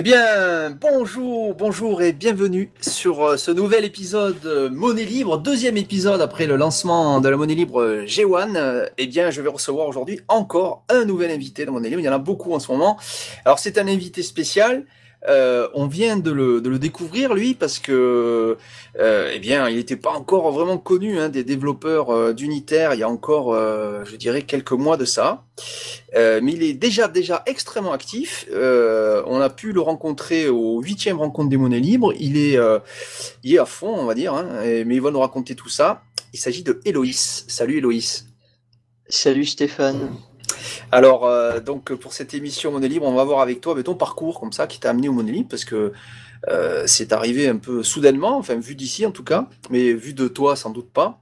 [0.00, 5.76] Eh bien, bonjour, bonjour et bienvenue sur euh, ce nouvel épisode euh, Monnaie Libre, deuxième
[5.76, 8.90] épisode après le lancement de la Monnaie Libre euh, G1.
[8.96, 12.00] Eh bien, je vais recevoir aujourd'hui encore un nouvel invité de Monnaie Libre.
[12.02, 12.96] Il y en a beaucoup en ce moment.
[13.44, 14.84] Alors, c'est un invité spécial.
[15.26, 18.56] Euh, on vient de le, découvrir lui parce que
[19.00, 23.00] euh, eh bien il n'était pas encore vraiment connu hein, des développeurs euh, d'unitaire il
[23.00, 25.44] y a encore je dirais quelques mois de ça.
[26.14, 28.46] Mais il est déjà déjà extrêmement actif.
[28.52, 32.12] On a pu le rencontrer au huitième rencontre des monnaies libres.
[32.18, 32.58] Il est
[33.42, 36.02] il est à fond on va dire hein, mais il va nous raconter tout ça.
[36.32, 37.44] Il s'agit de Héloïse.
[37.48, 38.26] Salut Héloïse.
[39.08, 40.10] Salut Stéphane
[40.92, 44.40] alors, euh, donc pour cette émission Monnaie Libre, on va voir avec toi ton parcours
[44.40, 45.92] comme ça qui t'a amené au Monnaie Libre parce que
[46.48, 50.28] euh, c'est arrivé un peu soudainement, enfin vu d'ici en tout cas, mais vu de
[50.28, 51.20] toi sans doute pas.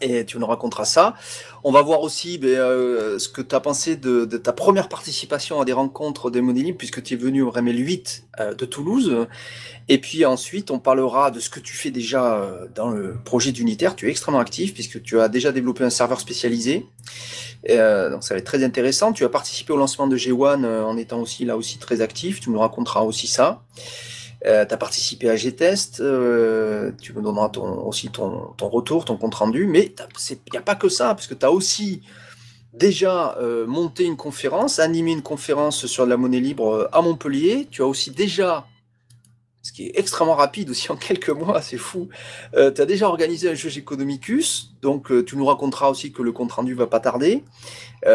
[0.00, 1.14] Et tu nous raconteras ça.
[1.64, 4.88] On va voir aussi ben, euh, ce que tu as pensé de, de, ta première
[4.88, 8.54] participation à des rencontres des Monnaie Libre, puisque tu es venu au Remel 8 euh,
[8.54, 9.26] de Toulouse.
[9.88, 13.52] Et puis ensuite, on parlera de ce que tu fais déjà euh, dans le projet
[13.52, 13.96] d'unitaire.
[13.96, 16.86] Tu es extrêmement actif, puisque tu as déjà développé un serveur spécialisé.
[17.70, 19.12] Euh, donc ça va être très intéressant.
[19.12, 22.40] Tu as participé au lancement de G1 euh, en étant aussi là aussi très actif.
[22.40, 23.62] Tu nous raconteras aussi ça.
[24.46, 29.16] Euh, tu as participé à G-Test, euh, tu me donneras ton, aussi ton, retour, ton
[29.16, 29.92] compte rendu, mais
[30.30, 32.02] il n'y a pas que ça, parce que tu as aussi
[32.72, 37.82] déjà euh, monté une conférence, animé une conférence sur la monnaie libre à Montpellier, tu
[37.82, 38.66] as aussi déjà
[39.60, 42.08] ce qui est extrêmement rapide aussi en quelques mois, c'est fou.
[42.52, 46.52] Tu as déjà organisé un jeu Economicus, donc tu nous raconteras aussi que le compte
[46.52, 47.42] rendu va pas tarder.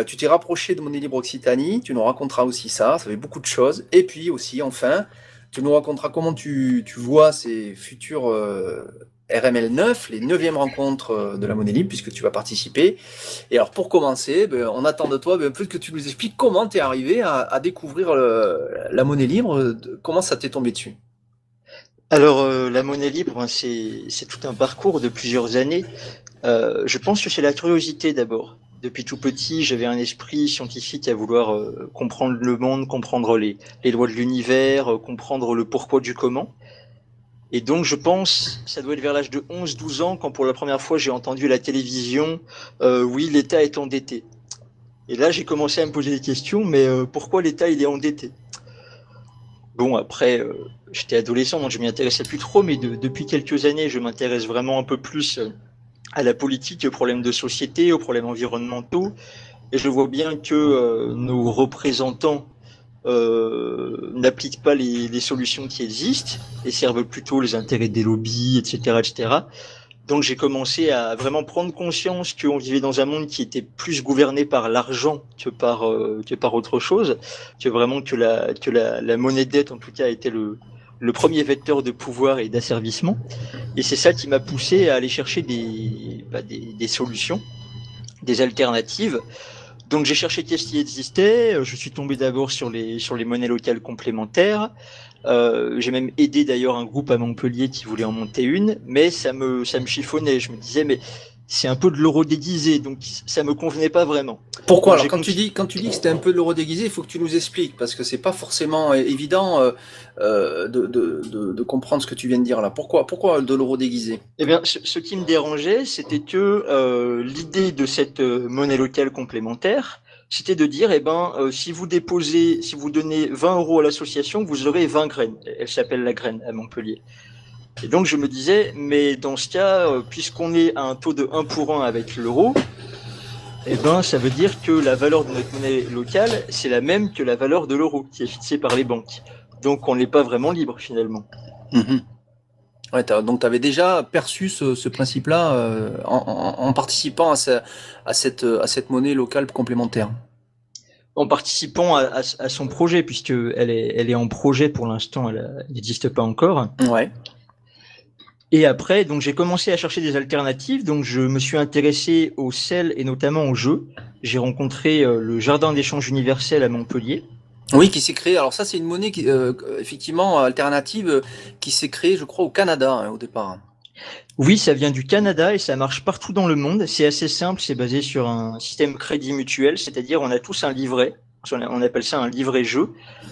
[0.07, 3.41] Tu t'es rapproché de Monnaie Libre Occitanie, tu nous raconteras aussi ça, ça fait beaucoup
[3.41, 3.85] de choses.
[3.91, 5.05] Et puis aussi, enfin,
[5.53, 8.85] tu nous raconteras comment tu, tu vois ces futurs euh,
[9.31, 12.97] RML 9, les neuvièmes rencontres euh, de la monnaie libre, puisque tu vas participer.
[13.51, 16.35] Et alors pour commencer, ben, on attend de toi ben, peu que tu nous expliques
[16.35, 20.97] comment tu es arrivé à, découvrir le, la monnaie libre, comment ça t'est tombé dessus?
[22.09, 25.83] Alors, euh, la monnaie libre, hein, c'est tout un parcours de plusieurs années.
[26.45, 28.57] Euh, je pense que c'est la curiosité d'abord.
[28.83, 33.57] Depuis tout petit, j'avais un esprit scientifique à vouloir euh, comprendre le monde, comprendre les,
[33.85, 36.53] lois de l'univers, euh, comprendre le pourquoi du comment.
[37.53, 40.51] Et donc, je pense, ça doit être vers l'âge de 11-12 ans, quand pour la
[40.51, 42.41] première fois j'ai entendu la télévision,
[42.81, 44.25] euh, oui, l'État est endetté.
[45.07, 48.31] Et là, j'ai commencé à me poser des questions, mais pourquoi l'État il est endetté?
[49.75, 50.45] Bon, après,
[50.91, 54.45] j'étais adolescent, donc je m'y intéressais plus trop, mais de, depuis quelques années, je m'intéresse
[54.45, 55.39] vraiment un peu plus
[56.11, 59.13] à la politique, aux problèmes de société, aux problèmes environnementaux.
[59.71, 62.45] Et je vois bien que euh, nos représentants
[63.05, 68.99] euh, n'appliquent pas les, solutions qui existent et servent plutôt les intérêts des lobbies, etc.,
[68.99, 69.29] etc.
[70.07, 74.03] Donc j'ai commencé à vraiment prendre conscience qu'on vivait dans un monde qui était plus
[74.03, 77.17] gouverné par l'argent que par euh, que par autre chose,
[77.61, 80.59] que vraiment que la que la, la monnaie de dette en tout cas était le
[81.03, 83.17] le premier vecteur de pouvoir et d'asservissement.
[83.75, 87.41] Et c'est ça qui m'a poussé à aller chercher des, bah, des, des solutions,
[88.21, 89.19] des alternatives.
[89.89, 91.61] Donc j'ai cherché qu'est-ce qui existait.
[91.61, 94.69] Je suis tombé d'abord sur les sur les monnaies locales complémentaires.
[95.25, 99.11] Euh, j'ai même aidé d'ailleurs un groupe à Montpellier qui voulait en monter une, mais
[99.11, 100.39] ça me, ça me chiffonnait.
[100.39, 100.99] Je me disais, mais
[101.47, 104.39] c'est un peu de l'euro déguisé, donc ça me convenait pas vraiment.
[104.65, 106.85] Pourquoi Alors quand tu dis quand tu dis que c'était un peu de l'euro déguisé,
[106.85, 109.71] il faut que tu nous expliques parce que c'est pas forcément évident euh,
[110.19, 112.69] euh, de, de, de, de, comprendre ce que tu viens de dire là.
[112.69, 114.19] Pourquoi pourquoi de l'euro déguisé?
[114.39, 119.11] Eh bien, ce, ce, qui me dérangeait, c'était que euh, l'idée de cette monnaie locale
[119.11, 120.01] complémentaire,
[120.35, 123.83] c'était de dire, eh ben, euh, si vous déposez, si vous donnez 20 euros à
[123.83, 125.35] l'association, vous aurez 20 graines.
[125.59, 127.03] Elle s'appelle la graine à Montpellier.
[127.81, 131.13] Et donc je me disais, mais dans ce cas, euh, puisqu'on est à un taux
[131.13, 132.53] de 1 pour 1 avec l'euro,
[133.65, 137.11] eh ben, ça veut dire que la valeur de notre monnaie locale, c'est la même
[137.13, 139.21] que la valeur de l'euro, qui est fixée par les banques.
[139.61, 141.25] Donc on n'est pas vraiment libre finalement.
[141.71, 141.99] Mmh.
[142.93, 147.35] Ouais, donc tu avais déjà perçu ce, ce principe-là euh, en, en, en, participant à,
[147.35, 147.59] ce,
[148.05, 150.11] à, cette, à cette monnaie locale complémentaire
[151.15, 154.87] en participant à, à, à, son projet, puisque elle est, elle est en projet pour
[154.87, 156.69] l'instant, elle n'existe pas encore.
[156.89, 157.11] Ouais.
[158.53, 160.83] Et après, donc j'ai commencé à chercher des alternatives.
[160.83, 163.87] Donc je me suis intéressé au sel et notamment au jeu.
[164.21, 167.23] J'ai rencontré euh, le jardin d'échange universel à Montpellier.
[167.73, 168.37] Oui, qui s'est créé.
[168.37, 171.21] Alors ça, c'est une monnaie qui, euh, effectivement alternative euh,
[171.61, 173.57] qui s'est créée, je crois, au Canada hein, au départ.
[174.37, 176.85] Oui, ça vient du Canada et ça marche partout dans le monde.
[176.85, 177.59] C'est assez simple.
[177.59, 181.15] C'est basé sur un système crédit mutuel, c'est-à-dire on a tous un livret.
[181.51, 182.91] On appelle ça un livret jeu.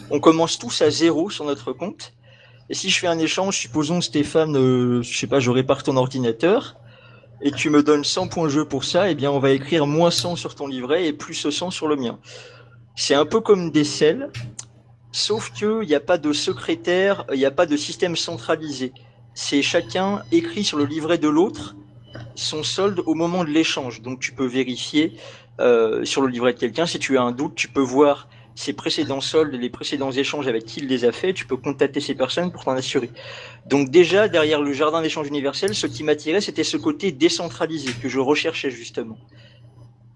[0.10, 2.12] On commence tous à zéro sur notre compte
[2.72, 5.98] et si je fais un échange, supposons Stéphane, euh, je sais pas, je répare ton
[5.98, 6.78] ordinateur
[7.42, 10.10] et tu me donnes 100 points jeu pour ça, eh bien on va écrire moins
[10.10, 12.18] 100 sur ton livret et plus 100 sur le mien.
[12.96, 14.32] C'est un peu comme des selles,
[15.12, 18.94] sauf qu'il n'y a pas de secrétaire, il n'y a pas de système centralisé.
[19.34, 21.76] C'est chacun écrit sur le livret de l'autre
[22.36, 24.02] son solde au moment de l'échange.
[24.02, 25.18] Donc tu peux vérifier
[25.60, 26.86] euh, sur le livret de quelqu'un.
[26.86, 30.65] Si tu as un doute, tu peux voir ses précédents soldes, les précédents échanges avec
[30.65, 31.33] qui il les a fait.
[31.33, 33.09] Tu peux contacter ces personnes pour t'en assurer.
[33.65, 38.09] Donc déjà, derrière le jardin d'échange universel, ce qui m'attirait, c'était ce côté décentralisé que
[38.09, 39.18] je recherchais justement.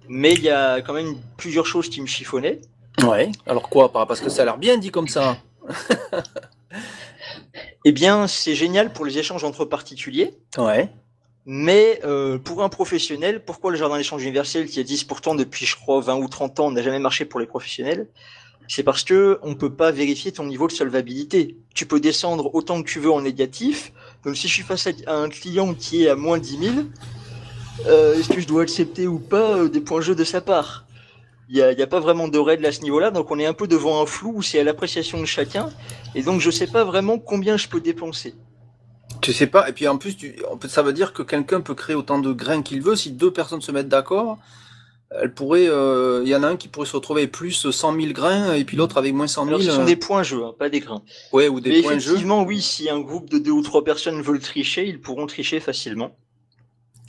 [0.08, 2.62] Mais il y a quand même plusieurs choses qui me chiffonnaient.
[3.04, 3.32] Ouais.
[3.46, 5.38] Alors quoi Parce que ça a l'air bien dit comme ça.
[7.86, 10.34] eh bien, c'est génial pour les échanges entre particuliers.
[10.58, 10.90] Ouais.
[11.46, 15.76] Mais euh, pour un professionnel, pourquoi le jardin d'échange universel qui existe pourtant depuis, je
[15.76, 18.08] crois, 20 ou 30 ans, n'a jamais marché pour les professionnels?
[18.68, 21.56] C'est parce que on peut pas vérifier ton niveau de solvabilité.
[21.76, 23.94] Tu peux descendre autant que tu veux en négatif.
[24.24, 26.76] Donc si je suis face à un client qui est à moins 10 000,
[27.86, 30.86] euh, est-ce que je dois accepter ou pas euh, des points jeux de sa part?
[31.48, 33.54] Il n'y a, a, pas vraiment de règles à ce niveau-là, donc on est un
[33.54, 35.70] peu devant un flou où c'est à l'appréciation de chacun.
[36.16, 38.34] Et donc je sais pas vraiment combien je peux dépenser.
[39.22, 40.36] Tu sais pas, et puis en plus, tu,
[40.68, 42.96] ça veut dire que quelqu'un peut créer autant de grains qu'il veut.
[42.96, 44.38] Si deux personnes se mettent d'accord,
[45.10, 47.94] elle pourrait, euh, il y en a un qui pourrait se retrouver avec plus 100
[48.00, 49.56] 000 grains et puis l'autre avec moins 100 000.
[49.56, 51.02] Alors, ce sont des points jeux, hein, pas des grains.
[51.32, 52.12] Ouais, ou des Mais points jeux.
[52.12, 55.60] effectivement, oui, si un groupe de deux ou trois personnes veulent tricher, ils pourront tricher
[55.60, 56.16] facilement.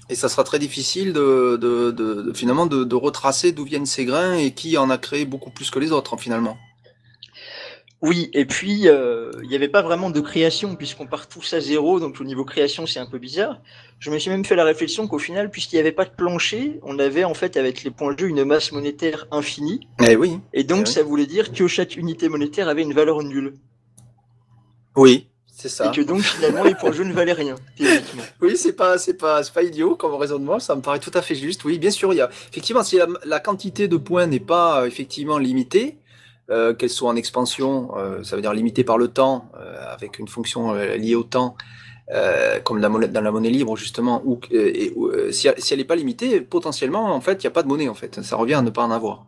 [0.09, 3.87] Et ça sera très difficile de, de, de, de finalement de, de retracer d'où viennent
[3.87, 6.57] ces grains et qui en a créé beaucoup plus que les autres finalement.
[8.03, 11.61] Oui, et puis euh, il n'y avait pas vraiment de création puisqu'on part tous à
[11.61, 13.61] zéro, donc au niveau création c'est un peu bizarre.
[13.99, 16.79] Je me suis même fait la réflexion qu'au final, puisqu'il n'y avait pas de plancher,
[16.83, 19.81] on avait en fait avec les points de jeu une masse monétaire infinie.
[20.05, 20.39] Eh oui.
[20.53, 20.95] Et donc Eh oui.
[20.95, 23.55] ça voulait dire que chaque unité monétaire avait une valeur nulle.
[24.95, 25.87] Oui, c'est ça.
[25.91, 28.23] Et que donc finalement les points de jeu ne valaient rien, théoriquement.
[28.43, 30.59] Oui, c'est pas, c'est pas, c'est pas idiot comme raisonnement.
[30.59, 31.65] Ça me paraît tout à fait juste.
[31.65, 34.83] Oui, bien sûr, il y a effectivement si la, la quantité de points n'est pas
[34.83, 35.97] euh, effectivement limitée,
[36.51, 40.19] euh, qu'elle soit en expansion, euh, ça veut dire limitée par le temps, euh, avec
[40.19, 41.57] une fonction euh, liée au temps,
[42.63, 44.39] comme dans la monnaie libre justement, ou
[45.33, 47.95] si, elle- n'est pas limitée, potentiellement en fait, il n'y a pas de monnaie en
[47.95, 48.23] fait.
[48.23, 49.27] Ça revient à ne pas en avoir.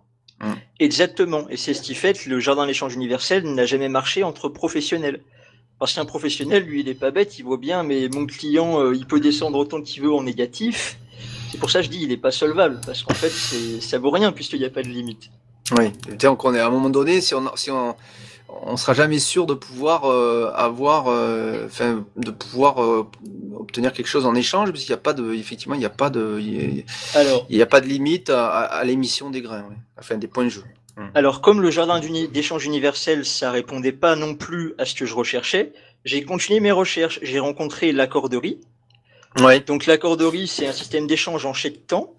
[0.78, 4.48] Exactement, et c'est ce qui fait que le jardin d'échange universel n'a jamais marché entre
[4.48, 5.22] professionnels.
[5.80, 9.06] Parce qu'un professionnel, lui, il est pas bête, il voit bien, mais mon client, il
[9.06, 10.98] peut descendre autant qu'il veut en négatif.
[11.50, 13.30] C'est pour ça que je dis, il est pas solvable, parce qu'en fait,
[13.80, 15.30] ça vaut rien puisqu'il n'y a pas de limite.
[15.76, 17.94] Oui, donc on est à un moment donné, si on, si on,
[18.48, 23.06] on sera jamais sûr de pouvoir euh, avoir, euh, enfin, de pouvoir euh,
[23.54, 25.90] obtenir quelque chose en échange, parce qu'il n'y a pas de, effectivement, il n'y a
[25.90, 26.80] pas de, il y
[27.14, 29.76] a- Alors, il n'y a pas de limite à, à- à l'émission des grains, ouais.
[29.98, 30.64] enfin des points de jeu.
[31.14, 32.00] alors comme le jardin
[32.32, 35.72] d'échange universel, ça répondait pas non plus à ce que je recherchais,
[36.04, 37.18] j'ai continué mes recherches.
[37.22, 38.58] J'ai rencontré l'accorderie.
[39.40, 39.60] Ouais.
[39.60, 42.14] Donc l'accorderie, c'est un système d'échange en chèque temps.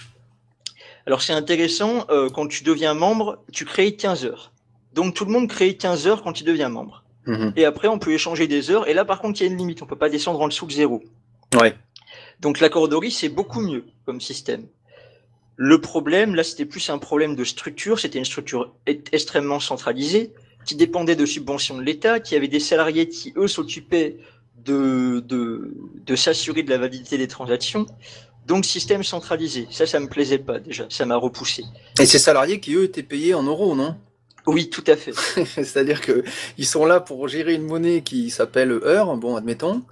[1.06, 4.52] Alors c'est intéressant, euh, quand tu deviens membre, tu crées 15 heures.
[4.94, 7.04] Donc tout le monde crée 15 heures quand il devient membre.
[7.26, 7.54] Mhm.
[7.56, 8.88] Et après, on peut échanger des heures.
[8.88, 9.82] Et là, par contre, il y a une limite.
[9.82, 11.04] On peut pas descendre en dessous de zéro.
[11.60, 11.76] Ouais.
[12.40, 14.66] Donc l'accorderie, c'est beaucoup mieux comme système.
[15.56, 18.00] Le problème, là, c'était plus un problème de structure.
[18.00, 20.34] C'était une structure extrêmement centralisée,
[20.66, 24.18] qui dépendait de subventions de l'État, qui avait des salariés qui, eux, s'occupaient
[24.64, 25.74] de, de,
[26.06, 27.86] de s'assurer de la validité des transactions.
[28.50, 29.68] Donc système centralisé.
[29.70, 30.88] Ça, ça me plaisait pas déjà.
[30.90, 31.66] Ça m'a repoussé.
[32.00, 33.96] Et ces salariés qui eux étaient payés en euros, non?
[34.48, 35.14] Oui, tout à fait.
[35.46, 36.24] C'est-à-dire que
[36.58, 39.84] ils sont là pour gérer une monnaie qui s'appelle heure, bon, admettons.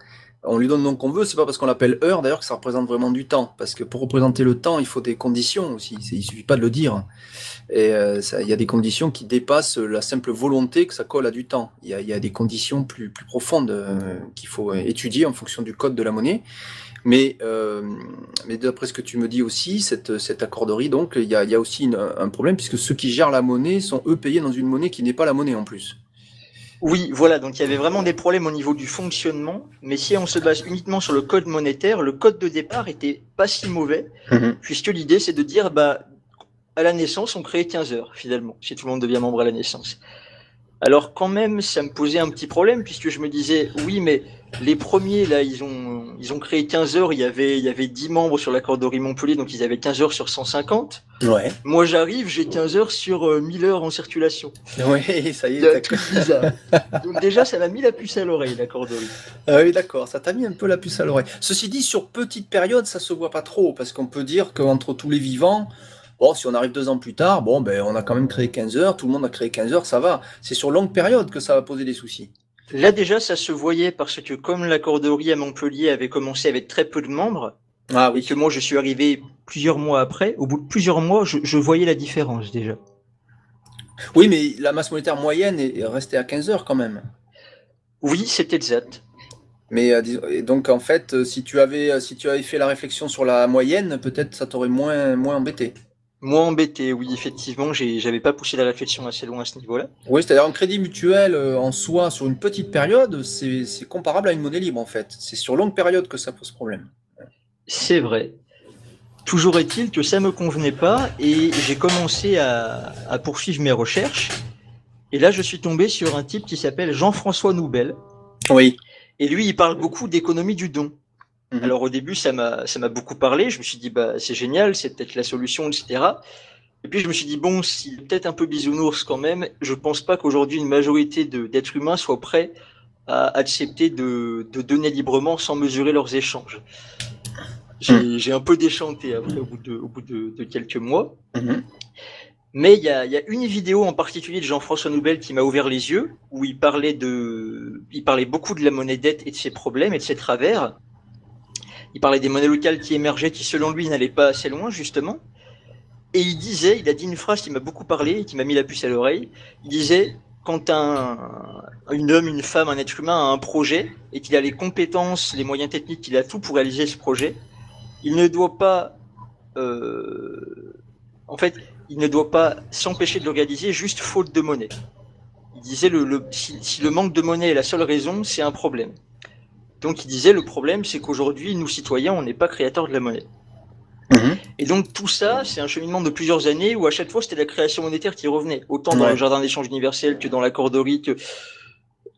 [0.44, 2.46] On lui donne le nom qu'on veut, c'est pas parce qu'on l'appelle heure d'ailleurs que
[2.46, 3.54] ça représente vraiment du temps.
[3.60, 5.98] Parce que pour représenter le temps, il faut des conditions aussi.
[6.12, 7.06] Il suffit pas de le dire.
[7.70, 11.28] Et euh, il y a des conditions qui dépassent la simple volonté que ça colle
[11.28, 11.72] à du temps.
[11.84, 15.26] Il y a, il y a des conditions plus, plus profondes euh, qu'il faut étudier
[15.26, 16.44] en fonction du code de la monnaie.
[17.08, 17.82] Mais, euh,
[18.50, 21.46] mais d'après ce que tu me dis aussi, cette, cette accorderie, donc, il y a,
[21.46, 24.18] il y a aussi une- un problème puisque ceux qui gèrent la monnaie sont eux
[24.18, 25.96] payés dans une monnaie qui n'est pas la monnaie en plus.
[26.82, 30.18] Oui, voilà, donc il y avait vraiment des problèmes au niveau du fonctionnement, mais si
[30.18, 33.70] on se base uniquement sur le code monétaire, le code de départ était pas si
[33.70, 34.12] mauvais,
[34.60, 36.10] puisque l'idée c'est de dire, bah,
[36.76, 39.46] à la naissance, on crée 15 heures, finalement, si tout le monde devient membre à
[39.46, 40.02] la naissance.
[40.82, 44.24] Alors quand même, ça me posait un petit problème, puisque je me disais, oui, mais
[44.62, 47.70] les premiers, là, ils ont, ils ont créé 15 heures, il y avait, il y
[47.70, 51.04] avait 10 membres sur l'accorderie Montpellier, donc ils avaient 15 heures sur 150.
[51.24, 51.52] Ouais.
[51.64, 54.52] Moi j'arrive, j'ai 15 heures sur euh, 1000 heures en circulation.
[54.88, 55.82] Oui, ça y a un est.
[55.82, 56.52] truc bizarre.
[57.04, 59.08] Donc déjà, ça m'a mis la puce à l'oreille, l'accorderie.
[59.48, 61.26] Ah oui, d'accord, ça t'a mis un peu la puce à l'oreille.
[61.40, 64.94] Ceci dit, sur petite période, ça se voit pas trop, parce qu'on peut dire qu'entre
[64.94, 65.68] tous les vivants,
[66.20, 68.50] bon, si on arrive deux ans plus tard, bon, ben, on a quand même créé
[68.50, 70.22] 15 heures, tout le monde a créé 15 heures, ça va.
[70.42, 72.32] C'est sur longue période que ça va poser des soucis.
[72.72, 76.86] Là déjà, ça se voyait parce que comme l'accorderie à Montpellier avait commencé avec très
[76.86, 77.58] peu de membres,
[77.94, 81.24] Ah et que moi je suis arrivé plusieurs mois après, au bout de plusieurs mois,
[81.24, 82.78] je, je voyais la différence déjà.
[84.16, 87.02] Oui, mais la masse monétaire moyenne est restée à 15 heures quand même.
[88.02, 89.04] Oui, c'est exact.
[89.70, 92.68] Mais euh, donc en fait, euh, si tu avais euh, si tu avais fait la
[92.68, 95.74] réflexion sur la moyenne, peut-être ça t'aurait moins moins embêté.
[96.20, 99.88] Moins embêté, oui, effectivement, j'avais pas poussé la réflexion assez loin à ce niveau-là.
[100.08, 104.42] Oui, c'est-à-dire un crédit mutuel en soi sur une petite période, c'est comparable à une
[104.42, 105.16] monnaie libre en fait.
[105.20, 106.88] C'est sur longue période que ça pose problème.
[107.68, 108.34] C'est vrai.
[109.26, 114.30] Toujours est-il que ça me convenait pas et j'ai commencé à, à poursuivre mes recherches.
[115.12, 117.94] Et là, je suis tombé sur un type qui s'appelle Jean-François Noubel.
[118.50, 118.78] Oui.
[119.20, 120.92] Et lui, il parle beaucoup d'économie du don.
[121.52, 121.64] Mhm.
[121.64, 123.50] Alors au début, ça m'a ça m'a beaucoup parlé.
[123.50, 126.02] Je me suis dit bah c'est génial, c'est peut-être la solution, etc.
[126.84, 129.48] Et puis je me suis dit bon, si peut-être un peu bisounours quand même.
[129.62, 132.52] Je pense pas qu'aujourd'hui une majorité d'êtres humains soient prêts
[133.08, 136.62] à accepter de, de donner librement sans mesurer leurs échanges.
[137.80, 138.38] J'ai mhm.
[138.38, 141.16] un peu déchanté après au bout de, au bout de, de quelques mois.
[141.36, 141.64] Mhm.
[142.54, 145.42] Mais il y a, y a, une vidéo en particulier de Jean-François Noubel qui m'a
[145.42, 149.32] ouvert les yeux, où il parlait de, il parlait beaucoup de la monnaie dette et
[149.32, 150.76] de ses problèmes et de ses travers.
[151.94, 155.18] Il parlait des monnaies locales qui émergeaient, qui selon lui n'allaient pas assez loin justement.
[156.14, 158.44] Et il disait, il a dit une phrase qui m'a beaucoup parlé et qui m'a
[158.44, 159.30] mis la puce à l'oreille.
[159.64, 160.16] Il disait,
[160.48, 161.18] quand un,
[161.90, 165.44] homme, une femme, un être humain a un projet et qu'il a les compétences, les
[165.44, 167.36] moyens techniques, qu'il a tout pour réaliser ce projet,
[168.04, 168.98] il ne doit pas,
[169.58, 170.74] euh,
[171.28, 171.56] en fait,
[171.90, 174.70] il ne doit pas s'empêcher de l'organiser juste faute de monnaie.
[175.56, 178.52] Il disait le, le si, le manque de monnaie est la seule raison, c'est un
[178.52, 178.94] problème.
[179.82, 183.00] Donc il disait le problème, c'est qu'aujourd'hui, nous citoyens, on n'est pas créateurs de la
[183.00, 183.26] monnaie.
[184.12, 184.38] Mhm.
[184.58, 187.36] Et donc tout ça, c'est un cheminement de plusieurs années où à chaque fois c'était
[187.36, 191.02] la création monétaire qui revenait, autant dans le jardin d'échange universel que dans la corderie,
[191.02, 191.18] que,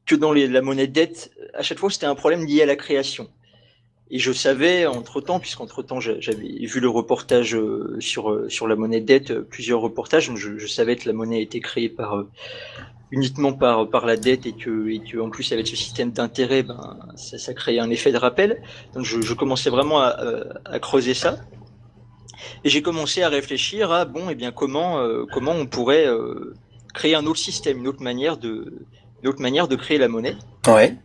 [0.05, 1.31] que dans les, la monnaie de dette.
[1.53, 3.27] À chaque fois c'était un problème lié à la création.
[4.11, 8.67] Et je savais entre temps, puisqu'entre temps j'avais vu le reportage euh, sur euh, sur
[8.67, 11.59] la monnaie de dette, euh, plusieurs reportages, je, je, savais que la monnaie a été
[11.59, 12.23] créée par
[13.11, 16.63] uniquement par par la dette et que et que en plus avec ce système d'intérêt,
[16.63, 18.61] ben ça, ça créait un effet de rappel.
[18.93, 20.15] Donc je, je commençais vraiment à,
[20.65, 21.37] à, creuser ça.
[22.63, 26.07] Et j'ai commencé à réfléchir à bon et eh bien comment comment on pourrait
[26.93, 28.85] créer un autre système, une autre manière de
[29.23, 30.35] une autre manière de créer la monnaie.
[30.67, 30.97] Ouais.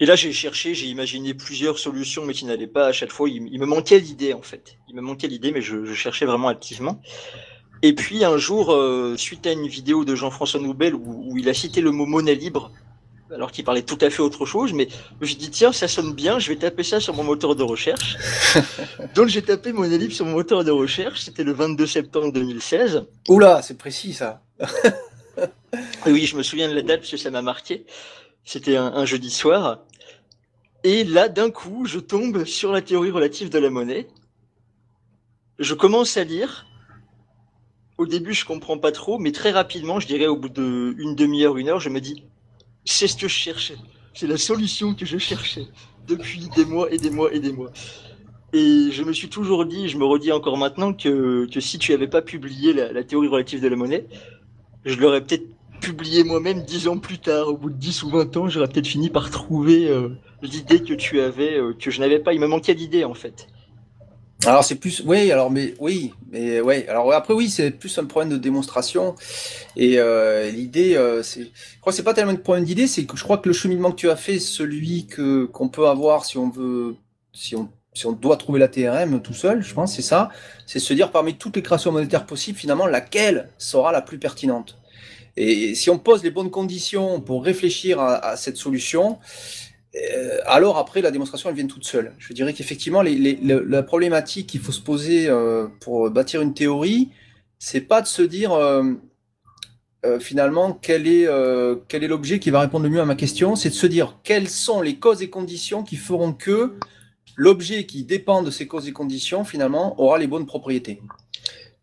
[0.00, 3.28] Et là, j'ai cherché, j'ai imaginé plusieurs solutions, mais qui n'allaient pas à chaque fois.
[3.28, 4.76] Il, me manquait l'idée, en fait.
[4.88, 7.02] Il me manquait l'idée, mais je, je, cherchais vraiment activement.
[7.82, 11.48] Et puis, un jour, euh, suite à une vidéo de Jean-François Noubel où, où, il
[11.48, 12.72] a cité le mot monnaie libre,
[13.32, 14.88] alors qu'il parlait tout à fait autre chose, mais
[15.20, 18.16] je dis tiens, ça sonne bien, je vais taper ça sur mon moteur de recherche.
[19.14, 21.20] Donc, j'ai tapé monnaie libre sur mon moteur de recherche.
[21.20, 23.04] C'était le 22 septembre 2016.
[23.28, 24.42] Oula, c'est précis, ça.
[26.06, 27.86] oui, je me souviens de la date parce que ça m'a marqué.
[28.44, 29.80] C'était un, un, jeudi soir.
[30.82, 34.08] Et là, d'un coup, je tombe sur la théorie relative de la monnaie.
[35.58, 36.67] Je commence à lire.
[37.98, 41.56] Au début, je comprends pas trop, mais très rapidement, je dirais au bout d'une demi-heure,
[41.56, 42.22] une heure, je me dis,
[42.84, 43.76] c'est ce que je cherchais.
[44.14, 45.66] C'est la solution que je cherchais
[46.06, 47.72] depuis des mois et des mois et des mois.
[48.52, 51.92] Et je me suis toujours dit, je me redis encore maintenant, que, que si tu
[51.92, 54.06] avais pas publié la, théorie relative de la monnaie,
[54.84, 55.46] je l'aurais peut-être
[55.80, 57.48] publié moi-même dix ans plus tard.
[57.48, 60.94] Au bout de dix ou vingt ans, j'aurais peut-être fini par trouver euh, l'idée que
[60.94, 62.32] tu avais, euh, que je n'avais pas.
[62.32, 63.48] Il me manquait d'idées en fait.
[64.46, 66.86] Alors c'est plus, oui, alors mais oui, mais ouais.
[66.88, 69.16] Alors après oui, c'est plus un problème de démonstration.
[69.76, 73.04] Et euh, l'idée, euh, c'est, je crois que c'est pas tellement un problème d'idée, c'est
[73.04, 76.24] que je crois que le cheminement que tu as fait, celui que qu'on peut avoir
[76.24, 76.94] si on veut,
[77.32, 80.30] si on si on doit trouver la TRM tout seul, je pense, c'est ça,
[80.66, 84.78] c'est se dire parmi toutes les créations monétaires possibles, finalement, laquelle sera la plus pertinente.
[85.36, 89.18] Et si on pose les bonnes conditions pour réfléchir à, cette solution,
[90.46, 92.14] alors après, la démonstration, elle vient toute seule.
[92.18, 97.10] Je dirais qu'effectivement, la problématique qu'il faut se poser euh, pour bâtir une théorie,
[97.58, 98.84] c'est pas de se dire euh,
[100.04, 103.70] euh finalement euh, quel est l'objet qui va répondre le mieux à ma question, c'est
[103.70, 106.74] de se dire quelles sont les causes et conditions qui feront que
[107.36, 111.00] l'objet qui dépend de ces causes et conditions, finalement, aura les bonnes propriétés.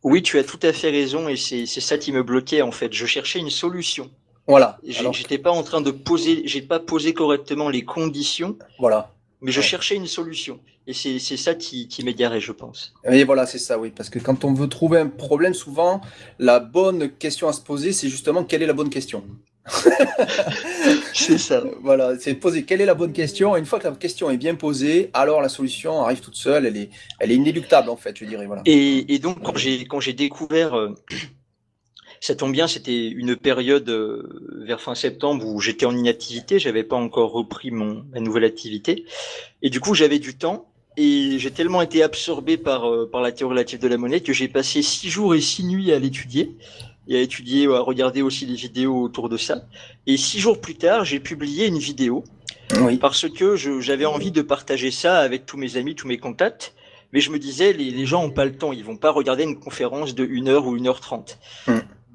[0.03, 2.93] Oui, tu as tout à fait raison, et c'est ça qui me bloquait en fait.
[2.93, 4.11] Je cherchais une solution.
[4.47, 4.77] Voilà.
[4.83, 8.57] J'étais pas en train de poser, j'ai pas posé correctement les conditions.
[8.79, 9.11] Voilà.
[9.41, 10.59] Mais je cherchais une solution.
[10.87, 12.93] Et c'est ça qui, qui m'égarait, je pense.
[13.09, 13.91] Et voilà, c'est ça, oui.
[13.95, 16.01] Parce que quand on veut trouver un problème, souvent,
[16.37, 19.23] la bonne question à se poser, c'est justement quelle est la bonne question?
[21.13, 21.63] c'est ça.
[21.81, 23.55] Voilà, c'est poser quelle est la bonne question?
[23.55, 26.67] Et une fois que la question est bien posée, alors la solution arrive toute seule.
[26.67, 28.45] Elle est, elle est inéluctable, en fait, je dirais.
[28.45, 28.61] Voilà.
[28.65, 30.77] Et, et donc, quand j'ai découvert.
[30.77, 30.93] Euh,
[32.25, 34.23] ça tombe bien, c'était une période euh,
[34.65, 39.05] vers fin septembre où j'étais en inactivité, j'avais pas encore repris mon ma nouvelle activité,
[39.61, 40.65] et du coup j'avais du temps.
[40.97, 44.33] et j'ai tellement été absorbé par, euh, par la théorie relative de la monnaie que
[44.33, 46.55] j'ai passé six jours et six nuits à l'étudier
[47.07, 49.67] et à étudier, à regarder aussi des vidéos autour de ça.
[50.07, 52.23] Et six jours plus tard, j'ai publié une vidéo
[52.81, 52.97] oui.
[52.97, 56.73] parce que j'avais envie de partager ça avec tous mes amis, tous mes contacts.
[57.13, 59.43] Mais je me disais, les, les gens ont pas le temps, ils vont pas regarder
[59.43, 61.37] une conférence de 1 heure ou 1 heure 30.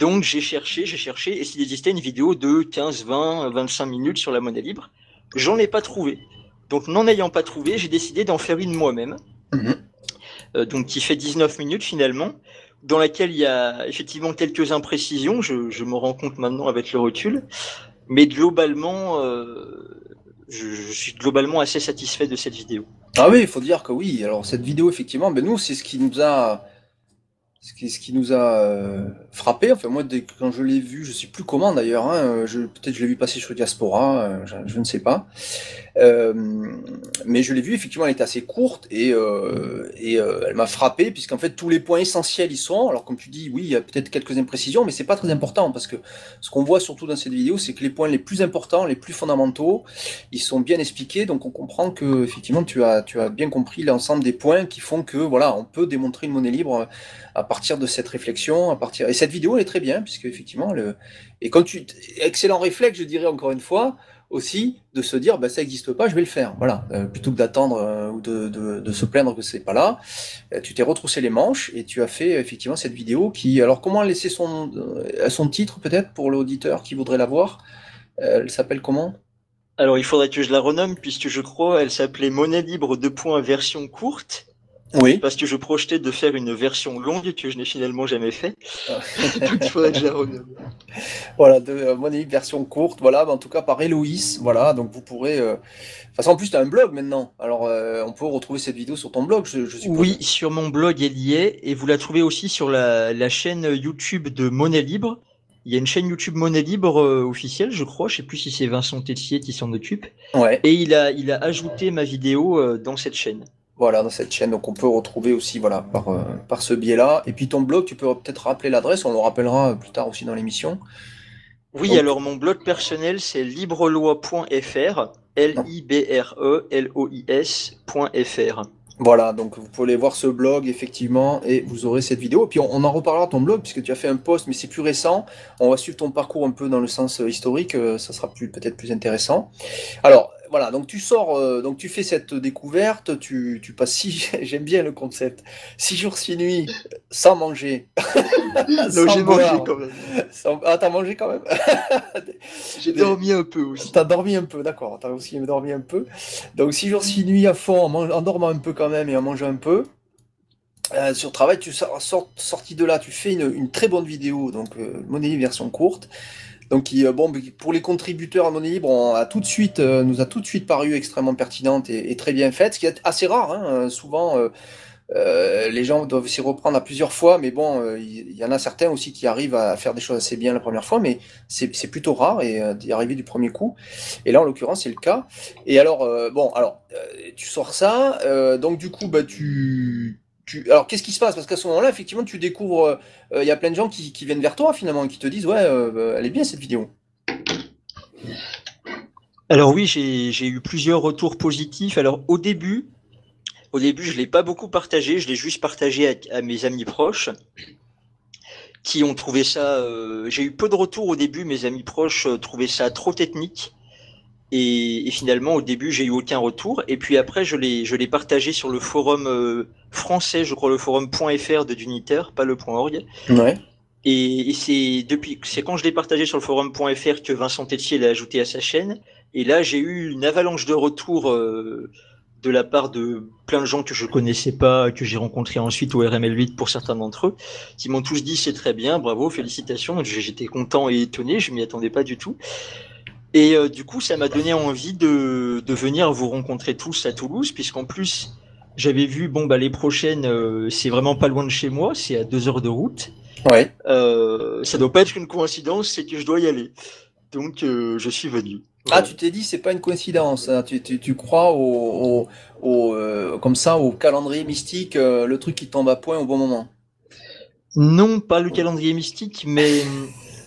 [0.00, 4.16] Donc j'ai cherché, j'ai cherché, et s'il existait une vidéo de 15, 20, 25 minutes
[4.16, 4.88] sur la monnaie libre,
[5.36, 6.18] j'en ai pas trouvé.
[6.70, 9.16] Donc n'en ayant pas trouvé, j'ai décidé d'en faire une moi-même.
[9.52, 9.76] Mhm.
[10.56, 12.32] Euh, donc qui fait 19 minutes finalement,
[12.82, 16.94] dans laquelle il y a effectivement quelques imprécisions, je, je me rends compte maintenant avec
[16.94, 17.42] le recul,
[18.08, 20.16] mais globalement, euh,
[20.48, 22.86] je, je, suis globalement assez satisfait de cette vidéo.
[23.18, 24.24] Ah oui, il faut dire que oui.
[24.24, 26.64] Alors cette vidéo, effectivement, ben nous, c'est ce qui nous a
[27.60, 31.04] ce qui, ce qui nous a euh, frappé, enfin moi dès, quand je l'ai vu,
[31.04, 34.78] je sais plus comment d'ailleurs, hein, peut-être je l'ai vu passer sur Diaspora, euh, je,
[34.78, 35.26] ne sais pas,
[35.89, 40.66] euh, mais je l'ai vu effectivement, elle était assez courte et, euh, euh, elle m'a
[40.66, 42.88] frappé puisqu'en fait tous les points essentiels y sont.
[42.88, 45.30] Alors comme tu dis, oui, il y a peut-être quelques imprécisions, mais c'est pas très
[45.30, 45.96] important parce que
[46.40, 48.96] ce qu'on voit surtout dans cette vidéo, c'est que les points les plus importants, les
[48.96, 49.84] plus fondamentaux,
[50.32, 54.32] ils sont bien expliqués, donc on comprend que effectivement tu as bien compris l'ensemble des
[54.32, 56.88] points qui font que voilà, on peut démontrer une monnaie libre
[57.34, 60.24] à partir de cette réflexion, à partir et cette vidéo elle est très bien puisque
[60.24, 60.74] effectivement
[61.40, 63.96] excellent réflexe, je dirais encore une fois
[64.30, 66.54] aussi de se dire bah ça n'existe pas, je vais le faire.
[66.56, 69.98] Voilà, euh, plutôt que d'attendre euh, ou de, de, se plaindre que c'est pas là,
[70.54, 73.80] euh, tu t'es retroussé les manches et tu as fait effectivement cette vidéo qui alors
[73.80, 74.70] comment laisser son
[75.28, 77.58] son titre peut-être pour l'auditeur qui voudrait la voir.
[78.16, 79.14] Elle s'appelle comment?
[79.78, 83.08] Alors il faudrait que je la renomme puisque je crois elle s'appelait Monnaie libre de
[83.08, 84.46] points version courte
[84.94, 85.18] oui.
[85.18, 88.54] Parce que je projetais de faire une version longue que je n'ai finalement jamais fait.
[88.88, 89.00] Ah.
[91.36, 95.00] Voilà, de euh, mon version courte, voilà, en tout cas par Héloïse, voilà, donc vous
[95.02, 95.38] pourrez.
[95.38, 95.56] Euh...
[96.14, 98.96] Façon, en plus, tu as un blog maintenant, alors euh, on peut retrouver cette vidéo
[98.96, 99.98] sur ton blog, je, je suppose.
[99.98, 103.28] Oui, sur mon blog, elle y est, et vous la trouvez aussi sur la, la
[103.28, 105.20] chaîne YouTube de Monnaie Libre.
[105.66, 108.08] Il y a une chaîne YouTube Monnaie Libre euh, officielle, je crois.
[108.08, 110.06] Je sais plus si c'est Vincent Tessier qui s'en occupe.
[110.34, 110.60] Ouais.
[110.64, 113.44] Et il a, il a ajouté ma vidéo euh, dans cette chaîne.
[113.80, 114.50] Voilà, dans cette chaîne.
[114.50, 117.22] Donc on peut retrouver aussi voilà par, euh, par ce biais-là.
[117.24, 120.26] Et puis ton blog, tu peux peut-être rappeler l'adresse, on le rappellera plus tard aussi
[120.26, 120.78] dans l'émission.
[121.72, 126.22] Oui, alors mon blog personnel, c'est librelois.fr, L-I-B-R-E-L-O-I-S.fr.
[129.02, 132.44] Voilà, donc vous pouvez aller voir ce blog effectivement et vous aurez cette vidéo.
[132.44, 134.68] Et puis on, en reparlera ton blog puisque tu as fait un post, mais c'est
[134.68, 135.24] plus récent.
[135.58, 138.28] On va suivre ton parcours un peu dans le sens euh, historique, euh, ça sera
[138.28, 139.50] peut-être plus intéressant.
[140.02, 144.30] Alors voilà, donc tu sors, euh, donc tu fais cette découverte, tu, tu passes six,
[144.42, 145.44] j'aime bien le concept,
[145.78, 146.66] six jours, six nuits
[147.10, 147.88] sans manger.
[148.68, 149.90] non, j'ai mangé quand même.
[150.64, 151.42] Ah, t'as mangé quand même?
[152.80, 153.92] J'ai dormi un peu aussi.
[153.92, 156.06] T'as dormi un peu, d'accord, t'as aussi dormi un peu.
[156.56, 159.22] Donc six jours, six nuits à fond, en, dormant un peu quand même et en
[159.22, 159.84] mangeant un peu.
[160.94, 162.00] Euh, sur travail, tu sors,
[162.34, 166.08] sorti de là, tu fais une, une très bonne vidéo, donc euh, monnaie version courte.
[166.70, 170.04] Donc, euh, bon, pour les contributeurs à monnaie libre, on a tout de suite, euh,
[170.04, 173.00] nous a tout de suite paru extrêmement pertinente et, très bien faite, ce qui est
[173.02, 173.50] assez rare.
[173.50, 178.36] Hein, euh, souvent, euh, les gens doivent s'y reprendre à plusieurs fois, mais bon, il
[178.36, 180.84] y, en a certains aussi qui arrivent à faire des choses assez bien la première
[180.84, 183.74] fois, mais c'est plutôt rare et d'y arriver du premier coup.
[184.24, 185.26] Et là, en l'occurrence, c'est le cas.
[185.66, 186.82] Et alors, bon, alors,
[187.34, 188.20] tu sors ça,
[188.58, 190.19] donc du coup, bah, tu
[190.66, 191.34] alors qu'est-ce qui se passe?
[191.34, 192.96] Parce qu'à ce moment-là, effectivement, tu découvres, euh,
[193.32, 195.26] euh, il y a plein de gens qui, viennent vers toi finalement, et qui te
[195.26, 196.90] disent ouais, euh, elle est bien cette vidéo.
[199.48, 201.98] Alors oui, j'ai eu plusieurs retours positifs.
[201.98, 202.86] Alors au début,
[203.72, 207.30] au début, je l'ai pas beaucoup partagé, je l'ai juste partagé à, mes amis proches
[208.82, 209.84] qui ont trouvé ça.
[210.28, 213.74] j'ai eu peu de retours au début, mes amis proches trouvaient ça trop technique.
[214.52, 216.82] Et, finalement, au début, j'ai eu aucun retour.
[216.88, 220.70] Et puis après, je l'ai, je l'ai partagé sur le forum euh, français, je crois,
[220.70, 223.04] le forum.fr de Duniter, pas le .org.
[223.28, 223.58] Ouais.
[224.04, 228.08] Et, c'est depuis, c'est quand je l'ai partagé sur le forum.fr que Vincent Tetier l'a
[228.08, 229.00] ajouté à sa chaîne.
[229.34, 231.90] Et là, j'ai eu une avalanche de retours euh,
[232.42, 235.94] de la part de plein de gens que je connaissais pas, que j'ai rencontrés ensuite
[235.94, 237.36] au RML 8 pour certains d'entre eux,
[237.76, 240.02] qui m'ont tous dit c'est très bien, bravo, félicitations.
[240.02, 242.36] J'étais content et étonné, je m'y attendais pas du tout.
[243.32, 247.12] Et euh, du coup, ça m'a donné envie de, de venir vous rencontrer tous à
[247.12, 248.32] Toulouse, puisqu'en plus,
[248.76, 252.16] j'avais vu, bon, bah, les prochaines, euh, c'est vraiment pas loin de chez moi, c'est
[252.16, 253.12] à deux heures de route.
[253.46, 253.72] Ouais.
[253.86, 256.72] Euh, ça doit pas être une coïncidence, c'est que je dois y aller.
[257.32, 258.62] Donc, euh, je suis venu.
[258.90, 260.48] Ah, tu t'es dit, c'est pas une coïncidence.
[260.48, 260.62] Hein.
[260.62, 262.26] Tu, tu, tu, crois au,
[262.62, 266.38] au, au comme ça, au calendrier mystique, le truc qui tombe à point au bon
[266.38, 266.66] moment?
[267.76, 269.82] Non, pas le calendrier mystique, mais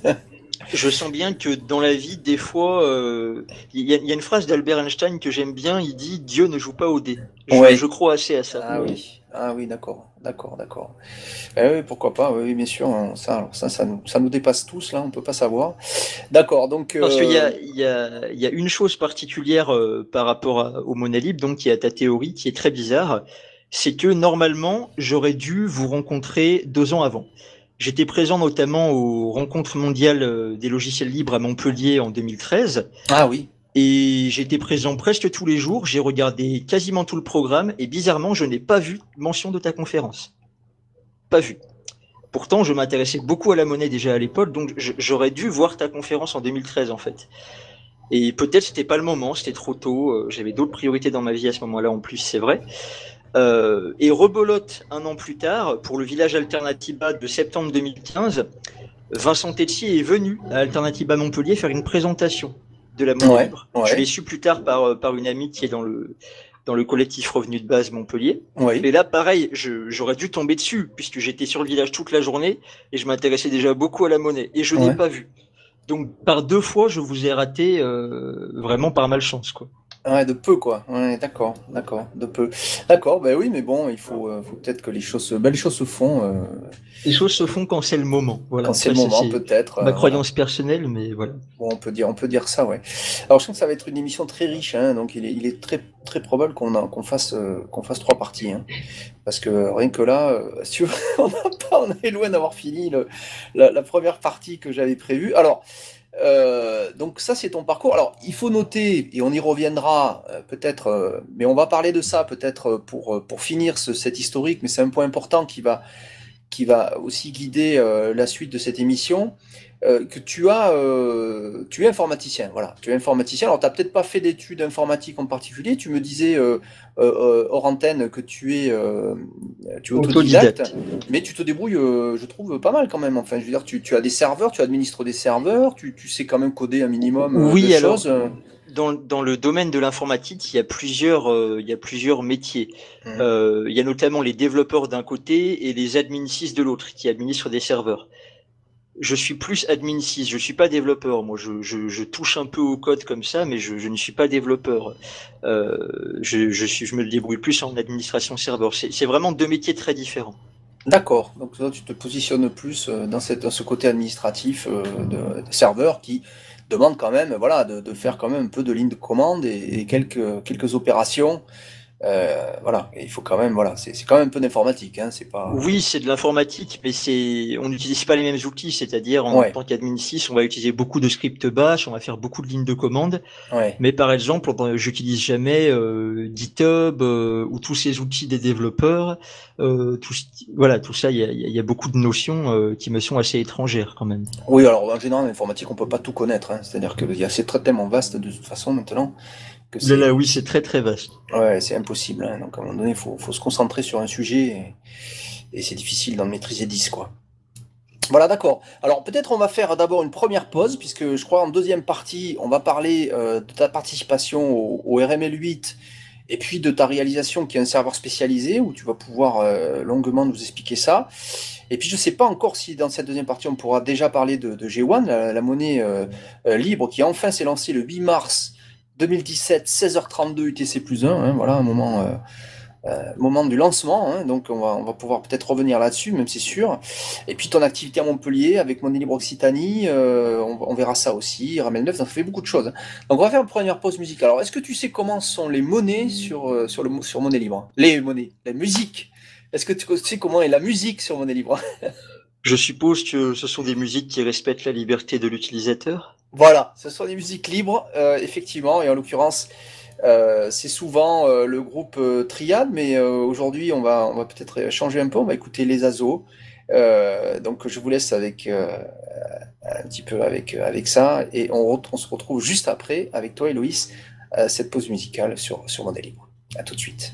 [0.71, 4.47] Je sens bien que dans la vie, des fois, euh, il y, a une phrase
[4.47, 5.79] d'Albert Einstein que j'aime bien.
[5.79, 7.19] Il dit Dieu ne joue pas au dé.
[7.47, 8.61] Je, je crois assez à ça.
[8.67, 10.91] Ah oui, ah oui, d'accord, d'accord, d'accord.
[11.57, 12.87] Eh oui, pourquoi pas Oui, bien sûr.
[12.87, 15.01] Hein, ça, ça, ça, nous, ça nous dépasse tous là.
[15.01, 15.75] On peut pas savoir.
[16.31, 16.97] D'accord, donc.
[16.99, 21.41] Parce qu'il y a, y, y une chose particulière euh, par rapport à, au Monalib,
[21.41, 23.23] donc qui est à ta théorie, qui est très bizarre.
[23.71, 27.25] C'est que normalement, j'aurais dû vous rencontrer deux ans avant.
[27.83, 32.89] J'étais présent notamment aux rencontres mondiales euh, des logiciels libres à Montpellier en 2013.
[33.09, 33.49] Ah oui.
[33.75, 35.85] Et j'étais présent presque tous les jours.
[35.85, 39.73] J'ai regardé quasiment tout le programme et bizarrement, je n'ai pas vu mention de ta
[39.73, 40.33] conférence.
[41.29, 41.57] Pas vu.
[42.31, 45.89] Pourtant, je m'intéressais beaucoup à la monnaie déjà à l'époque, donc j'aurais dû voir ta
[45.89, 47.27] conférence en 2013 en fait.
[48.11, 50.11] Et peut-être c'était pas le moment, c'était trop tôt.
[50.11, 52.61] Euh, j'avais d'autres priorités dans ma vie à ce moment-là en plus, c'est vrai.
[53.35, 58.45] Euh, et rebolote un an plus tard, pour le village Alternativa de septembre 2015,
[59.11, 62.53] Vincent Tetsi est venu à Alternativa Montpellier faire une présentation
[62.97, 63.67] de la monnaie libre.
[63.85, 66.15] Je l'ai su plus tard par, euh, par une amie qui est dans le,
[66.65, 68.41] dans le collectif Revenu de base Montpellier.
[68.55, 68.79] Oui.
[68.83, 72.59] Et là, pareil, j'aurais dû tomber dessus, puisque j'étais sur le village toute la journée
[72.91, 74.51] et je m'intéressais déjà beaucoup à la monnaie.
[74.53, 75.27] Et je n'ai pas vu.
[75.87, 79.51] Donc, par deux fois, je vous ai raté euh, vraiment par malchance.
[79.51, 79.67] Quoi.
[80.05, 80.83] Ouais, de peu, quoi.
[80.89, 82.49] Ouais, d'accord, d'accord, de peu.
[82.89, 85.35] D'accord, ben oui, mais bon, il faut, euh, faut peut-être que les choses, se...
[85.35, 86.23] ben, les choses se font.
[86.23, 86.43] Euh...
[87.05, 88.41] Les choses se font quand c'est le moment.
[88.49, 88.67] Voilà.
[88.67, 89.81] Quand c'est le moment, peut-être.
[89.81, 91.33] Ma euh, croyance personnelle, mais voilà.
[91.57, 92.81] Bon, on peut dire, on peut dire ça, ouais.
[93.29, 95.31] Alors, je pense que ça va être une émission très riche, hein, donc il est,
[95.31, 97.33] il est très, très probable qu'on qu'on fasse,
[97.71, 98.65] qu'on fasse trois parties, hein,
[99.23, 101.29] parce que rien que là, si on,
[101.69, 103.07] pas, on est loin d'avoir fini le,
[103.55, 105.33] la, la, première partie que j'avais prévue.
[105.33, 105.63] Alors.
[106.21, 107.93] Euh, donc ça, c'est ton parcours.
[107.93, 111.91] Alors, il faut noter, et on y reviendra euh, peut-être, euh, mais on va parler
[111.91, 115.61] de ça peut-être pour, pour finir ce, cet historique, mais c'est un point important qui
[115.61, 115.81] va,
[116.49, 117.83] qui va aussi guider
[118.15, 119.33] la suite de cette émission.
[119.85, 123.47] Euh, que tu as, euh, tu es informaticien, voilà, tu es informaticien.
[123.47, 125.75] Alors, tu n'as peut-être pas fait d'études informatiques en particulier.
[125.75, 126.59] Tu me disais euh,
[126.97, 128.73] hors antenne que tu es,
[129.81, 130.73] tu es autodidacte,
[131.09, 133.17] mais tu te débrouilles, je trouve, pas mal quand même.
[133.17, 136.07] Enfin, je veux dire, tu, tu as des serveurs, tu administres des serveurs, tu, tu,
[136.07, 138.11] sais quand même coder un minimum oui, de alors, choses.
[138.73, 141.27] Dans, dans, le domaine de l'informatique, il y a plusieurs,
[141.59, 142.69] il y a plusieurs métiers.
[143.05, 143.65] Mmh.
[143.67, 147.09] il y a notamment les développeurs d'un côté et les admin 6 de l'autre qui
[147.09, 148.07] administrent des serveurs
[148.99, 151.23] je suis plus admin 6, je suis pas développeur.
[151.23, 154.11] Moi, je, je, touche un peu au code comme ça, mais je, je ne suis
[154.11, 154.95] pas développeur.
[155.43, 155.77] Euh,
[156.21, 158.73] je, je, me débrouille plus en administration serveur.
[158.73, 160.35] C'est vraiment deux métiers très différents.
[160.85, 161.33] D'accord.
[161.39, 165.41] Donc toi, tu te positionnes plus euh, dans, cette, dans ce côté administratif euh, de,
[165.41, 166.21] de, serveur qui
[166.69, 169.45] demande quand même, voilà, de, de, faire quand même un peu de ligne de commande
[169.45, 171.41] et, et quelques, quelques opérations
[172.03, 175.29] euh, voilà, il faut quand même, voilà, c'est quand même un peu d'informatique, hein, c'est
[175.29, 175.51] pas.
[175.55, 179.63] Oui, c'est de l'informatique, mais c'est, on n'utilise pas les mêmes outils, c'est-à-dire en tant
[179.63, 182.65] qu'admin 6, on va utiliser beaucoup de scripts bash, on va faire beaucoup de lignes
[182.65, 183.21] de commande.
[183.53, 183.75] Ouais.
[183.79, 189.17] Mais par exemple, j'utilise jamais euh, GitHub euh, ou tous ces outils des développeurs.
[189.59, 190.13] Euh, tout,
[190.55, 193.17] voilà, tout ça, il y a, y a, beaucoup de notions euh, qui me sont
[193.17, 194.25] assez étrangères quand même.
[194.47, 197.61] Oui, alors en général, l'informatique, on peut pas tout connaître, hein, c'est-à-dire que c'est très
[197.61, 199.13] tellement vaste de toute façon maintenant
[199.81, 201.11] Là, là, oui, c'est très très vaste.
[201.33, 202.25] Ouais, c'est impossible.
[202.25, 202.39] Hein.
[202.39, 204.75] Donc à un moment donné, il faut, faut, se concentrer sur un sujet et,
[205.53, 207.11] et c'est difficile d'en maîtriser 10, quoi.
[208.09, 208.61] Voilà, d'accord.
[208.81, 212.35] Alors peut-être on va faire d'abord une première pause, puisque je crois en deuxième partie,
[212.39, 215.77] on va parler euh, de ta participation au, au, RML 8
[216.29, 219.83] et puis de ta réalisation qui est un serveur spécialisé, où tu vas pouvoir euh,
[219.83, 221.07] longuement nous expliquer ça.
[221.69, 224.09] Et puis je ne sais pas encore si dans cette deuxième partie on pourra déjà
[224.09, 226.05] parler de, de G1, la, la monnaie euh
[226.45, 228.53] libre qui enfin s'est lancée le 8 mars
[228.99, 232.11] 2017, 16h32 UTC plus 1, hein, voilà un moment, euh,
[232.85, 236.79] euh, moment du lancement, hein, donc on va, pouvoir peut-être revenir là-dessus, même c'est sûr.
[237.27, 241.59] Et puis ton activité à Montpellier avec Monnaie Libre Occitanie, euh, on, verra ça aussi,
[241.59, 242.65] Ramel 9, ça fait beaucoup de choses.
[243.09, 244.29] Donc on va faire une première pause musicale.
[244.29, 247.69] Alors est-ce que tu sais comment sont les monnaies sur, sur, le, sur Monnaie Libre
[247.77, 249.11] Les monnaies, la musique
[249.53, 251.59] Est-ce que tu sais comment est la musique sur Monnaie Libre
[252.43, 256.17] Je suppose que ce sont des musiques qui respectent la liberté de l'utilisateur?
[256.33, 259.49] Voilà, ce sont des musiques libres, euh, effectivement, et en l'occurrence,
[260.03, 264.99] euh, c'est souvent euh, le groupe Triade, mais aujourd'hui, on va, on va peut-être changer
[264.99, 266.25] un peu, on va écouter les Azos.
[267.41, 272.41] donc, je vous laisse avec un petit peu avec, avec ça, et on, se retrouve
[272.41, 273.91] juste après, avec toi, Héloïse,
[274.47, 276.29] cette pause musicale sur, sur Libre.
[276.55, 277.13] À tout de suite.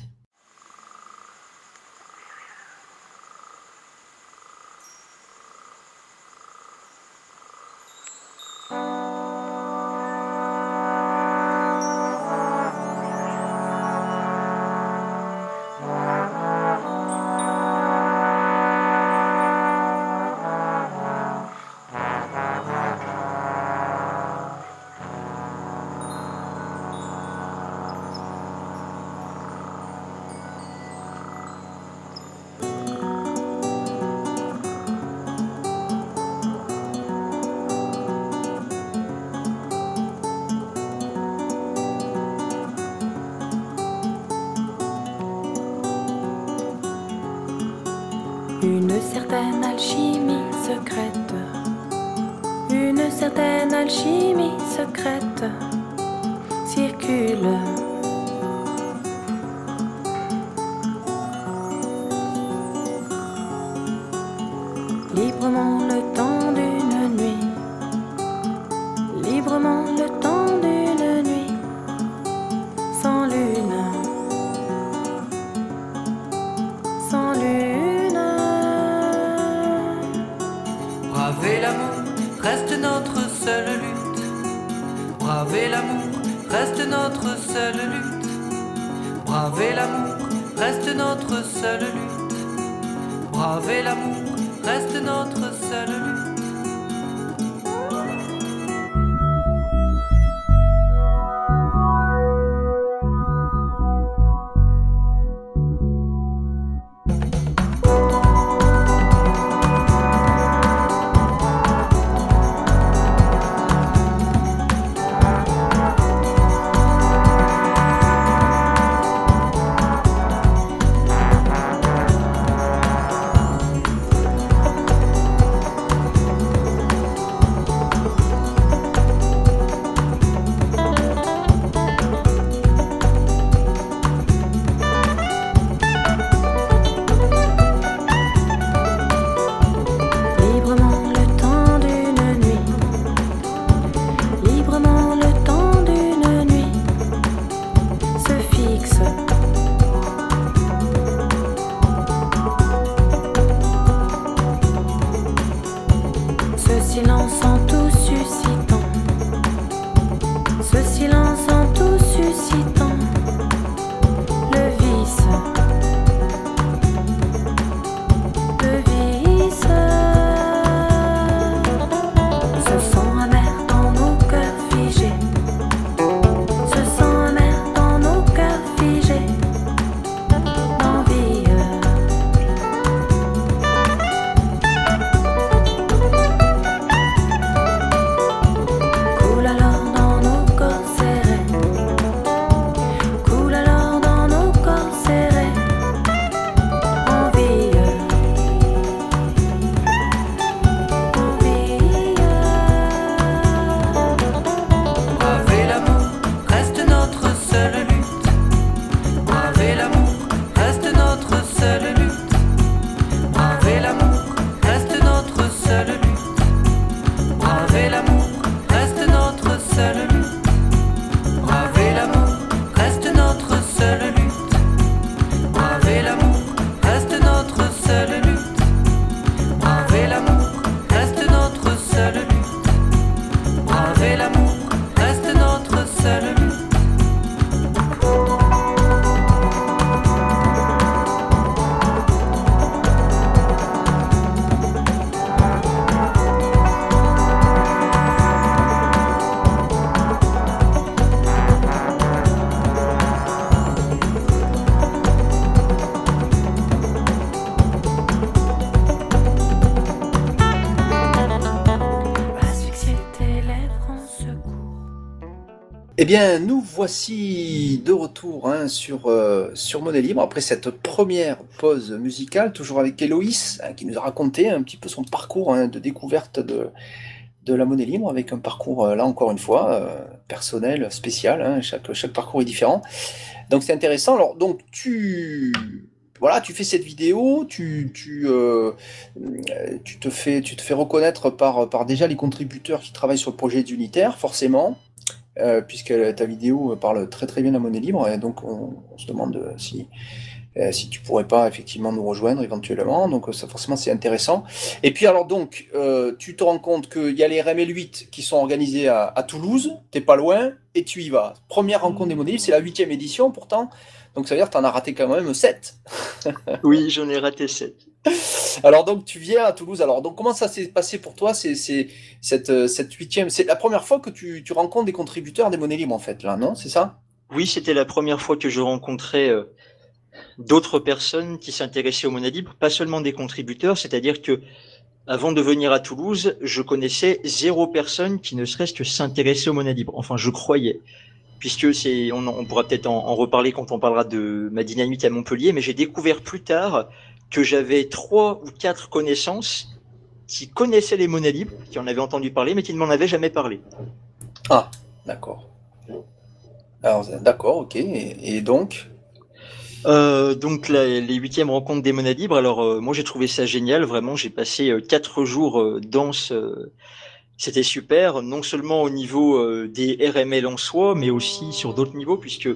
[266.10, 271.92] Bien, nous voici de retour hein, sur, euh, sur Monnaie Libre après cette première pause
[271.92, 275.68] musicale, toujours avec Héloïse, hein, qui nous a raconté un petit peu son parcours hein,
[275.68, 276.72] de découverte de,
[277.46, 281.44] de la Monnaie Libre, avec un parcours, euh, là encore une fois, euh, personnel, spécial,
[281.44, 282.82] hein, chaque, chaque parcours est différent.
[283.52, 284.16] Donc c'est intéressant.
[284.16, 285.54] Alors, donc tu.
[286.20, 288.28] Voilà, tu fais cette vidéo, tu, tu,
[289.86, 293.32] tu, te fais, tu te fais reconnaître par, par déjà les contributeurs qui travaillent sur
[293.32, 294.78] le projet d'unitaire, forcément
[295.40, 298.74] euh, puisque ta vidéo parle très très bien de la monnaie libre, et donc on,
[298.98, 299.88] se demande si,
[300.58, 304.44] euh, si tu pourrais pas effectivement nous rejoindre éventuellement, donc ça forcément c'est intéressant.
[304.84, 308.10] Et puis alors donc, euh, tu te rends compte qu'il y a les RML 8
[308.12, 311.34] qui sont organisés à, à Toulouse, t'es pas loin, et tu y vas.
[311.48, 313.70] Première rencontre des monnaies libres, c'est la huitième édition pourtant,
[314.16, 315.76] donc ça veut dire que tu en as raté quand même 7.
[316.64, 317.89] Oui, j'en ai raté 7.
[318.64, 319.82] Alors donc tu viens à Toulouse.
[319.82, 321.88] Alors donc comment ça s'est passé pour toi C'est
[322.50, 323.30] euh, cette huitième?
[323.30, 326.38] C'est la première fois que tu, rencontres des contributeurs des monnaies libres en fait là,
[326.38, 326.56] non?
[326.56, 327.00] C'est ça?
[327.32, 329.44] Oui, c'était la première fois que je rencontrais euh,
[330.38, 334.42] d'autres personnes qui s'intéressaient aux monnaies libres, pas seulement des contributeurs, c'est-à-dire que
[335.08, 339.54] avant de venir à Toulouse, je connaissais zéro personne qui ne serait-ce que s'intéressait aux
[339.54, 339.94] monnaies libres.
[339.96, 340.82] Enfin, je croyais.
[341.40, 345.52] Puisque c'est, on, pourra peut-être en, reparler quand on parlera de ma dynamique à Montpellier,
[345.52, 346.90] mais j'ai découvert plus tard
[347.30, 349.70] que j'avais trois ou quatre connaissances
[350.28, 353.08] qui connaissaient les monnaies libres, qui en avaient entendu parler, mais qui ne m'en avaient
[353.08, 353.62] jamais parlé.
[354.50, 354.70] Ah,
[355.06, 355.48] d'accord.
[356.84, 357.76] Alors, d'accord, ok.
[357.76, 358.90] Et, et donc
[359.86, 362.36] Euh, donc la- les huitièmes rencontres des monnaies libres.
[362.36, 364.16] Alors euh, moi j'ai trouvé ça génial, vraiment.
[364.18, 366.72] J'ai passé euh, quatre jours dans ce-
[367.38, 372.18] C'était super, non seulement au niveau des RML en soi, mais aussi sur d'autres niveaux,
[372.18, 372.50] puisque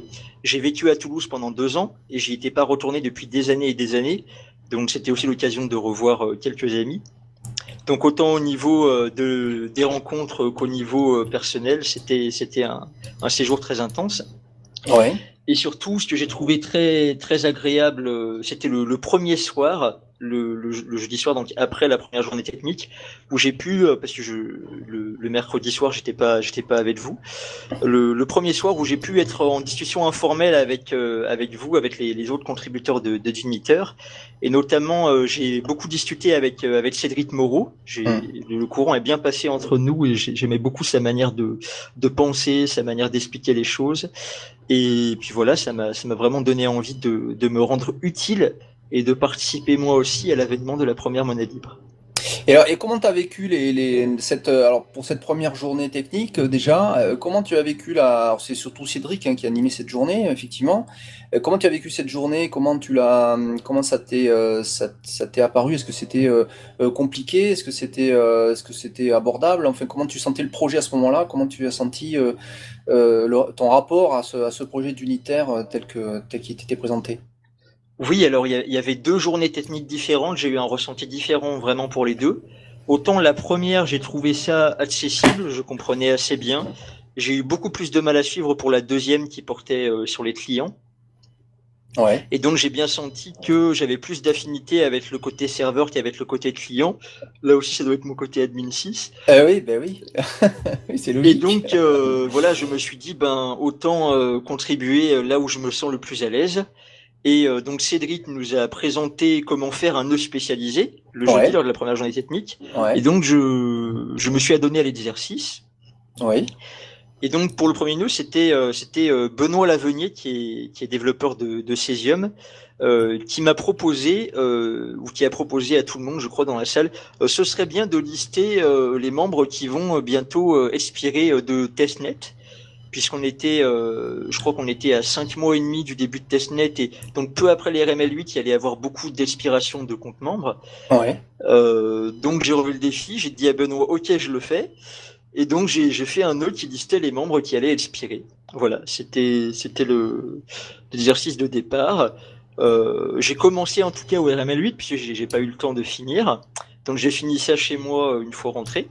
[0.43, 3.69] j'ai vécu à Toulouse pendant deux ans et j'y étais pas retourné depuis des années
[3.69, 4.25] et des années.
[4.71, 7.01] Donc c'était aussi l'occasion de revoir euh, quelques amis.
[7.85, 12.87] Donc autant au niveau euh, de, des rencontres qu'au niveau euh, personnel, c'était c'était un,
[13.21, 14.23] un séjour très intense.
[14.87, 15.15] Ouais.
[15.47, 19.99] Et surtout, ce que j'ai trouvé très très agréable, c'était le, le premier soir,
[20.31, 22.89] le, le, le jeudi soir, donc après la première journée technique,
[23.31, 26.77] où j'ai pu, euh, parce que je, le, le mercredi soir, j'étais pas j'étais pas
[26.77, 27.15] avec vous,
[27.83, 31.75] le, le premier soir où j'ai pu être en discussion informelle avec euh, avec vous,
[31.75, 33.95] avec les, les autres contributeurs de, de Digniteur,
[34.41, 37.71] et notamment euh, j'ai beaucoup discuté avec euh, avec Cédric Moreau.
[37.85, 38.21] J'ai Mm.
[38.61, 41.47] le courant est bien passé entre nous et j'ai- j'aimais beaucoup sa manière de
[42.03, 44.03] de penser, sa manière d'expliquer les choses.
[44.69, 48.55] Et puis voilà, ça m'a ça m'a vraiment donné envie de, de me rendre utile
[48.93, 51.79] et de participer moi aussi à l'avènement de la première monnaie libre.
[52.47, 53.49] Et, comment tu as vécu
[54.19, 57.93] cette, euh, alors pour cette première journée technique euh, déjà euh, Comment tu as vécu
[57.93, 60.85] la C'est surtout Cédric hein, qui a animé cette journée, effectivement.
[61.41, 62.49] Comment tu as vécu cette journée?
[62.49, 64.29] Comment tu l'as Comment ça t'est
[64.63, 64.89] ça,
[65.37, 65.75] apparu?
[65.75, 66.29] Est-ce que c'était
[66.93, 67.51] compliqué?
[67.51, 69.65] Est-ce que c'était est-ce que c'était abordable?
[69.65, 71.25] Enfin, comment tu sentais le projet à ce moment-là?
[71.27, 72.17] Comment tu as senti
[72.87, 77.19] ton rapport à ce, projet d'unitaire tel que tel qu'il t'était présenté?
[78.07, 81.89] Oui, alors il y, avait deux journées techniques différentes, j'ai eu un ressenti différent vraiment
[81.89, 82.43] pour les deux.
[82.87, 86.67] Autant la première, j'ai trouvé ça accessible, je comprenais assez bien.
[87.15, 90.23] J'ai eu beaucoup plus de mal à suivre pour la deuxième qui portait euh, sur
[90.23, 90.75] les clients.
[91.97, 92.25] Ouais.
[92.31, 96.25] Et donc j'ai bien senti que j'avais plus d'affinité avec le côté serveur qu'avec le
[96.25, 96.97] côté client.
[97.43, 99.11] Là aussi, ça doit être mon côté admin 6.
[99.29, 100.01] Euh, oui, ben oui.
[100.89, 101.39] Oui, c'est Et logique.
[101.39, 105.69] donc euh, voilà, je me suis dit ben autant euh, contribuer là où je me
[105.69, 106.65] sens le plus à l'aise.
[107.25, 111.41] Et euh, donc Cédric nous a présenté comment faire un nœud spécialisé le Ouais.
[111.41, 112.59] jeudi lors de la première journée technique.
[112.75, 112.97] Ouais.
[112.97, 115.63] Et donc je je me suis adonné à l'exercice.
[116.21, 116.45] Oui.
[117.21, 120.83] Et donc pour le premier nœud, c'était euh, c'était euh, Benoît Lavenier qui est qui
[120.83, 122.31] est développeur de, de Cesium,
[122.81, 126.43] euh, qui m'a proposé euh, ou qui a proposé à tout le monde, je crois
[126.43, 130.55] dans la salle, euh, ce serait bien de lister euh, les membres qui vont bientôt
[130.57, 132.17] euh, expirer de testnet.
[132.93, 136.25] Puisqu'on était, euh, je crois qu'on était à cinq mois et demi du début de
[136.25, 140.21] testnet et donc peu après les RML8, il allait y avoir beaucoup d'expiration de comptes
[140.21, 140.61] membres.
[140.91, 141.19] Ouais.
[141.41, 144.69] Euh, donc j'ai relevé le défi, j'ai dit à Benoît, ok, je le fais.
[145.33, 148.25] Et donc j'ai fait un nœud qui listait les membres qui allaient expirer.
[148.53, 150.43] Voilà, c'était c'était le
[150.91, 152.11] l'exercice de départ.
[152.59, 155.81] Euh, j'ai commencé en tout cas au RML8 puisque j'ai pas eu le temps de
[155.81, 156.41] finir.
[156.85, 158.87] Donc j'ai fini ça chez moi une fois rentré.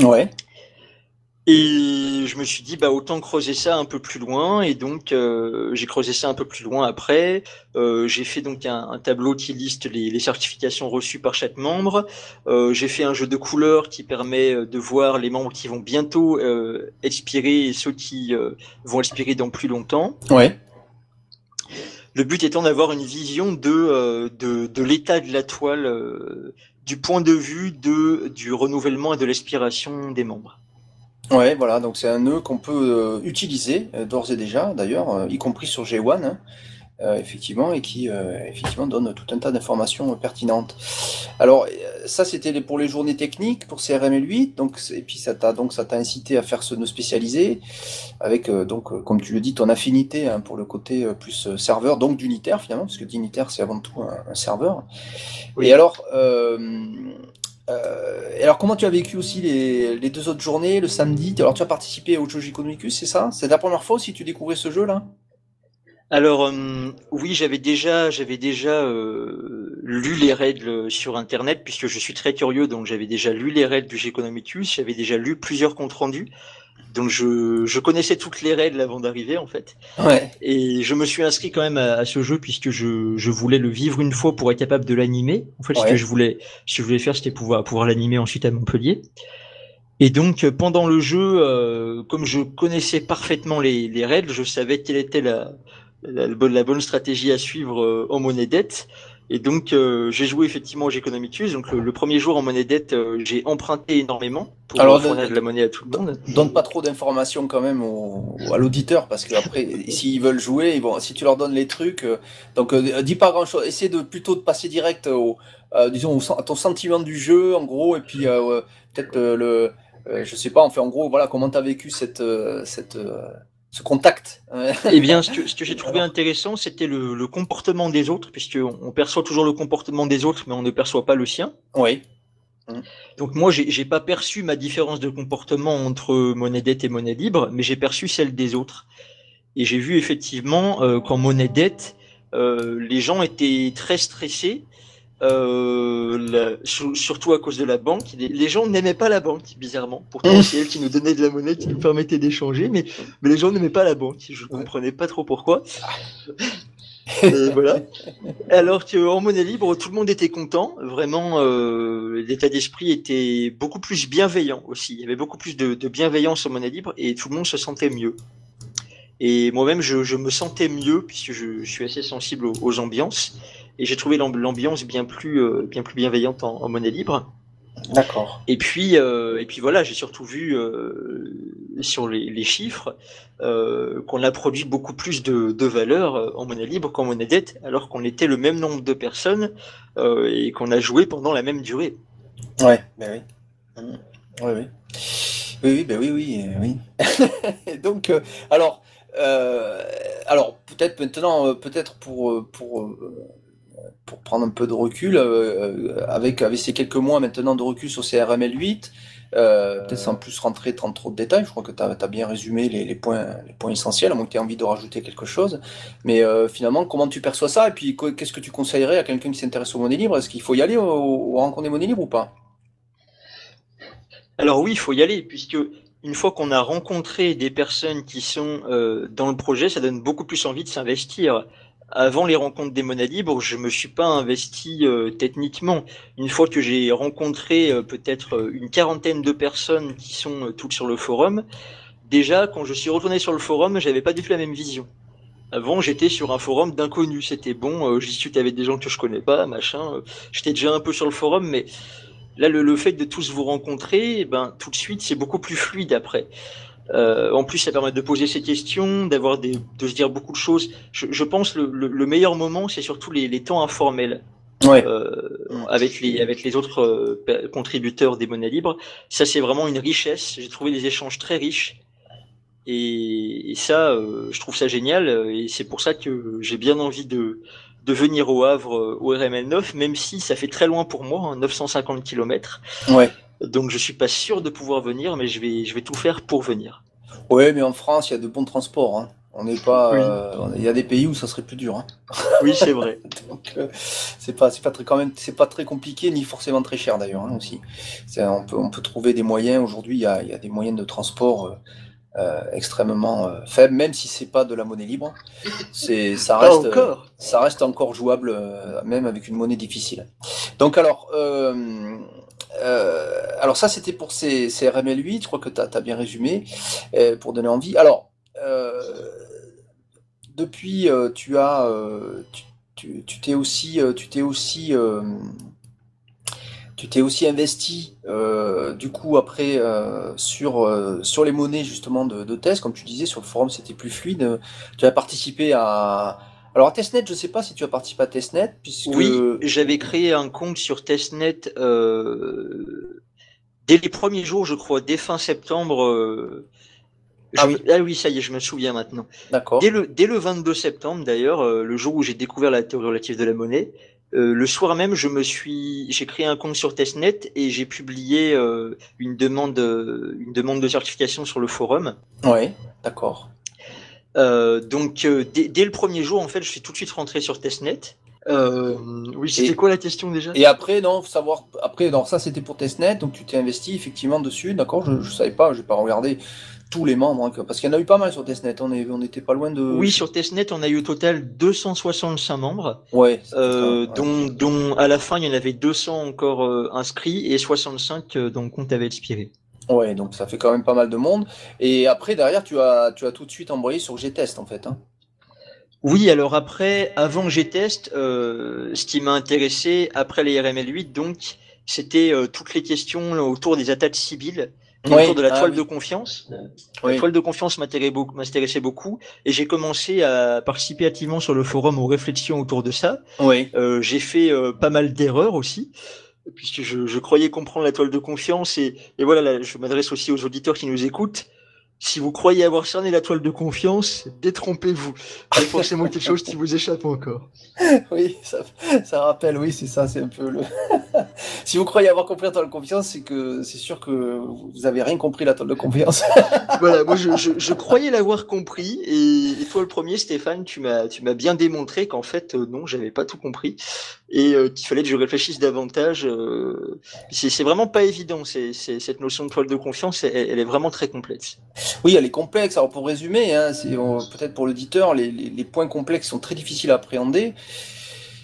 [0.00, 0.30] Ouais.
[1.48, 4.62] Et je me suis dit, bah, autant creuser ça un peu plus loin.
[4.62, 7.42] Et donc, euh, j'ai creusé ça un peu plus loin après.
[7.74, 11.56] Euh, j'ai fait donc un, un tableau qui liste les, les certifications reçues par chaque
[11.56, 12.06] membre.
[12.46, 15.66] Euh, j'ai fait un jeu de couleurs qui permet euh, de voir les membres qui
[15.66, 18.52] vont bientôt euh, expirer et ceux qui euh,
[18.84, 20.16] vont expirer dans plus longtemps.
[20.30, 20.60] Ouais.
[22.14, 26.54] Le but étant d'avoir une vision de, euh, de, de l'état de la toile euh,
[26.86, 30.60] du point de vue de, du renouvellement et de l'expiration des membres.
[31.32, 35.10] Ouais, voilà, donc c'est un nœud qu'on peut euh, utiliser euh, d'ores et déjà, d'ailleurs,
[35.10, 36.38] euh, y compris sur G1, hein,
[37.16, 40.76] effectivement, et qui effectivement donne tout un tas d'informations pertinentes.
[41.40, 41.66] Alors,
[42.06, 45.72] ça c'était pour les journées techniques, pour CRML 8, donc, et puis ça t'a donc
[45.72, 47.60] ça t'a incité à faire ce nœud spécialisé,
[48.20, 52.18] avec donc, comme tu le dis, ton affinité hein, pour le côté plus serveur, donc
[52.18, 54.84] d'unitaire finalement, parce que d'unitaire c'est avant tout un, un serveur.
[55.56, 55.66] Oui.
[55.66, 56.04] Et alors,
[57.70, 61.34] euh, alors, comment tu as vécu aussi les, les deux autres journées, le samedi?
[61.38, 63.30] Alors, tu as participé au Joji Economicus, c'est ça?
[63.32, 65.04] C'est la première fois aussi que tu découvrais ce jeu-là?
[66.12, 71.98] Alors euh, oui, j'avais déjà, j'avais déjà euh, lu les règles sur Internet puisque je
[71.98, 75.74] suis très curieux, donc j'avais déjà lu les règles du Geconomicus, j'avais déjà lu plusieurs
[75.74, 76.28] comptes rendus,
[76.94, 80.30] donc je, je connaissais toutes les règles avant d'arriver en fait, Ouais.
[80.40, 83.58] et je me suis inscrit quand même à, à ce jeu puisque je, je voulais
[83.58, 85.44] le vivre une fois pour être capable de l'animer.
[85.58, 88.18] En fait, ce que je voulais, ce que je voulais faire, c'était pouvoir pouvoir l'animer
[88.18, 89.02] ensuite à Montpellier.
[90.00, 94.42] Et donc, euh, pendant le jeu, euh, comme je connaissais parfaitement les, les règles, je
[94.42, 95.52] savais quelle était la,
[96.02, 98.88] la, la bonne, la bonne stratégie à suivre euh, en monnaie dette.
[99.34, 101.52] Et donc, euh, j'ai joué effectivement au Geconomicus.
[101.54, 105.24] Donc, le, le premier jour en monnaie dette, euh, j'ai emprunté énormément pour Alors, fournir
[105.24, 106.18] de- de la monnaie à tout le monde.
[106.28, 110.82] Donne pas trop d'informations quand même au, à l'auditeur parce qu'après, s'ils veulent jouer, ils
[110.82, 112.18] vont, si tu leur donnes les trucs, euh,
[112.56, 113.66] donc euh, dis pas grand chose.
[113.66, 115.38] Essaie de plutôt de passer direct au,
[115.74, 118.60] euh, disons, au à ton sentiment du jeu en gros, et puis euh,
[118.92, 119.72] peut-être euh, le,
[120.08, 123.22] euh, je sais pas, enfin en gros, voilà, comment t'as vécu cette, euh, cette, euh,
[123.72, 124.42] ce contact.
[124.52, 124.72] hein.
[124.92, 128.30] Eh bien, ce que, ce que j'ai trouvé intéressant, c'était le, le comportement des autres,
[128.30, 131.52] puisque on, perçoit toujours le comportement des autres, mais on ne perçoit pas le sien.
[131.74, 132.02] oui.
[133.18, 137.12] Donc moi, j'ai j'ai pas perçu ma différence de comportement entre monnaie dette et monnaie
[137.14, 138.86] libre, mais j'ai perçu celle des autres.
[139.56, 141.96] Et j'ai vu effectivement euh, qu'en monnaie dette,
[142.34, 144.64] euh, les gens étaient très stressés,
[145.22, 148.14] euh, la- sur- surtout à cause de la banque.
[148.18, 150.04] Les, les gens n'aimaient pas la banque, bizarrement.
[150.10, 152.84] Pourtant, c'est elle qui nous donnait de la monnaie, qui nous permettait d'échanger, mais,
[153.22, 154.18] mais les gens n'aimaient pas la banque.
[154.28, 154.50] Je Ouais.
[154.50, 155.62] comprenais pas trop pourquoi.
[157.24, 157.80] Et voilà.
[158.48, 160.76] Alors qu'en monnaie libre, tout le monde était content.
[160.80, 164.94] Vraiment, euh, l'état d'esprit était beaucoup plus bienveillant aussi.
[164.94, 167.46] Il y avait beaucoup plus de, de bienveillance en monnaie libre et tout le monde
[167.46, 168.14] se sentait mieux.
[169.20, 172.78] Et moi-même, je, je me sentais mieux puisque je, je suis assez sensible aux, aux
[172.78, 173.38] ambiances
[173.78, 177.32] et j'ai trouvé l'amb- l'ambiance bien plus euh, bien plus bienveillante en, en monnaie libre.
[177.94, 178.42] D'accord.
[178.48, 181.32] Et puis, euh, et puis voilà, j'ai surtout vu euh,
[181.80, 182.96] sur les, les chiffres
[184.06, 187.88] qu'on a produit beaucoup plus de, de valeur en monnaie libre qu'en monnaie dette, alors
[187.88, 189.50] qu'on était le même nombre de personnes
[189.98, 191.96] et qu'on a joué pendant la même durée.
[192.60, 193.24] Ouais, ben
[193.76, 193.82] oui.
[194.42, 194.66] Oui, oui.
[195.64, 197.78] Oui, oui, ben oui, oui, oui.
[197.82, 198.12] Donc,
[198.48, 198.84] alors,
[199.18, 199.82] euh,
[200.26, 202.94] alors peut-être maintenant, euh, peut-être pour, euh, pour,
[204.06, 207.88] pour prendre un peu de recul, euh, avec, avec ces quelques mois maintenant de recul
[207.90, 208.92] sur CRML 8,
[209.34, 212.26] euh, peut-être sans plus rentrer dans trop de détails, je crois que tu as, bien
[212.26, 215.02] résumé les, les points, les points essentiels, à moins que tu aies envie de rajouter
[215.02, 215.60] quelque chose.
[216.04, 219.04] Mais euh, finalement, comment tu perçois ça Et puis, qu- qu'est-ce que tu conseillerais à
[219.04, 221.70] quelqu'un qui s'intéresse aux monnaies libres Est-ce qu'il faut y aller au, au rencontre des
[221.70, 222.34] monnaies libres ou pas?
[224.38, 225.56] Alors oui, il faut y aller, puisque
[226.04, 230.00] une fois qu'on a rencontré des personnes qui sont euh, dans le projet, ça donne
[230.00, 231.44] beaucoup plus envie de s'investir.
[231.90, 235.84] Avant les rencontres des monnaies libres, je me suis pas investi euh, techniquement.
[236.18, 240.86] Une fois que j'ai rencontré euh, peut-être une quarantaine de personnes qui sont toutes sur
[240.86, 241.44] le forum,
[242.10, 244.88] déjà quand je suis retourné sur le forum, j'avais pas du tout la même vision.
[245.52, 247.28] Avant, j'étais sur un forum d'inconnus.
[247.28, 250.02] C'était bon, je discute avec des gens que je connais pas, machin.
[250.32, 251.66] J'étais déjà un peu sur le forum, mais
[252.36, 255.38] Là, le, le fait de tous vous rencontrer, eh ben, tout de suite, c'est beaucoup
[255.38, 256.26] plus fluide après.
[256.90, 260.32] Euh, en plus, ça permet de poser ces questions, d'avoir des, de se dire beaucoup
[260.32, 260.70] de choses.
[260.92, 264.22] Je, je pense le, le, le meilleur moment, c'est surtout les, les temps informels
[264.64, 264.86] Ouais.
[264.86, 265.28] euh,
[265.70, 268.76] avec les avec les autres euh, contributeurs des monnaies libres.
[269.08, 270.36] Ça, c'est vraiment une richesse.
[270.38, 271.80] J'ai trouvé des échanges très riches.
[272.68, 275.08] Et, et ça, euh, je trouve ça génial.
[275.34, 277.40] Et c'est pour ça que j'ai bien envie de
[277.84, 281.04] de venir au Havre euh, au RML 9, même si ça fait très loin pour
[281.04, 282.60] moi, hein, 950 km.
[282.90, 283.10] Ouais.
[283.40, 286.22] Donc je suis pas sûr de pouvoir venir, mais je vais je vais tout faire
[286.22, 286.84] pour venir.
[287.30, 288.98] Ouais, mais en France, il y a de bons transports.
[288.98, 289.08] Hein.
[289.34, 289.92] On n'est pas.
[289.92, 289.98] Oui.
[290.00, 291.76] euh, il y a des pays où ça serait plus dur.
[291.76, 291.86] Hein.
[292.42, 292.98] Oui, c'est vrai.
[293.28, 296.60] Donc, euh, c'est pas, c'est pas très quand même, c'est pas très compliqué ni forcément
[296.62, 297.60] très cher d'ailleurs hein, aussi.
[298.18, 299.64] On peut, on peut trouver des moyens.
[299.64, 301.54] Aujourd'hui, il y a, y a des moyens de transport euh,
[302.16, 305.14] euh, extrêmement euh, faibles, même si c'est pas de la monnaie libre.
[305.72, 306.66] C'est, ça reste.
[306.66, 307.06] encore.
[307.16, 310.06] ça reste encore jouable, euh, même avec une monnaie difficile.
[310.58, 311.10] Donc alors,
[313.40, 316.44] alors ça c'était pour ces, ces RML 8, je crois que tu as, bien résumé,
[317.20, 317.76] pour donner envie.
[317.78, 318.10] Alors,
[320.36, 321.66] depuis, tu as,
[322.32, 322.44] tu-
[322.74, 324.74] tu tu t'es aussi, tu t'es aussi,
[326.76, 332.06] tu t'es aussi investi, euh, du coup, après, euh, sur, euh, sur les monnaies justement
[332.06, 334.40] de, de test, comme tu disais, sur le forum c'était plus fluide.
[334.78, 336.18] Tu as participé à,
[336.54, 339.10] alors à Testnet, je sais pas si tu as participé à Testnet, puisque Oui,
[339.42, 341.40] j'avais créé un compte sur Testnet
[343.66, 346.42] dès les premiers jours, je crois, dès fin septembre.
[347.32, 347.56] je Ah oui.
[347.70, 349.06] ah oui, ça y est, je me souviens maintenant.
[349.30, 349.60] d'accord.
[349.60, 353.18] Dès le, dès le 22 septembre, d'ailleurs, le jour où j'ai découvert la théorie relative
[353.18, 353.72] de la monnaie,
[354.14, 357.66] euh, le soir même, je me suis, j'ai créé un compte sur Testnet et j'ai
[357.66, 361.96] publié euh, une demande, euh, une demande de certification sur le forum.
[362.24, 362.52] Ouais,
[362.84, 363.30] d'accord.
[364.14, 367.40] Donc dès, dès le premier jour, en fait, je suis tout de suite rentré sur
[367.40, 367.80] Testnet.
[368.28, 370.32] Oui, c'était quoi la question déjà?
[370.34, 373.74] Et après, non, faut savoir, après, non, ça c'était pour Testnet, donc tu t'es investi
[373.74, 374.84] effectivement dessus, d'accord?
[374.84, 376.18] Je, je savais pas, j'ai pas regardé
[376.72, 378.56] tous les membres, hein, parce qu'il y en a eu pas mal sur Testnet.
[378.62, 379.60] On est, on était pas loin de.
[379.62, 383.20] Oui, sur Testnet, on a eu au total 265 membres, Ouais.
[383.34, 383.94] euh, ça, ouais.
[383.94, 388.16] dont, dont à la fin, il y en avait 200 encore euh, inscrits et 65
[388.16, 389.30] euh, dont le compte avait expiré.
[389.68, 391.26] Ouais, donc ça fait quand même pas mal de monde.
[391.60, 394.66] Et après, derrière, tu as, tu as tout de suite embrayé sur Gtest en fait.
[394.66, 394.78] Hein.
[395.82, 401.36] Oui, alors après, avant teste, euh, ce qui m'a intéressé après les RML 8, donc,
[401.66, 404.52] c'était toutes les questions autour des attaques civiles,
[404.84, 405.56] Oui, autour de la ah toile oui.
[405.56, 406.28] de confiance.
[406.82, 406.94] Oui.
[406.94, 411.78] La toile de confiance m'intéressait beaucoup, et j'ai commencé à participer activement sur le forum
[411.78, 412.98] aux réflexions autour de ça.
[413.20, 413.48] Oui.
[413.54, 415.70] Euh, j'ai fait euh, pas mal d'erreurs aussi,
[416.34, 419.92] puisque je, je croyais comprendre la toile de confiance, et, et voilà, là, je m'adresse
[419.92, 421.26] aussi aux auditeurs qui nous écoutent.
[421.84, 424.94] Si vous croyez avoir cerné la toile de confiance, détrompez-vous.
[425.34, 427.28] C'est forcément quelque chose qui vous échappe encore.
[427.90, 428.38] Oui, ça,
[428.84, 430.40] ça rappelle, oui, c'est ça, c'est un peu le.
[431.44, 434.64] si vous croyez avoir compris la toile de confiance, c'est que c'est sûr que vous
[434.64, 436.04] avez rien compris la toile de confiance.
[436.60, 440.60] voilà, moi je, je, je croyais l'avoir compris et, et toi le premier Stéphane, tu
[440.60, 443.56] m'as tu m'as bien démontré qu'en fait euh, non, j'avais pas tout compris
[444.12, 446.06] et euh, qu'il fallait que je réfléchisse davantage.
[446.06, 446.78] euh,
[447.10, 450.88] c'est vraiment pas évident, c'est cette notion de toile de confiance, elle, est vraiment très
[450.88, 451.38] complexe.
[451.82, 452.58] Oui, elle est complexe.
[452.58, 453.52] Alors pour résumer, hein,
[454.12, 457.32] peut-être pour l'auditeur, les, les, les points complexes sont très difficiles à appréhender.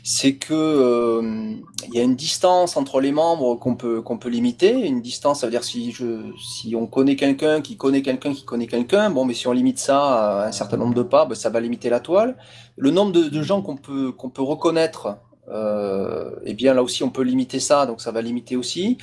[0.05, 1.53] C'est que euh,
[1.89, 4.71] il y a une distance entre les membres qu'on peut qu'on peut limiter.
[4.87, 8.45] Une distance, ça veut dire si je si on connaît quelqu'un qui connaît quelqu'un qui
[8.45, 11.35] connaît quelqu'un, bon, mais si on limite ça à un certain nombre de pas, ben,
[11.35, 12.37] ça va limiter la toile.
[12.77, 15.19] Le nombre de, de gens qu'on peut qu'on peut reconnaître,
[15.51, 18.99] euh, eh bien là aussi on peut limiter ça, donc ça va limiter aussi.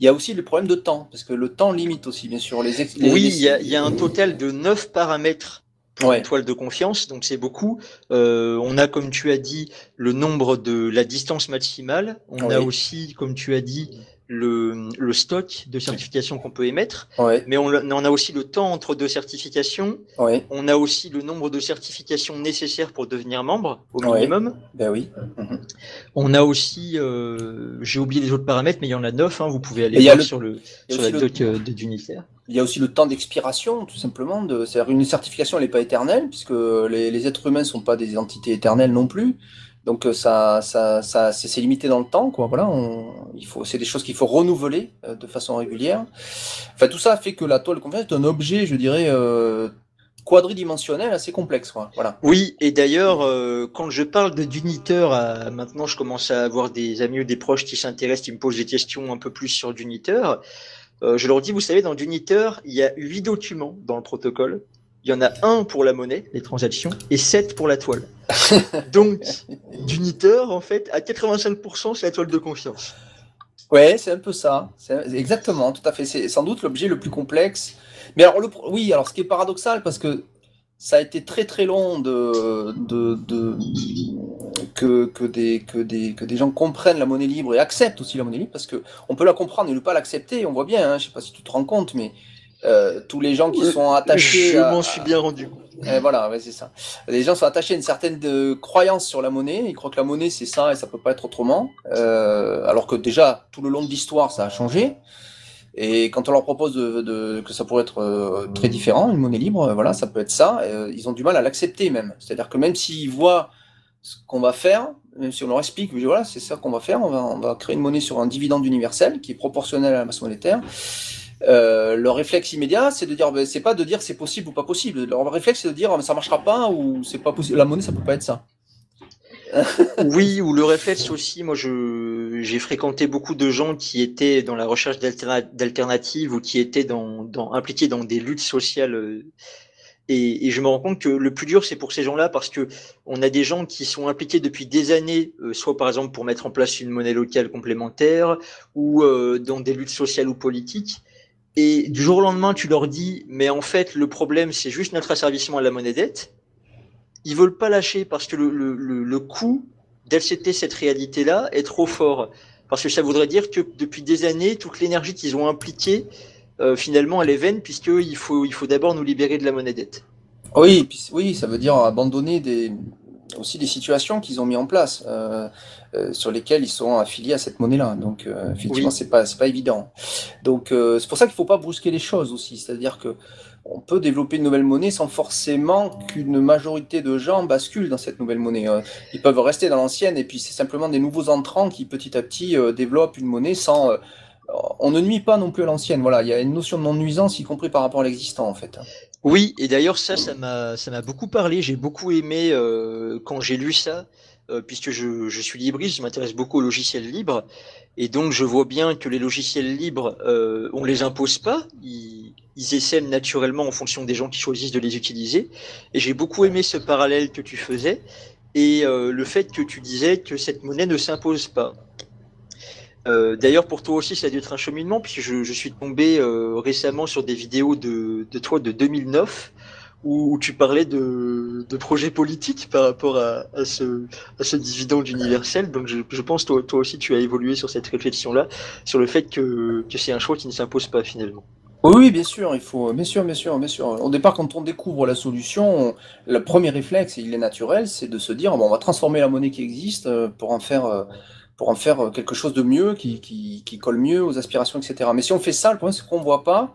[0.00, 2.38] Il y a aussi le problème de temps, parce que le temps limite aussi, bien
[2.40, 2.62] sûr.
[2.62, 5.62] Les, les- Oui, les- il y a, il y a un total de 9 paramètres
[5.94, 6.18] pour Ouais.
[6.18, 7.78] une toile de confiance, donc c'est beaucoup.
[8.10, 12.18] Euh, on a, comme tu as dit, le nombre de la distance maximale.
[12.28, 13.90] On a aussi, comme tu as dit,
[14.34, 17.08] le, le stock de certifications qu'on peut émettre.
[17.18, 19.98] Ouais, Mais on, a aussi le temps entre deux certifications.
[20.18, 24.20] ouais, On a aussi le nombre de certifications nécessaires pour devenir membre, au Ouais.
[24.20, 24.54] minimum.
[24.74, 25.08] ben oui.
[26.14, 29.40] On a aussi, euh, j'ai oublié les autres paramètres, mais il y en a neuf.
[29.40, 30.58] Hein, vous pouvez aller voir le- sur, le,
[30.88, 32.24] sur la le- doc euh, d'unitaire.
[32.48, 34.42] Il y a aussi le temps d'expiration, tout simplement.
[34.42, 36.50] De, c'est-à-dire une certification, elle n'est pas éternelle, puisque
[36.90, 39.36] les, les êtres humains ne sont pas des entités éternelles non plus.
[39.84, 42.46] Donc euh, ça, ça, ça, c'est limité dans le temps, quoi.
[42.46, 42.70] Voilà,
[43.34, 46.06] il faut, c'est des choses qu'il faut renouveler euh, de façon régulière.
[46.74, 49.68] Enfin, tout ça fait que la toile confiance est un objet, je dirais, euh,
[50.24, 51.90] quadridimensionnel, assez complexe, quoi.
[51.96, 52.20] Voilà.
[52.22, 53.18] Oui, et d'ailleurs,
[53.72, 55.10] quand je parle de d'uniteur,
[55.50, 58.56] maintenant je commence à avoir des amis ou des proches qui s'intéressent, qui me posent
[58.56, 60.40] des questions un peu plus sur d'uniteur.
[61.02, 64.62] Je leur dis, vous savez, dans d'uniteur, il y a huit documents dans le protocole.
[65.04, 68.02] Il y en a un pour la monnaie, les transactions, et sept pour la toile.
[68.92, 69.20] Donc,
[69.86, 72.94] d'uniteur, en fait, à 85%, c'est la toile de confiance.
[73.72, 74.70] Ouais, c'est un peu ça.
[75.12, 76.04] Exactement, tout à fait.
[76.04, 77.76] C'est sans doute l'objet le plus complexe.
[78.16, 80.24] Mais alors, le, oui, alors ce qui est paradoxal, parce que
[80.78, 83.56] ça a été très très long de, de, de
[84.74, 88.18] que, que, des, que, des, que des gens comprennent la monnaie libre et acceptent aussi
[88.18, 90.44] la monnaie libre, parce que on peut la comprendre et ne pas l'accepter.
[90.44, 92.12] On voit bien, hein, je sais pas si tu te rends compte, mais
[92.64, 95.60] euh, tous les gens qui sont attachés Je m'en suis bien rendu compte.
[95.84, 96.70] eh, voilà, ouais, c'est ça.
[97.08, 99.64] Les gens sont attachés à une certaine de croyance sur la monnaie.
[99.66, 101.70] Ils croient que la monnaie c'est ça et ça peut pas être autrement.
[101.92, 104.96] Euh, alors que déjà tout le long de l'histoire ça a changé.
[105.74, 109.16] Et quand on leur propose de, de- que ça pourrait être euh, très différent, une
[109.16, 110.60] monnaie libre, euh, voilà, ça peut être ça.
[110.94, 112.14] ils ont du mal à l'accepter même.
[112.18, 113.48] C'est-à-dire que même s'ils voient
[114.02, 114.88] ce qu'on va faire,
[115.18, 117.54] même si on leur explique, voilà, c'est ça qu'on va faire, on va, on va
[117.54, 120.60] créer une monnaie sur un dividende universel qui est proportionnel à la masse monétaire.
[121.48, 124.52] Euh, leur réflexe immédiat, c'est de dire, ben, c'est pas de dire c'est possible ou
[124.52, 125.04] pas possible.
[125.04, 127.58] Leur réflexe, c'est de dire, ça marchera pas ou c'est pas possible.
[127.58, 128.46] La monnaie, ça peut pas être ça.
[130.04, 131.42] Oui, ou le réflexe aussi.
[131.42, 136.58] Moi, j'ai fréquenté beaucoup de gens qui étaient dans la recherche d'alterna- d'alternatives ou qui
[136.58, 136.86] étaient
[137.52, 138.94] impliqués dans des luttes sociales.
[138.94, 139.24] euh,
[140.08, 142.48] Et, et je me rends compte que le plus dur, c'est pour ces gens-là parce
[142.48, 142.68] que
[143.06, 146.24] on a des gens qui sont impliqués depuis des années, euh, soit par exemple pour
[146.24, 148.36] mettre en place une monnaie locale complémentaire
[148.74, 151.02] ou euh, dans des luttes sociales ou politiques.
[151.56, 154.92] Et du jour au lendemain, tu leur dis, mais en fait, le problème, c'est juste
[154.92, 156.32] notre asservissement à la monnaie dette.
[157.24, 159.64] Ils veulent pas lâcher parce que le, le, le, le coût
[160.08, 162.30] d'accepter cette réalité-là est trop fort.
[162.68, 166.06] Parce que ça voudrait dire que depuis des années, toute l'énergie qu'ils ont impliquée,
[166.60, 169.74] euh, finalement, elle est vaine puisqu'il faut, il faut d'abord nous libérer de la monnaie
[169.74, 170.04] dette.
[170.56, 172.72] Oui, oui, ça veut dire abandonner des,
[173.38, 175.48] aussi des situations qu'ils ont mis en place, euh,
[175.94, 177.94] euh, sur lesquelles ils sont affiliés à cette monnaie-là.
[177.94, 178.94] Donc, euh, effectivement, Oui.
[178.94, 179.90] c'est pas, c'est pas évident.
[180.42, 182.56] Donc, euh, c'est pour ça qu'il faut pas brusquer les choses aussi.
[182.58, 183.16] C'est-à-dire que
[183.64, 188.18] on peut développer une nouvelle monnaie sans forcément qu'une majorité de gens basculent dans cette
[188.18, 188.68] nouvelle monnaie.
[188.68, 188.80] Euh,
[189.14, 192.22] Ils peuvent rester dans l'ancienne et puis c'est simplement des nouveaux entrants qui petit à
[192.22, 193.90] petit euh, développent une monnaie sans.
[193.92, 193.96] euh,
[194.80, 196.02] on ne nuit pas non plus à l'ancienne.
[196.02, 198.54] Voilà, il y a une notion de non-nuisance, y compris par rapport à l'existant en
[198.54, 198.78] fait.
[199.24, 201.62] Oui, et d'ailleurs ça, ça m'a, ça m'a beaucoup parlé.
[201.62, 204.06] J'ai beaucoup aimé euh, quand j'ai lu ça.
[204.50, 207.44] euh, puisque je, suis libriste, je m'intéresse beaucoup aux logiciels libres,
[207.96, 212.34] et donc je vois bien que les logiciels libres, euh, on les impose pas, ils,
[212.56, 215.50] ils essaiment naturellement en fonction des gens qui choisissent de les utiliser.
[215.94, 218.02] Et j'ai beaucoup aimé ce parallèle que tu faisais,
[218.54, 221.72] et euh, le fait que tu disais que cette monnaie ne s'impose pas.
[223.08, 226.18] Euh, D'ailleurs, pour toi aussi, ça a dû être un cheminement, puisque je, suis tombé
[226.18, 229.52] euh, récemment sur des vidéos de, toi de 2009,
[230.04, 235.70] où, tu parlais de, projets politiques par rapport à, ce, dividende universel.
[235.70, 238.48] Donc, je, pense toi, toi aussi, tu as évolué sur cette réflexion-là,
[238.84, 241.44] sur le fait que, c'est un choix qui ne s'impose pas finalement.
[241.84, 243.88] Oui, bien sûr, il faut, bien sûr, bien sûr, bien sûr.
[243.88, 245.94] Au départ, quand on découvre la solution, on,
[246.28, 249.18] le premier réflexe, et il est naturel, c'est de se dire, bon, on va transformer
[249.18, 251.06] la monnaie qui existe euh, pour en faire,
[251.56, 255.10] pour en faire quelque chose de mieux, qui, colle mieux aux aspirations, etc.
[255.14, 256.74] Mais si on fait ça, le problème, c'est qu'on voit pas,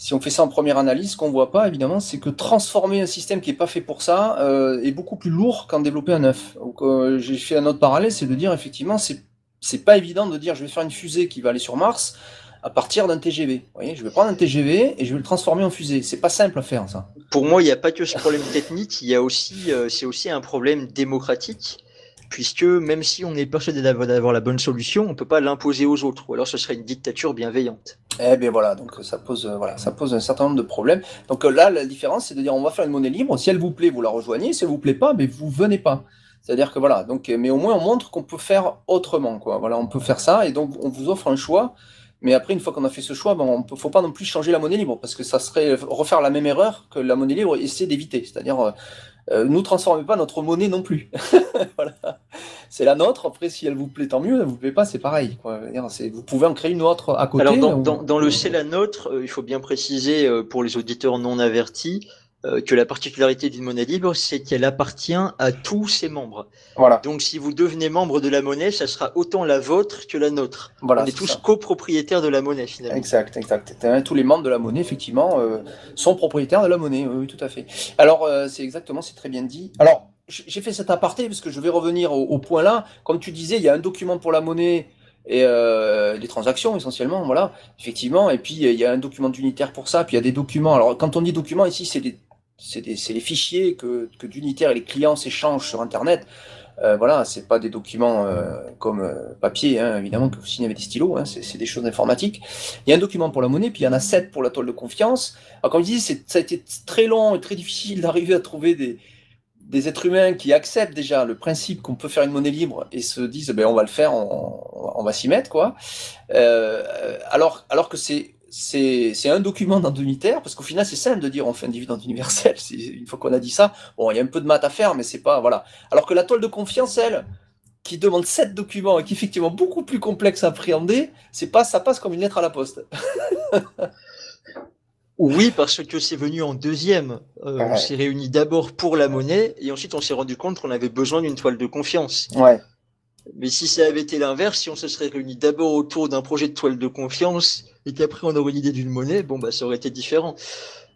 [0.00, 3.02] si on fait ça en première analyse, ce qu'on voit pas, évidemment, c'est que transformer
[3.02, 6.14] un système qui est pas fait pour ça euh, est beaucoup plus lourd qu'en développer
[6.14, 6.56] un neuf.
[6.80, 9.22] Euh, j'ai fait un autre parallèle, c'est de dire, effectivement, c'est,
[9.60, 12.16] c'est pas évident de dire, je vais faire une fusée qui va aller sur Mars
[12.62, 13.56] à partir d'un TGV.
[13.56, 16.02] Vous voyez, je vais prendre un TGV et je vais le transformer en fusée.
[16.02, 17.10] C'est pas simple à faire, ça.
[17.30, 20.06] Pour moi, il n'y a pas que ce problème technique, il y a euh, c'est
[20.06, 21.84] aussi un problème démocratique,
[22.30, 26.04] puisque même si on est persuadé d'avoir la bonne solution, on peut pas l'imposer aux
[26.04, 27.98] autres, ou alors ce serait une dictature bienveillante.
[28.20, 31.02] Eh bien voilà, donc ça pose, euh, voilà, ça pose un certain nombre de problèmes.
[31.28, 33.36] Donc euh, là, la différence, c'est de dire, on va faire une monnaie libre.
[33.36, 34.52] Si elle vous plaît, vous la rejoignez.
[34.52, 36.04] Si elle vous plaît pas, mais vous venez pas.
[36.40, 39.58] C'est-à-dire que voilà, donc, mais au moins on montre qu'on peut faire autrement, quoi.
[39.58, 41.74] Voilà, on peut faire ça, et donc on vous offre un choix
[42.22, 44.12] mais après, une fois qu'on a fait ce choix, ben, on ne faut pas non
[44.12, 47.16] plus changer la monnaie libre, parce que ça serait refaire la même erreur que la
[47.16, 48.24] monnaie libre essaie d'éviter.
[48.24, 48.72] C'est-à-dire, euh,
[49.30, 51.10] euh, nous transformez pas notre monnaie non plus.
[51.76, 51.94] voilà.
[52.68, 53.26] C'est la nôtre.
[53.26, 54.40] Après, si elle vous plaît, tant mieux.
[54.40, 55.38] Elle vous plaît pas, c'est pareil.
[55.42, 55.60] Quoi.
[56.12, 57.42] Vous pouvez en créer une autre à côté.
[57.42, 57.82] Alors, dans, ou...
[57.82, 61.18] dans, dans le c'est la nôtre, euh, il faut bien préciser euh, pour les auditeurs
[61.18, 62.08] non avertis
[62.46, 66.48] euh, que la particularité d'une monnaie libre, c'est qu'elle appartient à tous ses membres.
[66.76, 67.00] Voilà.
[67.04, 70.30] Donc, si vous devenez membre de la monnaie, ça sera autant la vôtre que la
[70.30, 70.72] nôtre.
[70.80, 71.40] Voilà, On est, tous ça.
[71.42, 72.96] copropriétaires de la monnaie, finalement.
[72.96, 73.76] Exact, exact.
[73.82, 75.58] Hein, Tous les membres de la monnaie, effectivement, euh,
[75.94, 77.06] sont propriétaires de la monnaie.
[77.06, 77.66] Oui, tout à fait.
[77.98, 79.72] Alors, euh, c'est exactement, c'est très bien dit.
[79.78, 82.86] Alors, j'ai fait cet aparté parce que je vais revenir au, au point là.
[83.04, 84.88] Comme tu disais, il y a un document pour la monnaie
[85.26, 88.30] et euh, les transactions essentiellement, voilà, effectivement.
[88.30, 90.04] Et puis il y a un document d'unitaire pour ça.
[90.04, 90.74] Puis il y a des documents.
[90.74, 92.18] Alors, quand on dit documents ici, c'est des
[92.60, 96.26] c'est les fichiers que, que d'unitaire et les clients s'échangent sur Internet.
[96.82, 100.64] Euh, voilà, c'est pas des documents euh, comme euh, papier, hein, évidemment, que vous signez
[100.64, 102.40] avec des stylos, hein, c'est des choses informatiques.
[102.86, 104.42] Il y a un document pour la monnaie, puis il y en a sept pour
[104.42, 105.36] la toile de confiance.
[105.62, 108.74] Alors, comme je dis, ça a été très long et très difficile d'arriver à trouver
[108.74, 108.98] des,
[109.60, 113.02] des êtres humains qui acceptent déjà le principe qu'on peut faire une monnaie libre et
[113.02, 115.74] se disent, ben, on va le faire, on, on va s'y mettre, quoi.
[116.32, 121.20] Euh, alors, alors que c'est c'est un document dans unitaire parce qu'au final c'est simple
[121.20, 124.16] de dire on fait un dividende universel une fois qu'on a dit ça bon il
[124.16, 126.24] y a un peu de maths à faire mais c'est pas voilà alors que la
[126.24, 127.24] toile de confiance elle
[127.82, 131.64] qui demande sept documents et qui est effectivement beaucoup plus complexe à appréhender c'est pas
[131.64, 132.84] ça passe comme une lettre à la poste
[135.22, 137.20] Oui, parce que c'est venu en deuxième.
[137.44, 137.68] Euh, Ouais.
[137.72, 140.88] On s'est réunis d'abord pour la monnaie, et ensuite on s'est rendu compte qu'on avait
[140.88, 142.28] besoin d'une toile de confiance.
[142.36, 142.58] ouais
[143.36, 146.48] Mais si ça avait été l'inverse, si on se serait réunis d'abord autour d'un projet
[146.48, 149.76] de toile de confiance et qu'après on aurait l'idée d'une monnaie, bon bah ça aurait
[149.76, 150.34] été différent.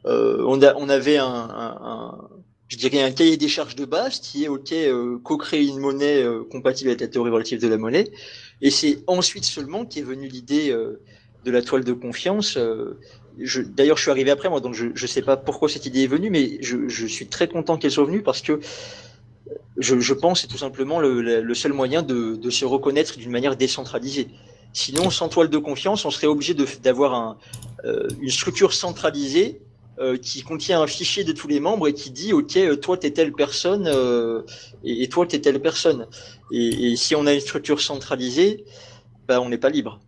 [0.07, 2.29] Euh, on, a, on avait un, un, un-
[2.69, 6.23] je dirais un cahier des charges de base qui est ok, euh, co-créer une monnaie
[6.23, 8.11] euh, compatible avec la théorie relative de la monnaie,
[8.61, 11.03] et c'est ensuite seulement qu'est venue l'idée euh,
[11.45, 12.57] de la toile de confiance.
[12.57, 12.99] euh,
[13.37, 16.07] D'ailleurs, je suis arrivé après moi, donc je ne sais pas pourquoi cette idée est
[16.07, 18.61] venue, mais je, je suis très content qu'elle soit venue parce que
[19.77, 24.29] je, je pense c'est tout simplement le, seul moyen de, se reconnaître d'une manière décentralisée.
[24.73, 27.37] Sinon, sans toile de confiance, on serait obligé d'avoir
[27.85, 29.61] euh, une structure centralisée
[30.01, 32.97] euh, qui contient un fichier de tous les membres et qui dit, OK, euh, toi,
[32.97, 33.89] t'es telle personne
[34.83, 36.09] et, et toi, t'es telle personne.
[36.51, 38.65] Et, si on a une structure centralisée,
[39.29, 40.01] bah, on n'est pas libre.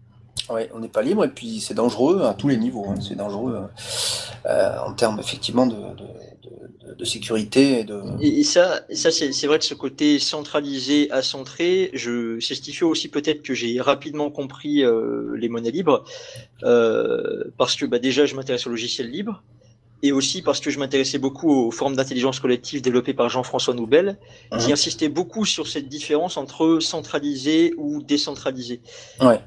[0.51, 2.87] Ouais, on n'est pas libre et puis c'est dangereux à tous les niveaux.
[2.89, 3.01] hein.
[3.01, 3.63] C'est dangereux
[4.45, 5.77] en termes effectivement de,
[6.87, 8.01] de, de sécurité et de.
[8.21, 12.61] Et, ça, ça c'est c'est vrai que ce côté centralisé à centré, je, c'est ce
[12.63, 16.05] qui fait aussi peut-être que j'ai rapidement compris euh, les monnaies libres,
[16.63, 19.43] euh, parce que bah, déjà je m'intéresse au logiciel libre,
[20.03, 24.19] et aussi parce que je m'intéressais beaucoup aux formes d'intelligence collective développées par Jean-François Noubel,
[24.59, 24.73] qui Mhm.
[24.73, 28.81] insistait beaucoup sur cette différence entre centralisé ou décentralisé.
[29.21, 29.41] Ouais.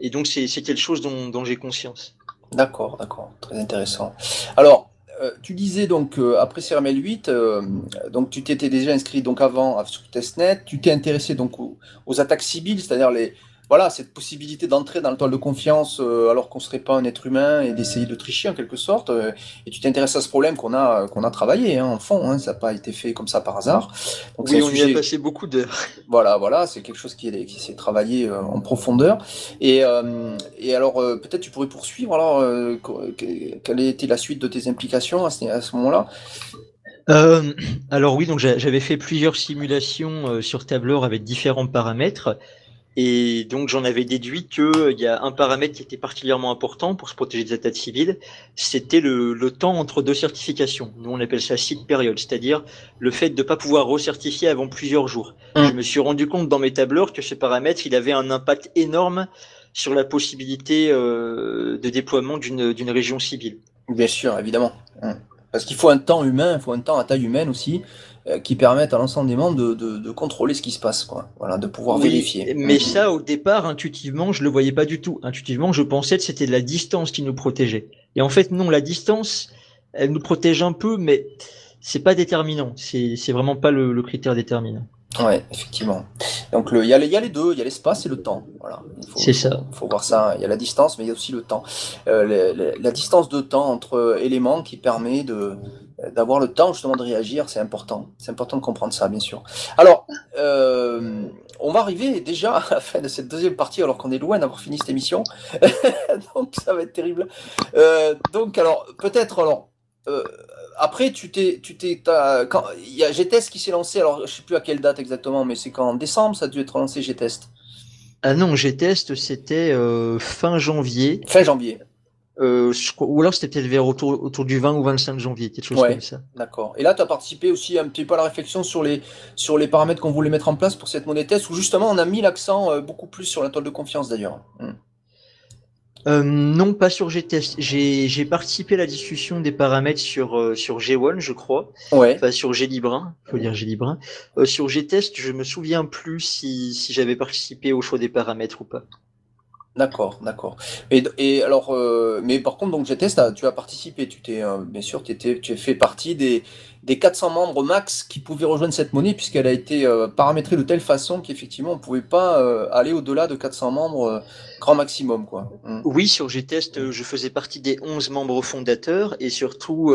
[0.00, 2.14] Et donc c'est c'est quelque chose dont, dont j'ai conscience.
[2.52, 4.14] D'accord, d'accord, très intéressant.
[4.56, 4.88] Alors,
[5.20, 7.62] euh, tu disais donc euh, après CRML 8, euh,
[8.10, 12.20] donc tu t'étais déjà inscrit donc avant sur testnet, tu t'es intéressé donc aux, aux
[12.20, 13.34] attaques civiles, c'est-à-dire les
[13.68, 17.04] voilà, cette possibilité d'entrer dans le toile de confiance euh, alors qu'on serait pas un
[17.04, 19.10] être humain et d'essayer de tricher en quelque sorte.
[19.10, 19.32] euh,
[19.66, 22.30] et tu t'intéresses à ce problème qu'on a qu'on a travaillé hein, en fond.
[22.30, 23.92] Hein, ça n'a pas été fait comme ça par hasard.
[24.38, 25.76] Donc Oui, on y a passé beaucoup d'heures.
[26.08, 29.18] Voilà, voilà, c'est quelque chose qui, est- qui s'est travaillé euh, en profondeur.
[29.60, 32.14] Et, euh, et alors, euh, peut-être tu pourrais poursuivre.
[32.14, 32.76] Alors, euh,
[33.16, 36.08] quelle a été la suite de tes implications à ce, à ce moment-là?
[37.10, 37.54] Euh,
[37.90, 42.38] alors oui, donc j'a- j'avais fait plusieurs simulations euh, sur tableur avec différents paramètres.
[43.00, 47.08] Et donc j'en avais déduit qu'il y a un paramètre qui était particulièrement important pour
[47.08, 48.18] se protéger des attaques civiles,
[48.56, 50.92] c'était le, le temps entre deux certifications.
[50.96, 52.64] Nous on appelle ça seed period, c'est-à-dire
[52.98, 55.36] le fait de ne pas pouvoir recertifier avant plusieurs jours.
[55.54, 55.66] Mm.
[55.66, 58.72] Je me suis rendu compte dans mes tableurs que ce paramètre, il avait un impact
[58.74, 59.28] énorme
[59.72, 63.58] sur la possibilité euh, de déploiement d'une région civile.
[63.88, 64.72] Bien sûr, évidemment.
[65.02, 65.14] Hum.
[65.52, 67.82] Parce qu'il faut un temps humain, il faut un temps à taille humaine aussi, euh,
[68.42, 71.30] qui permette à l'ensemble des membres de, de, de contrôler ce qui se passe, quoi.
[71.38, 72.52] Voilà, de pouvoir Oui, vérifier.
[72.54, 75.18] Mais ça, au départ, intuitivement, je le voyais pas du tout.
[75.22, 77.88] Intuitivement, je pensais que c'était la distance qui nous protégeait.
[78.16, 79.50] Et en fait, non, la distance,
[79.92, 81.26] elle nous protège un peu, mais
[81.80, 82.72] c'est pas déterminant.
[82.76, 84.86] C'est vraiment pas le, le critère déterminant.
[85.24, 86.04] Ouais, effectivement.
[86.52, 88.10] Donc il y, a les- il y a les deux, il y a l'espace et
[88.10, 88.46] le temps.
[88.60, 88.82] Voilà.
[89.16, 89.62] C'est ça.
[89.72, 90.34] Il faut voir ça.
[90.36, 91.62] Il y a la distance, mais il y a aussi le temps.
[92.08, 95.56] Euh, la distance de temps entre éléments qui permet de
[96.14, 98.06] d'avoir le temps justement de réagir, c'est important.
[98.18, 99.42] C'est important de comprendre ça, bien sûr.
[99.76, 100.06] Alors,
[100.38, 101.24] euh,
[101.58, 104.38] on va arriver déjà à la fin de cette deuxième partie, alors qu'on est loin
[104.38, 105.24] d'avoir fini cette émission.
[106.34, 107.26] donc ça va être terrible.
[107.74, 109.70] Euh, donc alors peut-être alors.
[110.06, 110.22] euh,
[110.80, 113.98] après, tu t'es, tu t'es, quand il y a Gtest qui s'est lancé.
[113.98, 116.60] Alors, je sais plus à quelle date exactement, mais c'est qu'en décembre, ça a dû
[116.60, 117.48] être lancé Gtest?
[118.22, 119.72] Ah non, G-Test, c'était
[120.18, 121.20] fin janvier.
[121.26, 121.80] Fin janvier.
[122.40, 125.64] Euh, je ou alors c'était peut-être vers autour, autour du 20 ou 25 janvier, quelque
[125.64, 125.90] chose Ouais.
[125.90, 126.20] comme ça.
[126.36, 126.74] D'accord.
[126.76, 129.02] Et là, tu as participé aussi un petit peu à la réflexion sur les,
[129.34, 131.98] sur les paramètres qu'on voulait mettre en place pour cette monnaie test, où justement on
[131.98, 134.40] a mis l'accent euh, beaucoup plus sur la toile de confiance d'ailleurs.
[134.60, 134.70] Hmm.
[136.06, 137.56] Euh, non, pas sur G-Test.
[137.58, 141.72] J'ai j'ai participé à la discussion des paramètres sur, euh, sur G1, je crois.
[141.90, 142.14] Ouais.
[142.14, 143.98] Enfin, sur Gélibrin, faut dire Gélibrin.
[144.38, 148.60] Euh, sur G-Test, je me souviens plus si, si j'avais participé au choix des paramètres
[148.60, 148.84] ou pas.
[149.78, 150.56] D'accord, d'accord.
[150.90, 154.42] Et, et alors, euh, mais par contre, donc Gtest, t'as- tu as participé, tu t'es,
[154.42, 156.42] euh, bien sûr, tu étais, tu as fait partie des,
[156.82, 160.62] des 400 membres max qui pouvaient rejoindre cette monnaie, puisqu'elle a été euh, paramétrée de
[160.64, 162.38] telle façon qu'effectivement, on ne pouvait pas
[162.72, 164.22] aller au-delà de 400 membres
[164.60, 165.52] grand maximum, quoi.
[165.64, 165.80] Hmm.
[165.84, 169.94] Oui, sur G-Test, euh, je faisais partie des 11 membres fondateurs et surtout,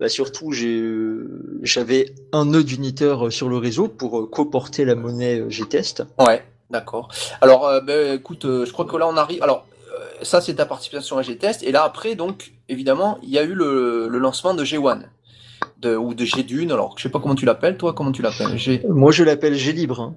[0.00, 0.82] bah, surtout j'ai,
[1.62, 6.02] j'avais un nœud d'uniteur sur le réseau pour coporter la monnaie G-Test.
[6.18, 7.08] Ouais, d'accord.
[7.40, 9.42] Alors, euh, ben, écoute, euh, je crois que là, on arrive.
[9.42, 11.62] Alors, euh, ça, c'est ta participation à G-Test.
[11.62, 15.02] Et là, après, donc, évidemment, il y a eu le, lancement de G1.
[15.78, 16.72] De, ou de G-Dune.
[16.72, 18.58] Alors, je sais pas comment tu l'appelles, toi, comment tu l'appelles?
[18.88, 20.00] Moi, je l'appelle G-Libre.
[20.00, 20.16] Hein.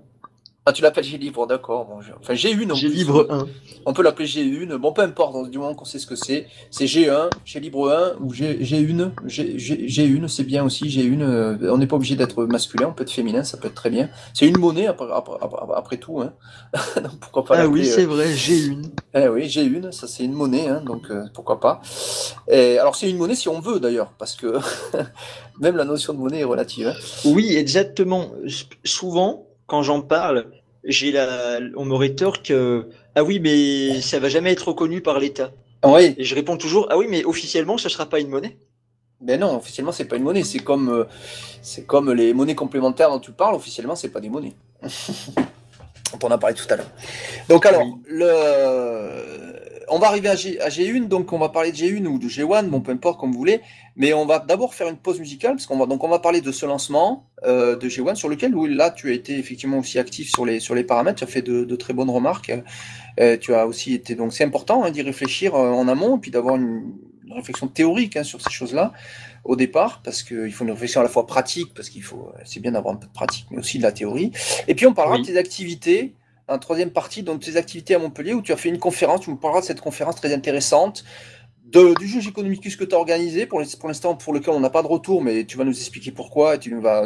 [0.67, 1.85] Ah, tu l'appelles G-Libre, d'accord.
[1.85, 2.65] Bon, Enfin, G1.
[2.65, 2.81] en plus.
[2.81, 3.47] G-Libre 1.
[3.87, 4.75] On peut l'appeler G1.
[4.75, 6.45] Bon, peu importe, du moment qu'on sait ce que c'est.
[6.69, 9.11] C'est G1, G-Libre 1 ou G, G1.
[9.25, 10.85] G, G- G1, c'est bien aussi.
[10.85, 13.73] G1, euh, on n'est pas obligé d'être masculin, on peut être féminin, ça peut être
[13.73, 14.11] très bien.
[14.35, 16.21] C'est une monnaie, après, après, après- après tout.
[16.21, 16.33] Hein.
[17.01, 18.91] Donc, pourquoi pas Ah oui, l'appeler, euh, c'est vrai, G1.
[19.15, 21.81] Eh oui, j'ai une, ça c'est une monnaie, hein, donc euh, pourquoi pas.
[22.49, 24.57] Et, alors c'est une monnaie si on veut d'ailleurs, parce que
[25.59, 26.87] même la notion de monnaie est relative.
[26.87, 26.93] hein.
[27.25, 28.29] Oui, exactement.
[28.85, 30.47] Souvent, quand j'en parle,
[30.83, 32.83] j'ai la, on me rétorque euh,
[33.15, 35.51] ah oui, mais ça va jamais être reconnu par l'État.
[35.85, 38.57] Oui, Et je réponds toujours ah oui, mais officiellement, ce sera pas une monnaie.
[39.21, 41.05] ben non, officiellement c'est pas une monnaie, c'est comme euh,
[41.61, 44.55] c'est comme les monnaies complémentaires dont tu parles, officiellement c'est pas des monnaies.
[46.21, 46.91] On en a parlé tout à l'heure.
[47.47, 47.93] Donc alors, Oui.
[48.07, 49.70] le...
[49.91, 50.59] on va arriver à, G...
[50.61, 53.31] à G1, donc on va parler de G1 ou de G1, bon peu importe comme
[53.31, 53.61] vous voulez,
[53.95, 56.41] mais on va d'abord faire une pause musicale, parce qu'on va donc on va parler
[56.41, 59.99] de ce lancement euh, de G1 sur lequel oui, là tu as été effectivement aussi
[59.99, 62.51] actif sur les sur les paramètres, tu as fait de, de très bonnes remarques,
[63.19, 66.19] Euh, tu as aussi été donc c'est important hein, d'y réfléchir euh, en amont et
[66.21, 66.93] puis d'avoir une,
[67.25, 68.93] une réflexion théorique hein, sur ces choses-là
[69.43, 72.59] au départ, parce qu'il faut une réflexion à la fois pratique, parce qu'il faut, c'est
[72.61, 74.31] bien d'avoir un peu de pratique, mais aussi de la théorie.
[74.67, 75.23] Et puis on parlera Oui.
[75.23, 76.13] de tes activités,
[76.51, 79.29] en troisième partie, donc tes activités à Montpellier, où tu as fait une conférence, tu
[79.29, 81.03] nous parleras de cette conférence très intéressante,
[81.65, 84.59] de, du juge économicus que tu as organisé, pour l'ins- pour l'instant pour lequel on
[84.59, 87.05] n'a pas de retour, mais tu vas nous expliquer pourquoi, et tu vas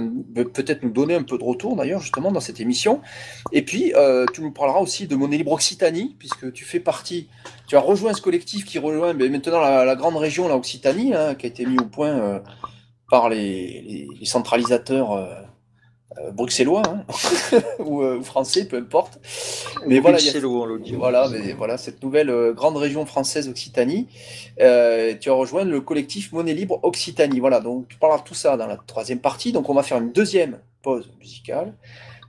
[0.53, 3.01] peut-être nous donner un peu de retour d'ailleurs, justement, dans cette émission.
[3.51, 7.29] Et puis, euh, tu nous parleras aussi de Monnaie Libre Occitanie, puisque tu fais partie,
[7.67, 11.45] tu as rejoint ce collectif qui rejoint maintenant la, grande région, la Occitanie, hein, qui
[11.45, 12.39] a été mis au point euh,
[13.11, 15.27] par les centralisateurs euh,
[16.19, 17.03] euh, bruxellois hein,
[17.79, 19.19] ou, euh, ou français, peu importe.
[19.85, 20.21] Mais voilà, a-
[20.97, 24.07] voilà, mais voilà, cette nouvelle euh, grande région française Occitanie.
[24.57, 27.39] Tu as rejoint le collectif Monnaie Libre Occitanie.
[27.39, 29.51] Voilà, donc tu parleras de tout ça dans la troisième partie.
[29.51, 31.73] Donc on va faire une deuxième pause musicale.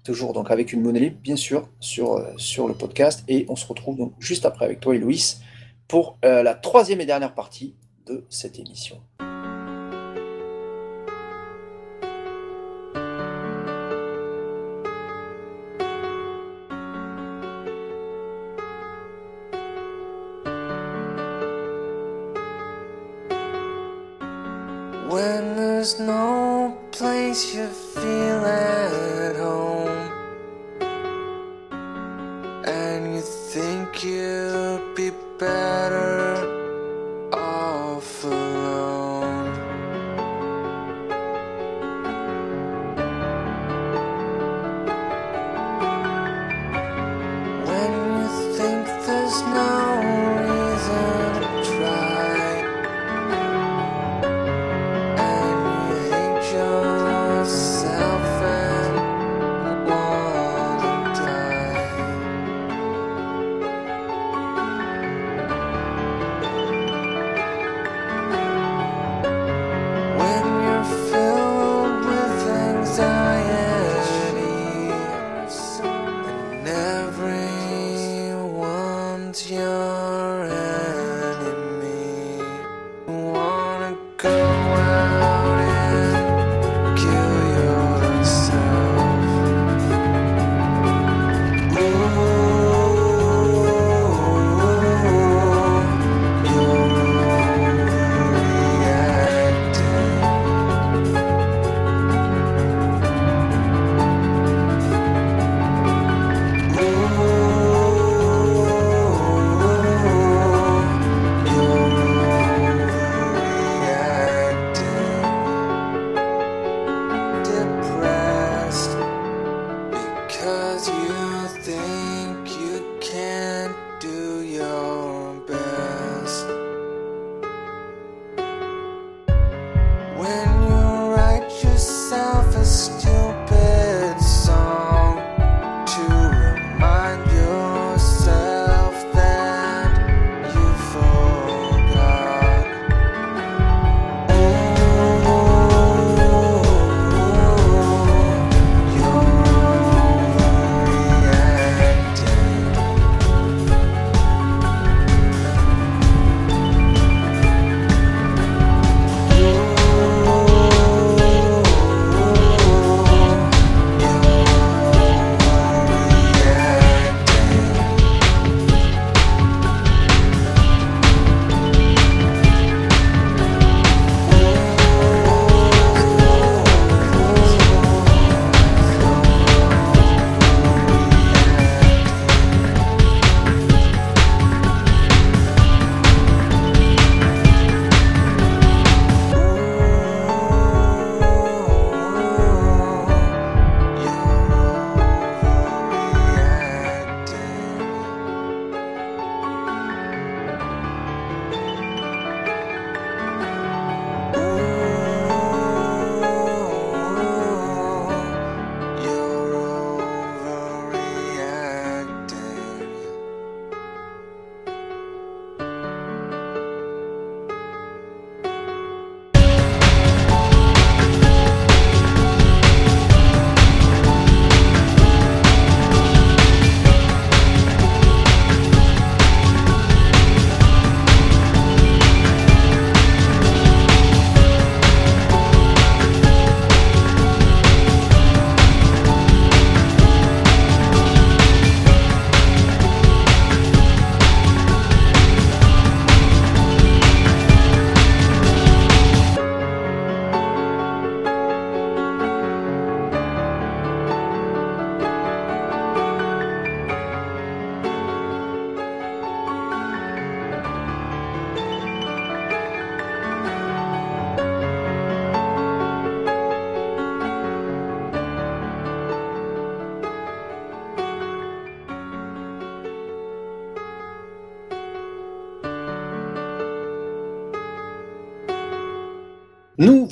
[0.04, 3.24] toujours donc avec une monnaie libre, bien sûr, sur, sur le podcast.
[3.28, 5.40] Et on se retrouve donc juste après avec toi, Héloïse,
[5.88, 7.74] pour euh, la troisième et dernière partie
[8.06, 9.00] de cette émission.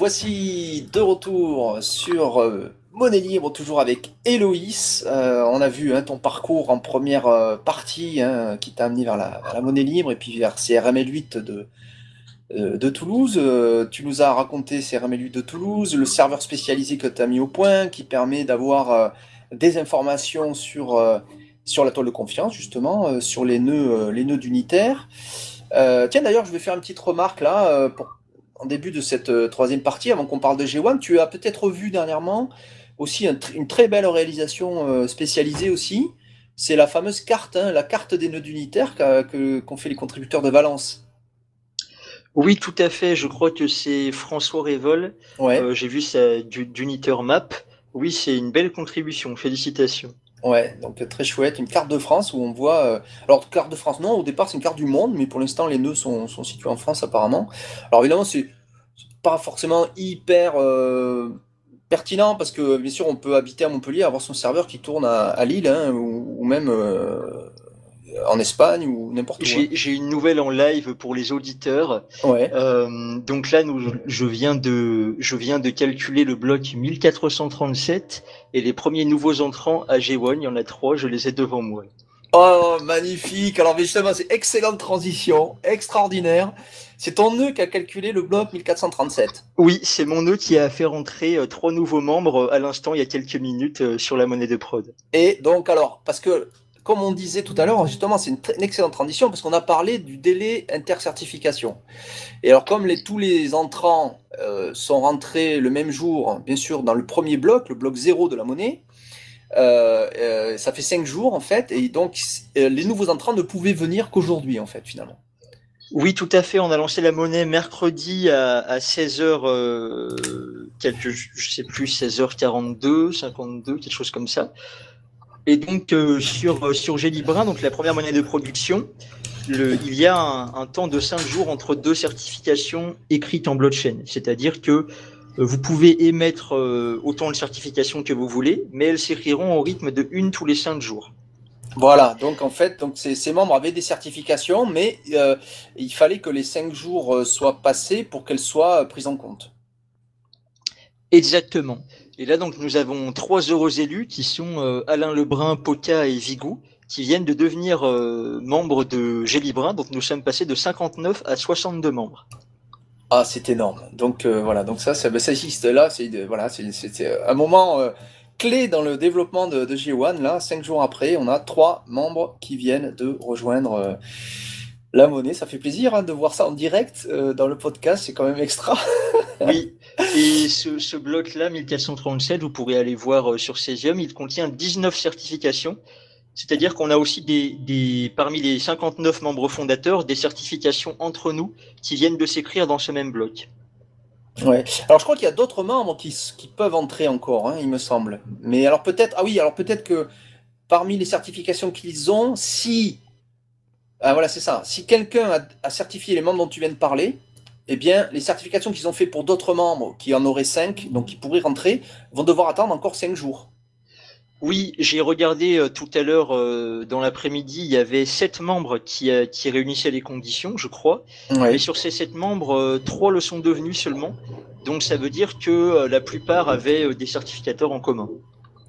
[0.05, 5.02] Voici de retour sur euh, Monnaie Libre, toujours avec Héloïse.
[5.07, 9.05] Euh, on a vu hein, ton parcours en première euh, partie hein, qui t'a amené
[9.05, 13.40] vers la, Monnaie Libre et puis vers CRML 8 de, Toulouse.
[13.90, 17.40] Tu nous as raconté CRML 8 de Toulouse, le serveur spécialisé que tu as mis
[17.40, 19.14] au point qui permet d'avoir
[19.52, 25.09] des informations sur, la toile de confiance, justement, sur les nœuds, les nœuds d'unitaire.
[25.70, 27.88] Tiens, d'ailleurs, je vais faire une petite remarque là,
[28.57, 30.98] en début de cette euh, troisième partie, avant qu'on parle de G1.
[30.98, 32.50] Tu as peut-être vu dernièrement
[32.98, 36.09] aussi un une très belle réalisation euh, spécialisée aussi.
[36.57, 40.50] C'est la fameuse carte, hein, la carte des nœuds que- qu'ont fait les contributeurs de
[40.50, 41.00] Valence.
[42.36, 43.16] Oui, tout à fait.
[43.16, 45.14] Je crois que c'est François Révol.
[45.38, 47.48] Ouais, Euh, J'ai vu ça du- d'Uniteur Map.
[47.92, 49.34] Oui, c'est une belle contribution.
[49.36, 50.14] Félicitations.
[50.45, 51.59] Ouais, donc euh, très chouette.
[51.59, 52.84] Une carte de France où on voit.
[52.84, 55.40] euh, alors, carte de France, non, au départ, c'est une carte du monde, mais pour
[55.40, 57.49] l'instant, les nœuds sont, situés en France apparemment.
[57.90, 58.47] Alors, évidemment, c'est
[59.22, 61.40] pas forcément hyper euh,
[61.88, 65.05] pertinent parce que, bien sûr, on peut habiter à Montpellier, avoir son serveur qui tourne
[65.05, 66.70] à, Lille hein, ou, même
[68.28, 69.46] en Espagne ou n'importe où.
[69.46, 69.66] hein.
[69.72, 72.04] J'ai une nouvelle en live pour les auditeurs.
[72.22, 78.24] Ouais, Euh, donc là, nous, je viens de, je viens de calculer le bloc 1437
[78.54, 81.32] et les premiers nouveaux entrants à G1, il y en a trois, je les ai
[81.32, 81.84] devant moi.
[82.36, 83.60] Oh, magnifique!
[83.60, 86.52] Alors, justement, c'est excellente transition, extraordinaire.
[86.98, 89.44] C'est ton nœud qui a calculé le bloc 1437.
[89.58, 92.94] Oui, c'est mon nœud qui a fait rentrer euh, trois nouveaux membres euh, à l'instant,
[92.94, 94.92] il y a quelques minutes, euh, sur la monnaie de prod.
[95.12, 96.48] Et donc, alors, parce que,
[96.85, 99.99] comme on disait tout à l'heure, justement, c'est une, excellente transition parce qu'on a parlé
[99.99, 101.78] du délai intercertification.
[102.43, 106.95] Et alors, comme tous les entrants euh, sont rentrés le même jour, bien sûr, dans
[106.95, 108.82] le premier bloc, le bloc 0 de la monnaie,
[109.57, 112.18] euh, euh, ça fait cinq jours, en fait, et donc,
[112.55, 115.18] les nouveaux entrants ne pouvaient venir qu'aujourd'hui, en fait, finalement.
[115.93, 116.59] Oui, tout à fait.
[116.59, 123.76] On a lancé la monnaie mercredi à, à 16h, euh, quelque, sais plus, 16h42, 52,
[123.76, 124.53] quelque chose comme ça.
[125.47, 128.88] Et donc euh, sur euh, sur Gélibrin, donc la première monnaie de production,
[129.49, 133.55] le, il y a un, un temps de 5 jours entre deux certifications écrites en
[133.55, 133.97] blockchain.
[134.07, 134.86] C'est-à-dire que euh,
[135.36, 139.90] vous pouvez émettre euh, autant de certifications que vous voulez, mais elles s'écriront au rythme
[139.90, 141.12] de une tous les 5 jours.
[141.76, 145.01] Voilà, donc en fait, donc ces, ces membres avaient des certifications, mais
[145.74, 149.53] il fallait que les cinq jours soient passés pour qu'elles soient prises en compte.
[151.11, 151.78] Exactement.
[152.16, 156.16] Et là, donc, nous avons trois heureux élus qui sont euh, Alain Lebrun, Poca et
[156.16, 159.74] Vigou, qui viennent de devenir euh, membres de Gélibrin.
[159.74, 162.28] Donc, nous sommes passés de 59 à 62 membres.
[163.10, 163.80] Ah, c'est énorme.
[163.92, 165.90] Donc euh, voilà, donc ça, ça, ben, ça existe là.
[165.90, 166.66] C'est voilà, c'est
[167.28, 167.78] un moment
[168.38, 170.20] clé dans le développement de, de G1.
[170.20, 173.98] Là, cinq jours après, on a trois membres qui viennent de rejoindre
[174.92, 175.34] la monnaie.
[175.34, 178.04] Ça fait plaisir hein, de voir ça en direct dans le podcast.
[178.04, 178.76] C'est quand même extra.
[179.40, 179.74] Oui.
[180.16, 185.76] Et ce, bloc-là, 1437, vous pourrez aller voir euh, sur Cesium, il contient 19 certifications.
[186.34, 191.95] C'est-à-dire qu'on a aussi des, parmi les 59 membres fondateurs, des certifications entre nous qui
[191.95, 193.49] viennent de s'écrire dans ce même bloc.
[194.42, 194.64] Ouais.
[194.88, 196.12] Alors je crois qu'il y a d'autres membres qui,
[196.57, 198.20] peuvent entrer encore, hein, il me semble.
[198.40, 200.09] Mais alors peut-être, ah oui, alors peut-être que
[200.66, 202.99] parmi les certifications qu'ils ont, si,
[204.01, 207.20] ah voilà, c'est ça, si quelqu'un a certifié les membres dont tu viens de parler,
[207.68, 211.06] eh bien, les certifications qu'ils ont fait pour d'autres membres, qui en auraient cinq, donc
[211.06, 213.50] qui pourraient rentrer, vont devoir attendre encore cinq jours.
[214.42, 218.76] Oui, j'ai regardé euh, tout à l'heure euh, dans l'après-midi, il y avait sept membres
[218.76, 221.04] qui, euh, qui réunissaient les conditions, je crois.
[221.30, 221.54] Ouais.
[221.54, 224.12] Et sur ces sept membres, euh, trois le sont devenus seulement.
[224.66, 228.08] Donc ça veut dire que la plupart avaient des certificateurs en commun.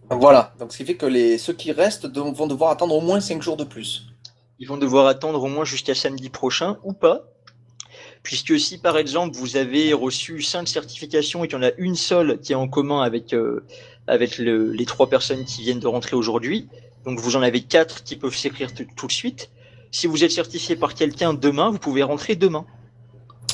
[0.10, 3.02] Voilà, donc ce qui fait que les, ceux qui restent de- vont devoir attendre au
[3.02, 4.08] moins cinq jours de plus.
[4.60, 7.24] Ils vont devoir attendre au moins jusqu'à samedi prochain ou pas.
[8.26, 11.96] Puisque si par exemple vous avez reçu cinq certifications et qu'il y en a une
[11.96, 13.64] seule qui est en commun avec, euh,
[14.08, 16.68] avec le- les trois personnes qui viennent de rentrer aujourd'hui,
[17.06, 19.52] donc vous en avez quatre qui peuvent s'écrire tout- tout de suite.
[19.92, 22.66] Si vous êtes certifié par quelqu'un demain, vous pouvez rentrer demain.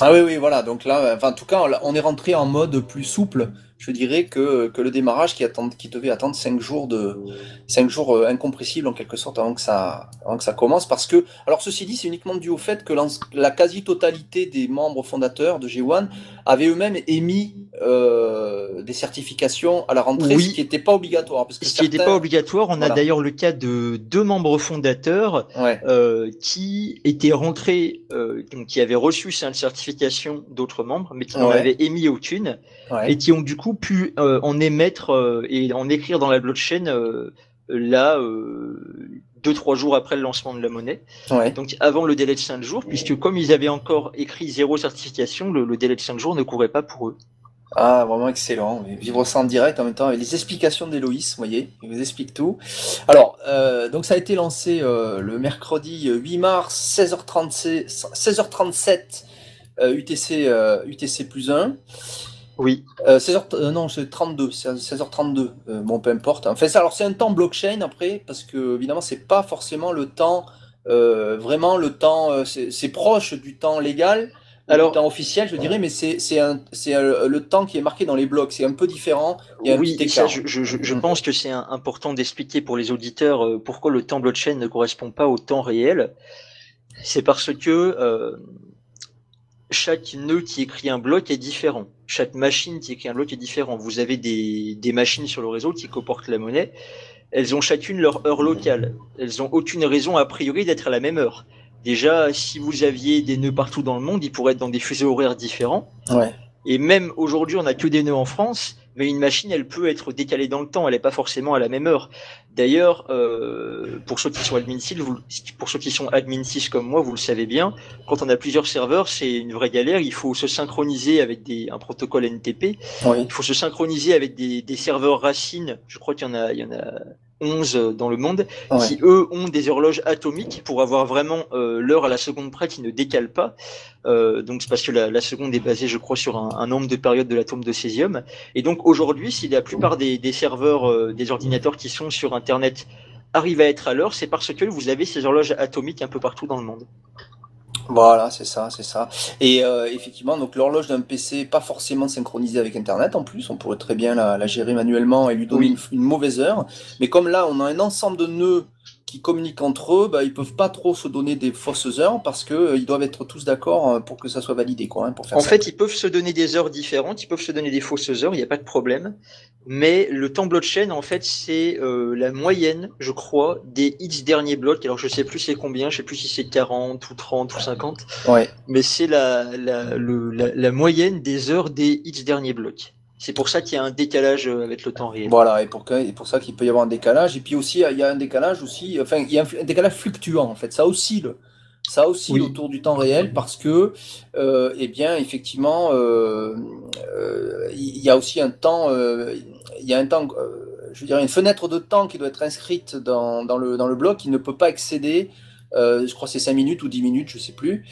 [0.00, 0.62] Ah oui, oui, voilà.
[0.62, 3.50] Donc là, enfin, en tout cas, on est rentré en mode plus souple,
[3.84, 7.18] je dirais, que, que le démarrage qui, attend, qui devait attendre 5 jours, de,
[7.66, 10.86] cinq jours euh, incompressibles en quelque sorte avant que, ça, avant que ça commence.
[10.86, 12.92] Parce que, alors ceci dit, c'est uniquement dû au fait que
[13.32, 16.06] la quasi-totalité des membres fondateurs de G1
[16.46, 20.44] avaient eux-mêmes émis euh, des certifications à la rentrée, Oui.
[20.44, 21.46] ce qui n'était pas obligatoire.
[21.48, 22.92] Parce que Ce qui n'était pas obligatoire, on Voilà.
[22.92, 28.66] a d'ailleurs le cas de deux membres fondateurs Ouais, euh, qui étaient rentrés, euh, donc
[28.68, 31.56] qui avaient reçu cette certification d'autres membres, mais qui n'en Ouais.
[31.58, 32.58] avaient émis aucune,
[32.92, 33.12] ouais.
[33.12, 36.40] et qui ont du coup pu euh, en émettre euh, et en écrire dans la
[36.40, 37.34] blockchain euh,
[37.68, 38.18] là
[39.42, 41.50] deux trois jours après le lancement de la monnaie, ouais.
[41.50, 45.50] donc avant le délai de cinq jours, puisque comme ils avaient encore écrit zéro certification,
[45.50, 47.16] le, le délai de cinq jours ne courait pas pour eux.
[47.74, 48.84] Ah, vraiment excellent.
[49.00, 52.00] Vivre ça en direct en même temps avec les explications d'Héloïse, vous voyez, il vous
[52.00, 52.58] explique tout.
[53.08, 59.24] Alors, euh, donc ça a été lancé euh, le mercredi 8 mars, 16h37, 16h37
[59.80, 60.50] euh, UTC,
[60.86, 61.76] UTC plus 1.
[62.58, 65.52] Oui, Euh, 16h, euh, non, c'est 32, c'est à 16h32.
[65.68, 66.46] Euh, bon, peu importe.
[66.46, 70.06] Enfin, ça, alors c'est un temps blockchain après, parce que évidemment, c'est pas forcément le
[70.06, 70.46] temps,
[70.86, 74.30] euh, vraiment le temps, euh, c'est proche du temps légal,
[74.68, 78.04] Alors- du temps officiel, je dirais, mais c'est un, euh, le temps qui est marqué
[78.04, 78.52] dans les blocs.
[78.52, 79.38] C'est un peu différent.
[79.64, 81.00] Il y a un oui, petit et ça, je, je, Mm.
[81.00, 84.66] pense que c'est un- important d'expliquer pour les auditeurs euh, pourquoi le temps blockchain ne
[84.66, 86.12] correspond pas au temps réel.
[87.02, 88.36] C'est parce que euh,
[89.72, 91.86] chaque nœud qui écrit un bloc est différent.
[92.06, 93.76] Chaque machine qui écrit un bloc est différent.
[93.76, 96.72] Vous avez des, des machines sur le réseau qui comportent la monnaie.
[97.30, 98.94] Elles ont chacune leur heure locale.
[99.18, 101.46] Elles ont aucune raison a priori d'être à la même heure.
[101.84, 104.78] Déjà, si vous aviez des nœuds partout dans le monde, ils pourraient être dans des
[104.78, 105.90] fuseaux horaires différents.
[106.10, 106.32] Ouais.
[106.64, 109.88] Et même aujourd'hui, on n'a que des nœuds en France, mais une machine, elle peut
[109.88, 112.10] être décalée dans le temps, elle n'est pas forcément à la même heure.
[112.54, 115.18] D'ailleurs, euh, pour ceux qui sont admin 6, vous,
[115.58, 117.74] pour ceux qui sont admin 6 comme moi, vous le savez bien,
[118.06, 120.00] quand on a plusieurs serveurs, c'est une vraie galère.
[120.00, 122.78] Il faut se synchroniser avec des, un protocole NTP.
[123.06, 123.22] Oui.
[123.22, 125.78] Il faut se synchroniser avec des, des serveurs racines.
[125.88, 126.92] Je crois qu'il y en a, il y en a
[127.42, 128.78] 11 dans le monde Ouais.
[128.86, 132.68] qui eux ont des horloges atomiques pour avoir vraiment euh, l'heure à la seconde près
[132.68, 133.54] qui ne décale pas.
[134.06, 136.66] Euh, donc c'est parce que la, la seconde est basée, je crois, sur un, un
[136.66, 138.22] nombre de périodes de l'atome de césium.
[138.54, 142.34] Et donc aujourd'hui, si la plupart des, des serveurs, euh, des ordinateurs qui sont sur
[142.34, 142.86] Internet
[143.34, 146.20] arrivent à être à l'heure, c'est parce que vous avez ces horloges atomiques un peu
[146.20, 146.86] partout dans le monde.
[147.88, 149.08] Voilà, c'est ça, c'est ça.
[149.40, 153.56] Et euh, effectivement, donc l'horloge d'un PC pas forcément synchronisée avec Internet en plus, on
[153.56, 155.76] pourrait très bien la, la gérer manuellement et lui donner Oui.
[155.90, 156.64] une, une mauvaise heure.
[157.00, 158.64] Mais comme là, on a un ensemble de nœuds
[159.12, 162.44] qui communiquent entre eux, bah, ils peuvent pas trop se donner des fausses heures parce
[162.44, 165.12] que euh, ils doivent être tous d'accord euh, pour que ça soit validé, quoi, hein,
[165.12, 165.50] pour faire En ça.
[165.50, 168.32] fait, ils peuvent se donner des heures différentes, ils peuvent se donner des fausses heures,
[168.32, 169.14] il n'y a pas de problème.
[169.66, 174.56] Mais le temps blockchain, en fait, c'est euh, la moyenne, je crois, des X derniers
[174.56, 174.82] blocs.
[174.86, 177.60] Alors, je sais plus c'est combien, je sais plus si c'est 40 ou 30 ou
[177.60, 177.98] 50,
[178.28, 178.48] Ouais.
[178.66, 182.94] mais c'est la, la, le- la, la moyenne des heures des X derniers blocs.
[183.24, 185.28] C'est pour ça qu'il y a un décalage euh, avec le temps réel.
[185.30, 187.36] Voilà, et pour, que- et pour ça qu'il peut y avoir un décalage.
[187.36, 189.92] Et puis aussi, il y a un décalage aussi, enfin, il y a un, décalage
[189.92, 190.72] fluctuant, en fait.
[190.72, 191.32] Ça oscille.
[191.88, 192.40] Ça oscille Oui.
[192.40, 193.92] autour du temps réel parce que,
[194.36, 196.56] euh, eh bien, effectivement, euh,
[197.16, 199.34] euh, il y a aussi un temps, euh,
[199.80, 202.26] il y a un temps, euh, je veux dire, une fenêtre de temps qui doit
[202.28, 205.30] être inscrite dans, dans, le, dans le bloc qui ne peut pas excéder,
[205.74, 207.84] euh, je crois que c'est 5 minutes ou 10 minutes, je sais plus.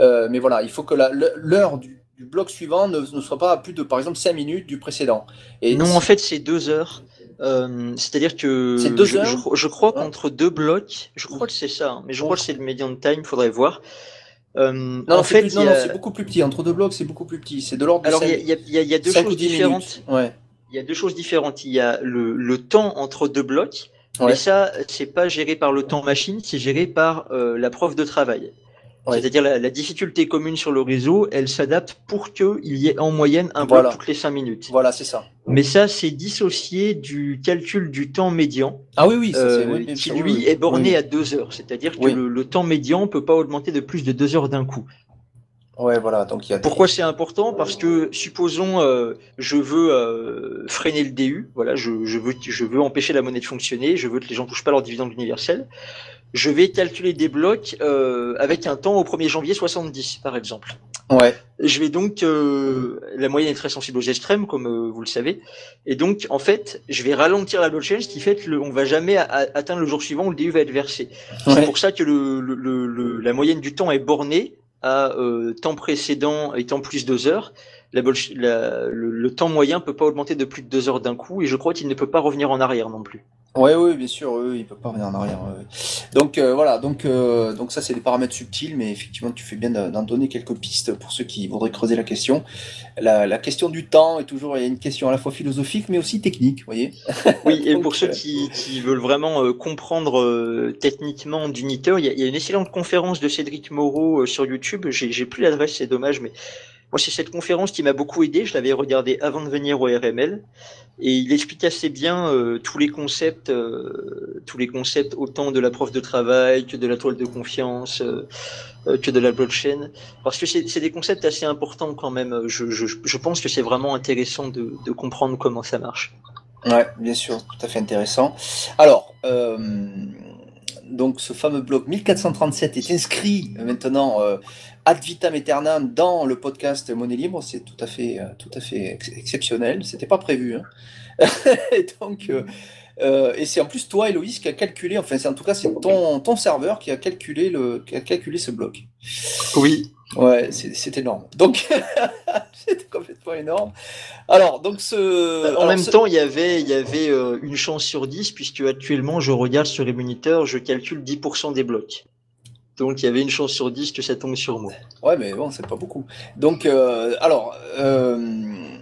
[0.00, 3.38] Euh, mais voilà, il faut que la- l'heure du, du bloc suivant ne, ne soit
[3.38, 5.24] pas à plus de, par exemple, 5 minutes du précédent.
[5.62, 7.04] Et Non, en fait, c'est deux heures.
[7.40, 10.02] Euh, C'est-à-dire que deux je, heures je, je crois Ouais.
[10.02, 12.58] qu'entre deux blocs, je crois que c'est ça, hein, mais je crois que c'est le
[12.64, 13.80] median time, faudrait voir.
[14.56, 16.42] Euh, Non, en fait, plus- non, c'est beaucoup plus petit.
[16.42, 17.62] Entre deux blocs, c'est beaucoup plus petit.
[17.62, 18.82] C'est de l'ordre de alors il y a, 5, il y a- il y a-
[18.82, 20.02] il y a deux 5 ou choses 10 différentes.
[20.08, 20.34] Ouais.
[20.72, 21.64] Il y a deux choses différentes.
[21.64, 24.26] Il y a le, le temps entre deux blocs, Ouais.
[24.26, 27.94] mais ça, c'est pas géré par le temps machine, c'est géré par euh, la preuve
[27.94, 28.52] de travail.
[29.12, 33.10] C'est-à-dire la, la difficulté commune sur le réseau, elle s'adapte pour qu'il y ait en
[33.10, 33.90] moyenne un bloc Voilà.
[33.90, 34.68] toutes les cinq minutes.
[34.70, 35.24] Voilà, c'est ça.
[35.46, 38.80] Mais ça, c'est dissocié du calcul du temps médian.
[38.96, 41.52] Ah oui, oui, euh, oui, qui lui oui, est borné à deux heures.
[41.52, 44.64] C'est-à-dire que le, le temps médian peut pas augmenter de plus de deux heures d'un
[44.64, 44.84] coup.
[45.78, 46.24] Ouais, voilà.
[46.24, 46.58] Donc il y a.
[46.58, 47.52] des- Pourquoi c'est important?
[47.52, 52.64] Parce que supposons euh, je veux euh, freiner le DU, voilà, je, je veux je
[52.64, 55.12] veux empêcher la monnaie de fonctionner, je veux que les gens touchent pas leur dividende
[55.12, 55.68] universel.
[56.34, 60.74] Je vais calculer des blocs euh, avec un temps au 1er janvier 70 par exemple.
[61.10, 61.34] Ouais.
[61.58, 65.06] Je vais donc euh, la moyenne est très sensible aux extrêmes comme euh, vous le
[65.06, 65.40] savez
[65.86, 68.70] et donc en fait je vais ralentir la blockchain ce qui fait que le, on
[68.70, 71.08] va jamais a- a- atteindre le jour suivant où le DU va être versé.
[71.46, 72.54] C'est pour ça que le, le,
[72.86, 77.54] le- la moyenne du temps est bornée à euh, temps précédent étant plus deux heures.
[77.94, 78.02] La,
[78.90, 81.56] le temps moyen peut pas augmenter de plus de deux heures d'un coup et je
[81.56, 83.24] crois qu'il ne peut pas revenir en arrière non plus.
[83.58, 85.40] Ouais, oui, bien sûr, oui, il peut pas revenir en arrière.
[86.14, 89.56] Donc euh, voilà, donc euh, donc ça c'est des paramètres subtils, mais effectivement tu fais
[89.56, 92.44] bien d'en donner quelques pistes pour ceux qui voudraient creuser la question.
[93.00, 96.20] La, la question du temps est toujours une question à la fois philosophique mais aussi
[96.20, 96.92] technique, vous voyez.
[97.44, 102.06] Oui, et Donc, pour ceux euh, qui, qui veulent vraiment euh, comprendre techniquement d'Uniteur, il
[102.06, 104.86] y, y a une excellente conférence de Cédric Moreau sur YouTube.
[104.90, 106.32] J'ai plus l'adresse, c'est dommage, mais
[106.92, 108.44] moi c'est cette conférence qui m'a beaucoup aidé.
[108.44, 110.42] Je l'avais regardée avant de venir au RML,
[111.00, 115.60] et il explique assez bien euh, tous les concepts, euh, tous les concepts autant de
[115.60, 118.26] la preuve de travail que de la toile de confiance, euh,
[118.98, 119.90] que de la blockchain,
[120.24, 122.42] parce que c'est des concepts assez importants quand même.
[122.46, 126.16] Je, pense que c'est vraiment intéressant de, de comprendre comment ça marche.
[126.64, 128.34] Ouais, bien sûr, tout à fait intéressant.
[128.78, 129.14] Alors,
[130.84, 134.18] donc ce fameux bloc 1437 est inscrit maintenant
[134.88, 137.42] ad vitam aeternam dans le podcast Monnaie Libre.
[137.42, 139.84] C'est tout à fait, euh, tout à fait ex- exceptionnel.
[139.84, 140.56] C'était pas prévu.
[140.56, 140.62] Hein.
[141.72, 142.42] Et donc, euh,
[143.00, 145.54] Euh, et c'est en plus toi, Héloïse, qui a calculé, enfin, c'est en tout cas,
[145.54, 148.82] c'est ton, ton serveur qui a calculé le, qui a calculé ce bloc.
[149.54, 151.22] Oui, Ouais, c'est énorme.
[151.36, 151.68] Donc,
[152.52, 153.72] c'était complètement énorme.
[154.26, 154.96] Alors, donc ce.
[155.44, 158.08] En alors, même ce- temps, il y avait, il y avait euh, une chance sur
[158.08, 162.04] 10, puisque actuellement, je regarde sur les moniteurs, je calcule 10% des blocs.
[162.78, 164.72] Donc, il y avait une chance sur 10 que ça tombe sur moi.
[165.02, 166.04] Ouais, mais bon, c'est pas beaucoup.
[166.36, 168.78] Donc, euh, alors, euh,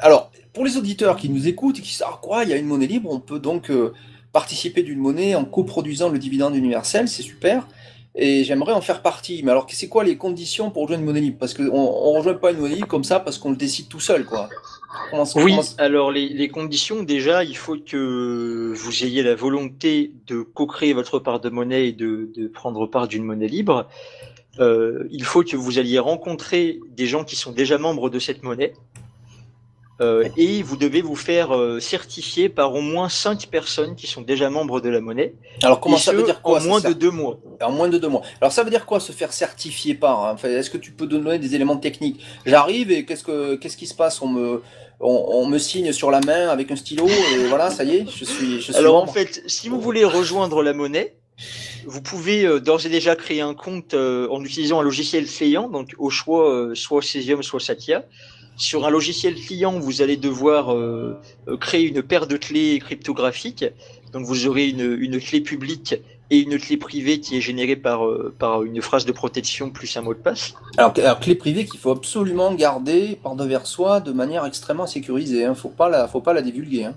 [0.00, 2.66] alors, pour les auditeurs qui nous écoutent et qui savent quoi, il y a une
[2.66, 3.92] monnaie libre, on peut donc euh,
[4.32, 7.68] participer d'une monnaie en coproduisant le dividende universel, c'est super.
[8.16, 9.42] Et j'aimerais en faire partie.
[9.44, 11.38] Mais alors, c'est quoi les conditions pour rejoindre une monnaie libre?
[11.38, 14.00] Parce qu'on on rejoint pas une monnaie libre comme ça parce qu'on le décide tout
[14.00, 14.48] seul, quoi.
[15.36, 20.92] Oui, alors les, les conditions, déjà, il faut que vous ayez la volonté de co-créer
[20.92, 23.88] votre part de monnaie et de, de prendre part d'une monnaie libre.
[24.60, 28.42] Euh, il faut que vous alliez rencontrer des gens qui sont déjà membres de cette
[28.42, 28.72] monnaie.
[30.00, 34.22] Euh, et vous devez vous faire euh, certifier par au moins cinq personnes qui sont
[34.22, 35.34] déjà membres de la monnaie.
[35.62, 37.40] alors, comment ça veut dire quoi En moins de deux mois.
[37.60, 38.22] En moins de deux mois.
[38.40, 41.06] Alors ça veut dire quoi se faire certifier par hein enfin, Est-ce que tu peux
[41.06, 42.24] donner des éléments techniques?
[42.46, 44.22] J'arrive et qu'est-ce que qu'est-ce qui se passe?
[44.22, 44.62] On me
[45.00, 48.06] on, on me signe sur la main avec un stylo et voilà, ça y est,
[48.08, 51.16] je suis je suis Alors en fait, si vous voulez rejoindre la monnaie,
[51.86, 55.94] vous pouvez euh, d'ores et déjà créer un compte en utilisant un logiciel client, donc
[55.98, 58.04] au choix soit Cesium, soit Satya.
[58.58, 61.16] Sur un logiciel client, vous allez devoir euh,
[61.46, 63.64] euh, créer une paire de clés cryptographiques.
[64.12, 65.94] Donc vous aurez une, une clé publique
[66.30, 69.96] et une clé privée qui est générée par, euh, par une phrase de protection plus
[69.96, 70.54] un mot de passe.
[70.76, 75.44] Alors, alors, clé privée qu'il faut absolument garder par devers soi de manière extrêmement sécurisée.
[75.44, 75.54] Hein.
[75.54, 76.86] Faut pas la faut pas la divulguer.
[76.86, 76.96] Hein.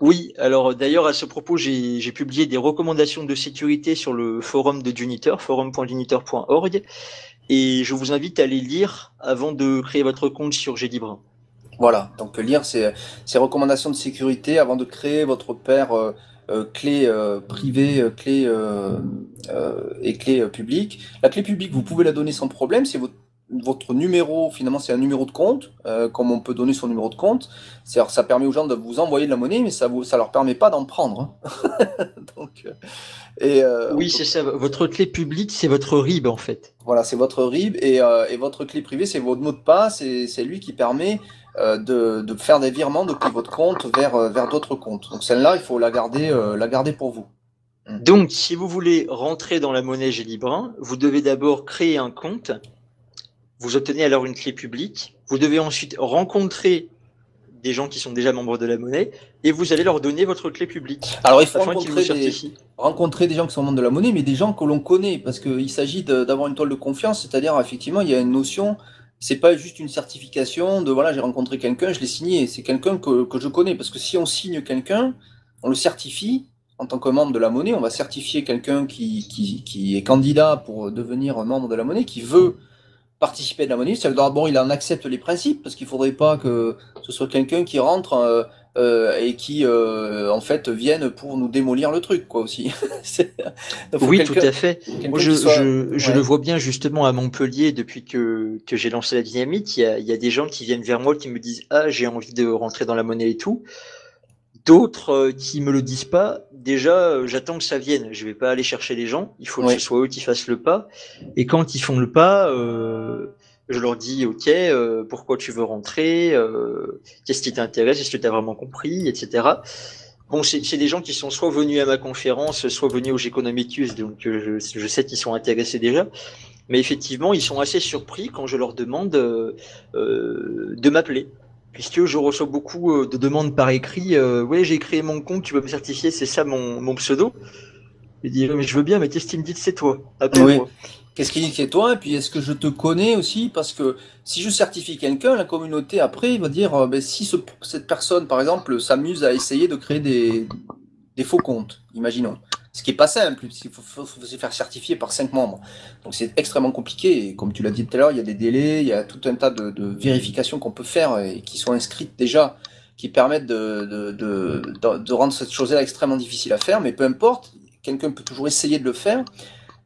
[0.00, 4.40] Oui, alors d'ailleurs à ce propos, j'ai j'ai publié des recommandations de sécurité sur le
[4.40, 6.82] forum de Junitor, forum.junitor.org,
[7.48, 11.18] et je vous invite à les lire avant de créer votre compte sur Gdibrin.
[11.78, 12.10] Voilà.
[12.18, 12.92] Donc lire ces
[13.24, 16.12] ces recommandations de sécurité avant de créer votre paire euh,
[16.48, 18.50] euh, clé euh, privée, clé
[20.02, 21.00] et clé publique.
[21.22, 22.86] La clé publique, vous pouvez la donner sans problème.
[22.86, 23.14] C'est votre
[23.50, 27.08] votre numéro, finalement, c'est un numéro de compte, euh, comme on peut donner son numéro
[27.08, 27.48] de compte.
[27.84, 30.16] C'est-à-dire, ça permet aux gens de vous envoyer de la monnaie, mais ça vous, ça
[30.16, 31.36] leur permet pas d'en prendre.
[31.44, 31.48] hein.
[32.36, 32.72] Donc, euh,
[33.40, 34.42] et euh, Oui, c'est ça.
[34.42, 36.74] Votre clé publique, c'est votre RIB en fait.
[36.84, 40.00] voilà, c'est votre RIB et, euh, et votre clé privée, c'est votre mot de passe
[40.02, 41.20] et c'est lui qui permet
[41.58, 45.08] de, de faire des virements depuis votre compte vers, vers d'autres comptes.
[45.10, 47.26] Donc celle-là, il faut la garder, la garder pour vous.
[47.88, 52.50] Donc, si vous voulez rentrer dans la monnaie Gdibrin, vous devez d'abord créer un compte.
[53.58, 55.16] Vous obtenez alors une clé publique.
[55.28, 56.88] Vous devez ensuite rencontrer
[57.62, 59.10] des gens qui sont déjà membres de la monnaie
[59.42, 62.32] et vous allez leur donner votre clé publique Alors il faut rencontrer des,
[62.76, 65.18] rencontrer des gens qui sont membres de la monnaie, mais des gens que l'on connaît,
[65.18, 68.76] parce qu'il s'agit d'avoir une toile de confiance, c'est-à-dire effectivement il y a une notion,
[69.18, 72.98] c'est pas juste une certification de voilà j'ai rencontré quelqu'un, je l'ai signé, c'est quelqu'un
[72.98, 75.14] que, que je connais, parce que si on signe quelqu'un,
[75.62, 76.46] on le certifie
[76.78, 80.02] en tant que membre de la monnaie, on va certifier quelqu'un qui, qui, qui est
[80.02, 82.58] candidat pour devenir membre de la monnaie, qui veut
[83.18, 85.86] participer de la monnaie, ça veut dire d'abord il en accepte les principes, parce qu'il
[85.86, 88.42] faudrait pas que ce soit quelqu'un qui rentre euh,
[88.76, 92.70] euh, et qui euh, en fait vienne pour nous démolir le truc quoi aussi.
[93.92, 94.80] Donc, Oui, tout à fait.
[95.08, 96.14] Moi, je, qui soit- je, je ouais.
[96.14, 99.76] le vois bien justement à Montpellier depuis que, que j'ai lancé la dynamite.
[99.78, 101.62] Il y, a, il y a des gens qui viennent vers moi qui me disent
[101.70, 103.62] Ah, j'ai envie de rentrer dans la monnaie et tout.
[104.66, 106.40] D'autres euh, qui me le disent pas.
[106.52, 108.08] Déjà, euh, j'attends que ça vienne.
[108.12, 109.34] Je vais pas aller chercher les gens.
[109.38, 110.88] Il faut que ce soit eux qui fassent le pas.
[111.36, 113.28] Et quand ils font le pas, euh,
[113.68, 118.16] je leur dis Ok, euh, pourquoi tu veux rentrer Euh, Qu'est-ce qui t'intéresse Est-ce que
[118.16, 119.42] tu as vraiment compris Etc.
[120.28, 123.94] Bon, c'est des gens qui sont soit venus à ma conférence, soit venus au Geconomicus,
[123.94, 126.08] donc euh, je, je sais qu'ils sont intéressés déjà.
[126.68, 129.52] Mais effectivement, ils sont assez surpris quand je leur demande euh,
[129.94, 131.28] euh, de m'appeler.
[131.76, 134.16] Puisque je reçois beaucoup euh, de demandes par écrit.
[134.16, 137.34] Euh, ouais, j'ai créé mon compte, tu peux me certifier, c'est ça mon, mon pseudo.
[138.24, 140.68] Je dis, mais je veux bien, mais qu'est-ce qu'il me dit c'est toi Appelle-moi.
[141.14, 143.50] Qu'est-ce qu'il dit que c'est toi Et puis est-ce que je te connais aussi?
[143.52, 147.36] Parce que si je certifie quelqu'un, la communauté après va dire euh, ben, si ce-
[147.60, 150.48] cette personne, par exemple, s'amuse à essayer de créer des,
[151.14, 152.38] des faux comptes, imaginons.
[152.76, 155.60] Ce qui est pas simple, puisqu'il faut, faut- faut se faire certifier par cinq membres.
[156.04, 157.28] Donc c'est extrêmement compliqué.
[157.28, 158.92] Et comme tu l'as dit tout à l'heure, il y a des délais, il y
[158.92, 162.58] a tout un tas de, de vérifications qu'on peut faire et qui sont inscrites déjà,
[162.98, 166.82] qui permettent de, de, de, de, de rendre cette chose-là extrêmement difficile à faire.
[166.82, 169.24] Mais peu importe, quelqu'un peut toujours essayer de le faire.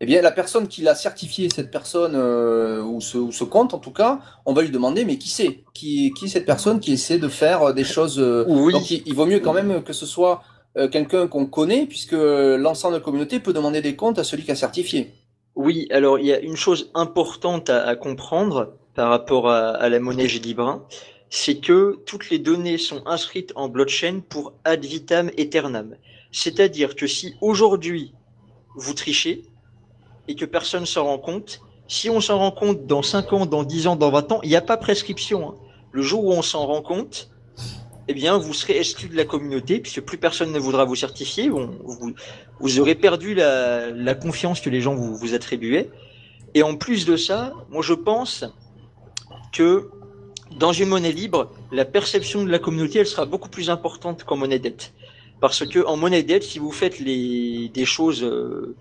[0.00, 3.72] Eh bien, la personne qui l'a certifié, cette personne, euh, ou, ce, ou ce compte
[3.72, 5.60] en tout cas, on va lui demander, mais qui c'est?
[5.74, 8.72] Qui, qui est cette personne qui essaie de faire euh, des choses euh, Oui.
[8.72, 10.42] Donc, il, il vaut mieux quand même que ce soit
[10.76, 14.44] euh, quelqu'un qu'on connaît, puisque l'ensemble de la communauté peut demander des comptes à celui
[14.44, 15.12] qui a certifié.
[15.56, 20.28] Oui, alors il y a une chose importante à, comprendre par rapport à, la monnaie
[20.28, 20.84] Gélibrin,
[21.28, 25.97] c'est que toutes les données sont inscrites en blockchain pour ad vitam aeternam.
[26.32, 28.12] C'est-à-dire que si aujourd'hui
[28.76, 29.42] vous trichez
[30.28, 33.64] et que personne s'en rend compte, si on s'en rend compte dans 5 ans, dans
[33.64, 35.51] 10 ans, dans 20 ans, il n'y a pas prescription.
[35.51, 35.55] hein.
[35.92, 37.30] Le jour où on s'en rend compte,
[38.10, 41.48] eh bien, vous serez exclu de la communauté puisque plus personne ne voudra vous certifier.
[41.48, 45.88] Vous, aurez perdu la, confiance que les gens vous, attribuaient.
[46.54, 48.44] Et en plus de ça, moi je pense
[49.52, 49.90] que
[50.58, 54.36] dans une monnaie libre, la perception de la communauté, elle sera beaucoup plus importante qu'en
[54.36, 54.92] monnaie dette.
[55.40, 58.74] Parce que en monnaie dette, si vous faites des choses euh,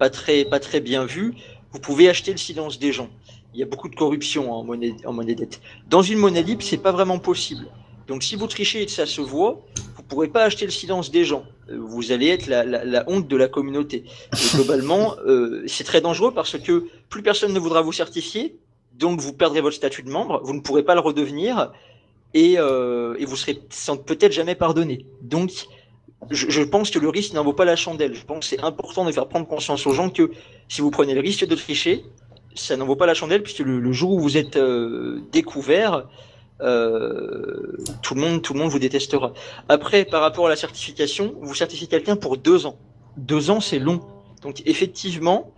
[0.00, 1.34] pas très, pas très bien vues,
[1.70, 3.10] vous pouvez acheter le silence des gens.
[3.54, 5.60] Il y a beaucoup de corruption en monnaie, en monnaie dette.
[5.88, 7.68] Dans une monnaie libre, c'est pas vraiment possible.
[8.06, 9.64] Donc si vous trichez et que ça se voit,
[9.96, 11.44] vous pourrez pas acheter le silence des gens.
[11.70, 14.04] Euh, Vous allez être la, honte de la communauté.
[14.32, 18.58] Et globalement, euh, c'est très dangereux parce que plus personne ne voudra vous certifier,
[18.94, 21.72] donc vous perdrez votre statut de membre, vous ne pourrez pas le redevenir
[22.34, 23.60] et, euh, vous serez
[24.06, 25.06] peut-être jamais pardonné.
[25.22, 25.50] Donc
[26.30, 28.14] je, pense que le risque n'en vaut pas la chandelle.
[28.14, 30.30] Je pense que c'est important de faire prendre conscience aux gens que
[30.68, 32.04] si vous prenez le risque de tricher,
[32.54, 34.58] ça n'en vaut pas la chandelle puisque le, jour où vous êtes
[35.32, 36.06] découvert,
[36.62, 39.32] euh, tout le monde, tout le monde vous détestera.
[39.68, 42.76] Après, par rapport à la certification, vous certifiez quelqu'un pour deux ans.
[43.16, 44.00] Deux ans, c'est long.
[44.42, 45.50] Donc effectivement,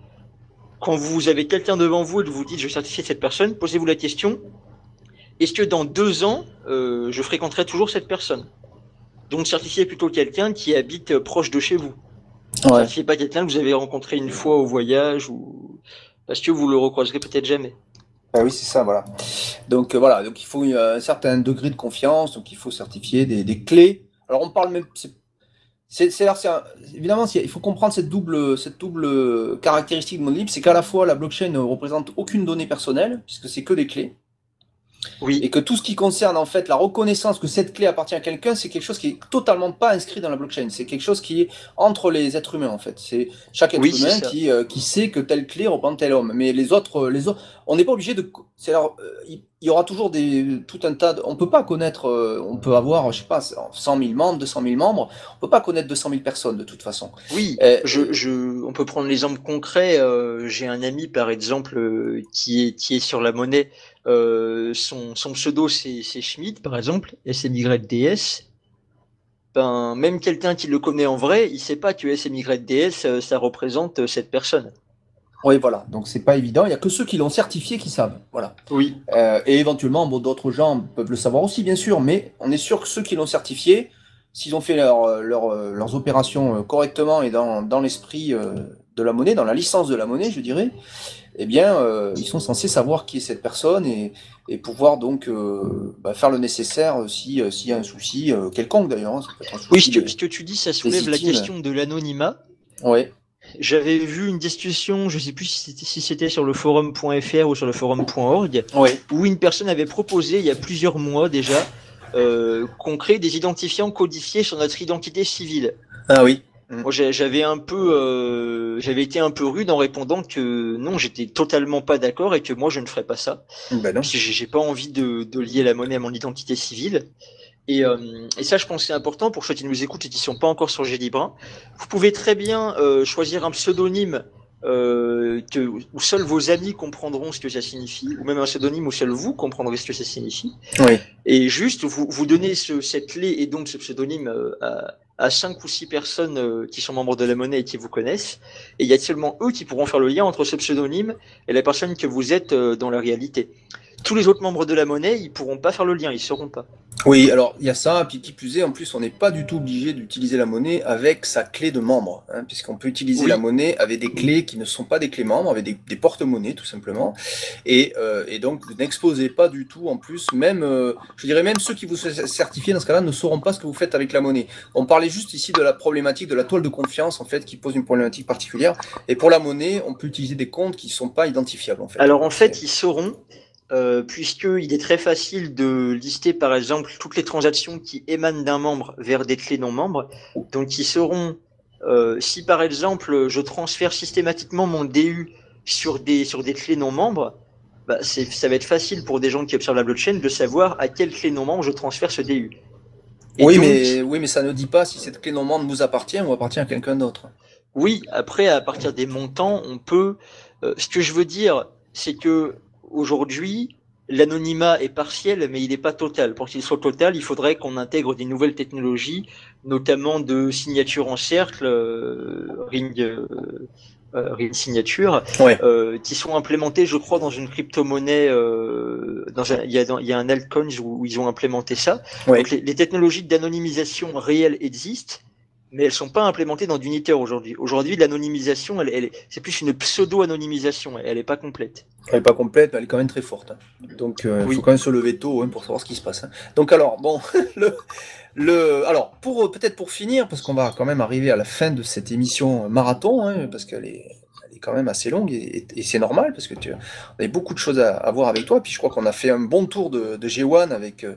[0.81, 3.55] quand vous avez quelqu'un devant vous et que vous dites je vais certifier cette personne,
[3.55, 4.41] posez-vous la question
[5.41, 8.47] est-ce que dans deux ans, euh, je fréquenterai toujours cette personne?
[9.31, 11.93] Donc certifiez plutôt quelqu'un qui habite euh, proche de chez vous.
[12.65, 12.71] Ouais.
[12.79, 15.81] Certifiez pas quelqu'un que vous avez rencontré une fois au voyage ou
[16.27, 17.75] parce que vous le recroiserez peut-être jamais.
[18.37, 19.05] Ah oui, c'est ça, voilà.
[19.69, 23.27] Donc euh, voilà, donc il faut un certain degré de confiance, donc il faut certifier
[23.27, 24.09] des, des clés.
[24.29, 24.87] Alors on parle même,
[25.89, 26.11] c'est,
[26.95, 30.83] évidemment, il faut comprendre cette double, cette double caractéristique de monnaie libre, c'est qu'à la
[30.83, 34.17] fois la blockchain ne représente aucune donnée personnelle, puisque c'est que des clés,
[35.21, 35.39] Oui.
[35.43, 38.21] et que tout ce qui concerne en fait la reconnaissance que cette clé appartient à
[38.21, 40.69] quelqu'un, c'est quelque chose qui est totalement pas inscrit dans la blockchain.
[40.71, 42.99] C'est quelque chose qui est entre les êtres humains en fait.
[42.99, 46.33] C'est chaque être Oui, humain qui euh, qui sait que telle clé représente tel homme.
[46.35, 48.31] Mais les autres, euh, les autres, on n'est pas obligé de.
[48.69, 51.15] Alors, euh, il y aura toujours des tout un tas.
[51.15, 52.07] De, on peut pas connaître.
[52.09, 55.11] euh, on peut avoir, je sais pas, 100 000 membres, 200 000 membres.
[55.37, 57.13] On peut pas connaître 200 000 personnes de toute façon.
[57.35, 59.99] Oui, Euh, je, je, on peut prendre l'exemple concret.
[59.99, 63.71] euh, J'ai un ami, par exemple, euh, qui est, qui est sur la monnaie.
[64.07, 68.45] Son, son pseudo, c'est Schmidt, par exemple, SMYDS.
[69.55, 74.07] Ben, même quelqu'un qui le connaît en vrai, il sait pas que SMYDS, ça représente
[74.07, 74.73] cette personne.
[75.45, 75.85] Oui, voilà.
[75.91, 76.65] Donc c'est pas évident.
[76.65, 78.19] Il y a que ceux qui l'ont certifié qui savent.
[78.33, 78.57] Voilà.
[78.71, 82.51] Oui, Euh, et éventuellement, bon, d'autres gens peuvent le savoir aussi, bien sûr, mais on
[82.51, 83.91] est sûr que ceux qui l'ont certifié,
[84.33, 88.33] s'ils ont fait leur, euh, leur, euh, leurs opérations euh, correctement et dans, dans l'esprit
[88.97, 90.71] de la monnaie, dans la licence de la monnaie, je dirais,
[91.37, 94.13] eh bien, euh, ils sont censés savoir qui est cette personne et,
[94.49, 98.51] et pouvoir donc euh, bah, faire le nécessaire si, s'il y a un souci, euh,
[98.51, 99.17] quelconque d'ailleurs.
[99.17, 99.21] hein,
[99.73, 102.37] oui ce, que, ce que tu dis, ça soulève la question de l'anonymat.
[102.85, 103.13] Ouais.
[103.61, 107.73] J'avais vu une discussion, je sais plus si c'était sur le forum.fr ou sur le
[107.73, 109.01] forum.org, Ouais.
[109.13, 111.65] où une personne avait proposé il y a plusieurs mois déjà
[112.15, 115.75] euh, qu'on crée des identifiants codifiés sur notre identité civile.
[116.09, 116.43] Ah oui.
[116.71, 121.27] Moi, j'avais un peu, euh, j'avais été un peu rude en répondant que non, j'étais
[121.27, 123.45] totalement pas d'accord et que moi je ne ferais pas ça.
[123.71, 124.01] Ben non.
[124.01, 127.05] Parce que j'ai j'ai pas envie de, de lier la monnaie à mon identité civile.
[127.67, 130.09] Et, euh, et ça, je pense que c'est important pour ceux qui nous écoutent et
[130.09, 131.35] qui sont pas encore sur Gélibre.
[131.79, 134.25] Vous pouvez très bien euh, choisir un pseudonyme
[134.65, 138.87] euh, que, où seuls vos amis comprendront ce que ça signifie, ou même un pseudonyme
[138.87, 140.53] où seuls vous comprendrez ce que ça signifie.
[140.81, 140.99] Oui.
[141.27, 145.31] Et juste, vous, vous donnez ce, cette clé et donc ce pseudonyme euh, à, à
[145.31, 148.41] cinq ou six personnes euh, qui sont membres de la monnaie et qui vous connaissent.
[148.79, 151.15] Et il y a seulement eux qui pourront faire le lien entre ce pseudonyme
[151.47, 153.49] et la personne que vous êtes euh, dans la réalité.
[154.03, 156.49] Tous les autres membres de la monnaie, ils pourront pas faire le lien, ils sauront
[156.49, 156.67] pas.
[157.07, 159.31] Oui, alors il y a ça, puis qui plus est, en plus, on n'est pas
[159.31, 163.25] du tout obligé d'utiliser la monnaie avec sa clé de membre, hein, puisqu'on peut utiliser
[163.25, 163.29] Oui.
[163.29, 165.97] la monnaie avec des clés qui ne sont pas des clés membres, avec des, des
[165.97, 167.13] porte-monnaies tout simplement,
[167.67, 171.43] et, euh, et donc vous n'exposez pas du tout, en plus, même, euh, je dirais
[171.43, 173.75] même ceux qui vous sont certifiés dans ce cas-là ne sauront pas ce que vous
[173.75, 174.47] faites avec la monnaie.
[174.75, 177.57] On parlait juste ici de la problématique de la toile de confiance, en fait, qui
[177.57, 178.77] pose une problématique particulière,
[179.09, 181.89] et pour la monnaie, on peut utiliser des comptes qui ne sont pas identifiables, en
[181.89, 181.99] fait.
[181.99, 183.15] Alors en fait, ils sauront,
[183.73, 188.59] euh, puisqu'il est très facile de lister par exemple toutes les transactions qui émanent d'un
[188.59, 190.09] membre vers des clés non membres.
[190.53, 191.37] Donc ils sauront,
[191.87, 195.31] euh, si par exemple je transfère systématiquement mon DU
[195.65, 197.35] sur des, sur des clés non membres,
[197.87, 200.89] bah, ça va être facile pour des gens qui observent la blockchain de savoir à
[200.89, 202.51] quelle clé non membre je transfère ce DU.
[203.39, 205.65] Et oui, donc- mais, oui, mais ça ne dit pas si cette clé non membre
[205.65, 207.29] nous appartient ou appartient à quelqu'un d'autre.
[207.75, 210.17] Oui, après, à partir des montants, on peut.
[210.63, 212.55] euh, ce que je veux dire, c'est que
[212.95, 213.77] aujourd'hui,
[214.09, 216.35] l'anonymat est partiel, mais il n'est pas total.
[216.35, 219.27] Pour qu'il soit total, il faudrait qu'on intègre des nouvelles technologies,
[219.65, 223.27] notamment de signature en cercle, euh, ring, euh,
[224.15, 225.59] euh, ring signature, Ouais.
[225.63, 228.29] euh, qui sont implémentées, je crois, dans une crypto-monnaie.
[228.29, 229.25] euh,
[229.65, 232.03] Il y, a, y un altcoin où, où ils ont implémenté ça.
[232.27, 232.39] Ouais.
[232.39, 235.17] Donc les, les technologies d'anonymisation réelles existent,
[235.75, 237.55] mais elles sont pas implémentées dans d'unitaire aujourd'hui.
[237.59, 241.85] Aujourd'hui, l'anonymisation, elle, elle, est- c'est plus une pseudo-anonymisation, elle n'est pas complète.
[242.09, 243.51] Elle n'est pas complète, mais elle est quand même très forte.
[243.51, 243.57] hein.
[243.99, 244.55] Donc, euh, il Oui.
[244.57, 246.25] faut quand même se lever tôt hein, pour savoir ce qui se passe.
[246.25, 246.31] hein.
[246.55, 247.21] Donc, alors, bon,
[247.57, 247.77] le,
[248.35, 251.71] le, alors, pour peut-être pour finir, parce qu'on va quand même arriver à la fin
[251.71, 254.05] de cette émission marathon, parce qu'elle est,
[254.51, 256.79] elle est quand même assez longue et, et- et c'est normal parce que tu on
[257.19, 258.63] avait beaucoup de choses à, à voir avec toi.
[258.63, 261.15] Puis je crois qu'on a fait un bon tour de, de G1 avec, euh,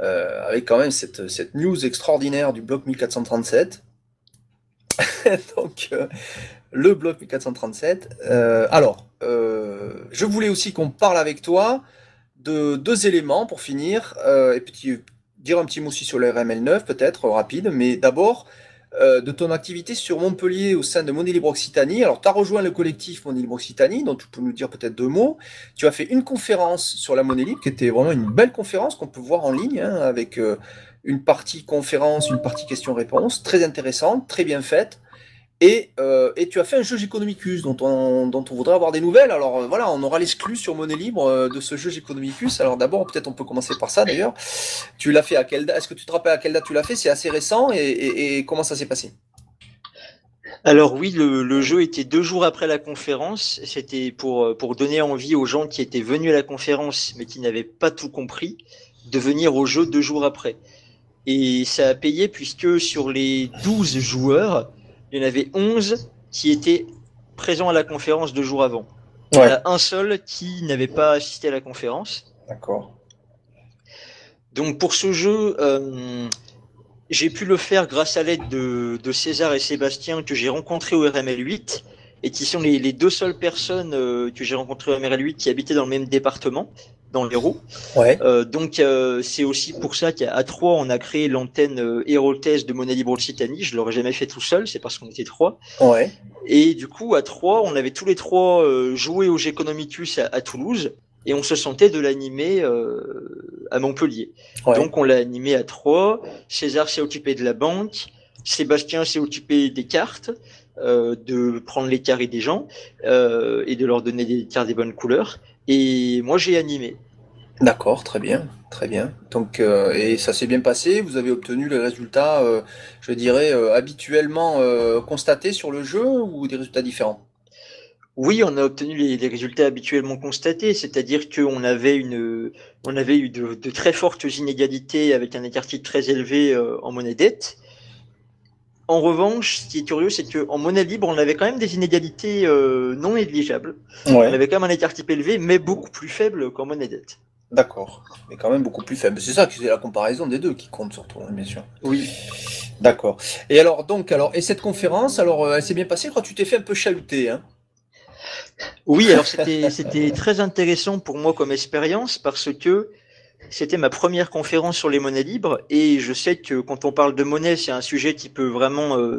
[0.00, 3.82] avec quand même cette, cette news extraordinaire du bloc 1437.
[5.56, 6.06] Donc, euh,
[6.72, 8.16] le bloc 1437.
[8.26, 11.82] Euh, alors, euh, je voulais aussi qu'on parle avec toi
[12.36, 15.00] de deux éléments pour finir, euh, et puis
[15.38, 18.46] dire un petit mot aussi sur le RML9, peut-être rapide, mais d'abord
[18.94, 22.02] euh, de ton activité sur Montpellier au sein de Monnaie Libre Occitanie.
[22.02, 24.94] Alors, tu as rejoint le collectif Monnaie Libre Occitanie, dont tu peux nous dire peut-être
[24.94, 25.36] deux mots.
[25.76, 28.94] Tu as fait une conférence sur la monnaie libre, qui était vraiment une belle conférence
[28.94, 30.56] qu'on peut voir en ligne, hein, avec euh,
[31.04, 34.98] une partie conférence, une partie questions-réponses, très intéressante, très bien faite.
[35.60, 39.32] Et, euh, et tu as fait un jeu Géconomicus dont on, voudrait avoir des nouvelles.
[39.32, 42.60] Alors euh, voilà, on aura l'exclu sur Monnaie Libre euh, de ce jeu Géconomicus.
[42.60, 44.34] Alors d'abord, peut-être on peut commencer par ça d'ailleurs.
[44.98, 45.78] Tu l'as fait à quelle date?
[45.78, 46.94] Est-ce que tu te rappelles à quelle date tu l'as fait?
[46.94, 49.12] C'est assez récent et, comment ça s'est passé?
[50.62, 53.60] Alors oui, le, jeu était deux jours après la conférence.
[53.64, 57.64] C'était pour donner envie aux gens qui étaient venus à la conférence mais qui n'avaient
[57.64, 58.58] pas tout compris
[59.10, 60.56] de venir au jeu deux jours après.
[61.26, 64.70] Et ça a payé puisque sur les 12 joueurs,
[65.12, 66.86] il y en avait 11 qui étaient
[67.36, 68.86] présents à la conférence deux jours avant.
[69.32, 72.32] Il y en a un seul qui n'avait pas assisté à la conférence.
[72.48, 72.94] D'accord.
[74.52, 76.28] Donc pour ce jeu, euh,
[77.10, 80.96] j'ai pu le faire grâce à l'aide de, de César et Sébastien que j'ai rencontrés
[80.96, 81.84] au RML 8
[82.22, 85.50] et qui sont les, les deux seules personnes euh, que j'ai rencontrées RML 8 qui
[85.50, 86.70] habitaient dans le même département,
[87.12, 87.58] dans l'Hérault.
[87.96, 88.18] Ouais.
[88.20, 92.66] Euh, donc euh, c'est aussi pour ça qu'à trois on a créé l'antenne euh, Héroltaise
[92.66, 93.62] de Monnaie Libre Occitanie.
[93.62, 95.58] Je l'aurais jamais fait tout seul, c'est parce qu'on était trois.
[95.80, 96.10] Ouais.
[96.46, 100.26] Et du coup, à trois, on avait tous les trois euh, joué au Géconomicus à,
[100.32, 100.92] à Toulouse
[101.26, 104.32] et on se sentait de l'animer euh, à Montpellier.
[104.66, 104.74] Ouais.
[104.76, 106.20] Donc on l'a animé à trois.
[106.48, 108.06] César s'est occupé de la banque.
[108.44, 110.30] Sébastien s'est occupé des cartes,
[110.82, 112.68] euh, de prendre les carrés des gens
[113.04, 115.38] euh, et de leur donner des cartes des bonnes couleurs.
[115.66, 116.96] Et moi j'ai animé.
[117.60, 119.12] D'accord, très bien, très bien.
[119.32, 121.00] Donc, euh, et ça s'est bien passé.
[121.00, 122.40] Vous avez obtenu les résultats,
[123.00, 124.60] je dirais, habituellement
[125.02, 127.20] constatés sur le jeu ou des résultats différents?
[128.16, 132.52] Oui, on a obtenu les, les résultats habituellement constatés, c'est-à-dire qu'on avait une,
[132.86, 137.16] on avait eu de, de très fortes inégalités avec un écart très élevé en monnaie
[137.16, 137.58] dette.
[138.88, 141.74] En revanche, ce qui est curieux, c'est qu'en monnaie libre, on avait quand même des
[141.74, 143.76] inégalités euh, non négligeables.
[144.06, 147.18] On avait quand même un écart type élevé, mais beaucoup plus faible qu'en monnaie dette.
[147.52, 149.20] D'accord, mais quand même beaucoup plus faible.
[149.20, 151.64] C'est ça, c'est la comparaison des deux qui compte surtout, hein, bien sûr.
[151.82, 152.10] Oui.
[152.80, 153.18] D'accord.
[153.50, 156.08] Et alors, donc, alors, et cette conférence, alors, euh, elle s'est bien passée?
[156.08, 157.42] Je crois que tu t'es fait un peu chahuter, hein
[158.86, 162.90] Oui, alors c'était c'était très intéressant pour moi comme expérience parce que
[163.50, 167.14] c'était ma première conférence sur les monnaies libres et je sais que quand on parle
[167.14, 169.18] de monnaie, c'est un sujet qui peut vraiment euh,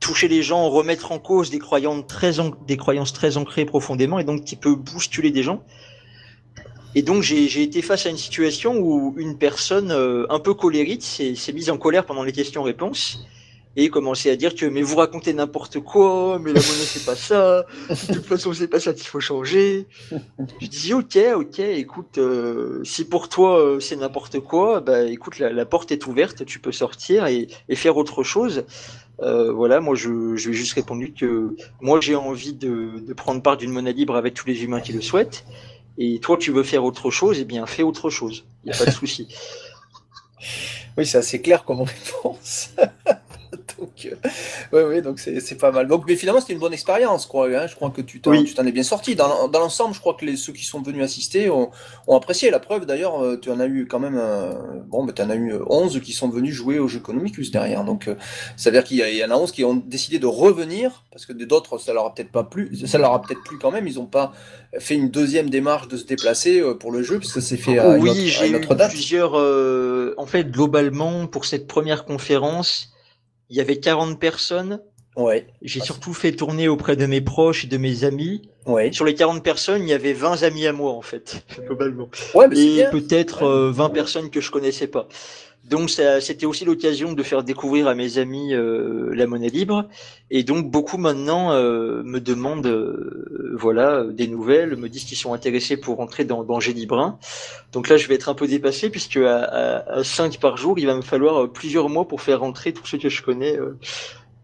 [0.00, 2.32] toucher les gens, remettre en cause des croyances très
[2.66, 5.64] des croyances très ancrées profondément et donc qui peut bousculer des gens.
[6.94, 11.02] Et donc j'ai été face à une situation où une personne euh, un peu colérique
[11.02, 13.26] s'est mise en colère pendant les questions-réponses
[13.76, 17.16] et commençait à dire que mais vous racontez n'importe quoi, mais la monnaie c'est pas
[17.16, 19.86] ça, de toute façon c'est pas ça qu'il faut changer.
[20.60, 25.38] Je dis ok ok écoute euh, si pour toi euh, c'est n'importe quoi, bah écoute
[25.38, 28.64] la, porte est ouverte, tu peux sortir et, faire autre chose.
[29.20, 33.12] Euh, voilà, moi je, je lui ai juste répondu que moi j'ai envie de, de
[33.14, 35.44] prendre part d'une monnaie libre avec tous les humains qui le souhaitent.
[36.00, 38.44] Et toi, tu veux faire autre chose, eh bien, fais autre chose.
[38.62, 39.28] Il n'y a pas de souci.
[40.96, 42.70] Oui, c'est assez clair comme réponse.
[43.78, 45.86] donc, euh, ouais, ouais, donc c'est pas mal.
[45.88, 47.48] Donc, mais finalement, c'était une bonne expérience, quoi.
[47.48, 48.54] Hein je crois que tu t'en Oui.
[48.58, 49.14] es bien sorti.
[49.16, 51.70] Dans, dans l'ensemble, je crois que les, ceux qui sont venus assister ont,
[52.06, 52.50] ont apprécié.
[52.50, 54.52] La preuve, d'ailleurs, euh, tu en as eu quand même, euh,
[54.86, 57.50] bon, mais tu en as eu euh, 11 qui sont venus jouer au jeu Economicus
[57.50, 57.84] derrière.
[57.84, 58.14] Donc, euh,
[58.56, 61.32] ça veut dire qu'il y, en a 11 qui ont décidé de revenir, parce que
[61.32, 63.86] d'autres, ça leur a peut-être pas plu, ça leur a peut-être plu quand même.
[63.86, 64.32] Ils n'ont pas
[64.78, 68.02] fait une deuxième démarche de se déplacer pour le jeu, puisque c'est fait à une
[68.02, 68.90] oui, autre, à une autre date.
[68.90, 69.38] plusieurs.
[69.38, 72.92] euh, en fait, globalement, pour cette première conférence,
[73.50, 74.80] il y avait 40 personnes.
[75.16, 78.48] Ouais, J'ai surtout fait tourner auprès de mes proches et de mes amis.
[78.66, 78.92] ouais.
[78.92, 82.08] Sur les 40 personnes, il y avait 20 amis à moi, en fait, globalement.
[82.34, 83.48] Ouais, Et peut-être Ouais.
[83.48, 85.08] euh, 20 personnes que je connaissais pas.
[85.64, 89.84] Donc ça- c'était aussi l'occasion de faire découvrir à mes amis euh, la monnaie libre.
[90.30, 95.34] Et donc beaucoup maintenant euh, me demandent euh, voilà des nouvelles, me disent qu'ils sont
[95.34, 97.18] intéressés pour rentrer dans, dans Gélibrun.
[97.72, 99.42] Donc là je vais être un peu dépassé puisque à,
[99.98, 102.86] à, 5 par jour, il va me falloir euh, plusieurs mois pour faire rentrer tous
[102.86, 103.76] ceux que je connais euh,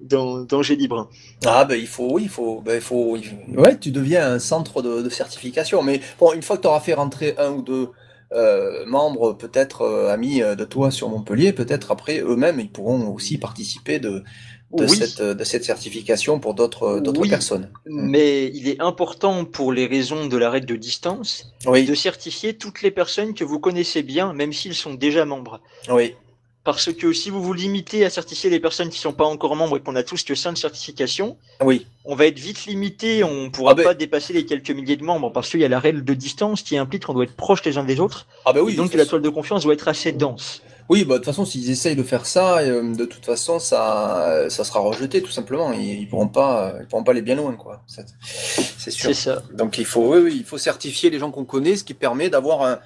[0.03, 1.09] dans, dans Gélibrun.
[1.47, 4.33] Ah ben il faut, oui, il faut, ben, il faut, il faut- ouais, tu deviens
[4.33, 5.83] un centre de, de certification.
[5.83, 7.89] Mais bon, une fois que tu auras fait rentrer un ou deux
[8.35, 13.09] euh, membres, peut-être euh, amis euh, de toi sur Montpellier, peut-être après eux-mêmes ils pourront
[13.15, 14.23] aussi participer de
[14.73, 14.97] de Oui.
[14.97, 17.29] cette de cette certification pour d'autres d'autres Oui.
[17.29, 17.71] personnes.
[17.87, 22.57] Mais il est important pour les raisons de la règle de distance Oui, de certifier
[22.57, 25.61] toutes les personnes que vous connaissez bien, même s'ils sont déjà membres.
[25.89, 26.17] oui,
[26.65, 29.77] Parce que si vous vous limitez à certifier les personnes qui sont pas encore membres
[29.77, 31.87] et qu'on a tous que 5 certifications, oui.
[32.07, 35.05] on va être vite limité, on pourra Ah ben- pas dépasser les quelques milliers de
[35.05, 37.63] membres parce qu'il y a la règle de distance qui implique qu'on doit être proche
[37.65, 38.27] les uns des autres.
[38.47, 38.73] Ah ben oui.
[38.73, 40.63] et donc la toile de confiance doit être assez dense.
[40.91, 44.23] Oui, bah, de toute façon, s'ils essayent de faire ça, euh, de toute façon, ça,
[44.29, 45.73] euh, ça sera rejeté, tout simplement.
[45.73, 47.83] Ils, ils pourront pas, ils pourront pas aller bien loin, quoi.
[47.87, 49.15] C'est sûr.
[49.15, 49.43] Ça.
[49.55, 52.29] Donc, il faut, oui, oui, il faut certifier les gens qu'on connaît, ce qui permet
[52.29, 52.79] d'avoir un-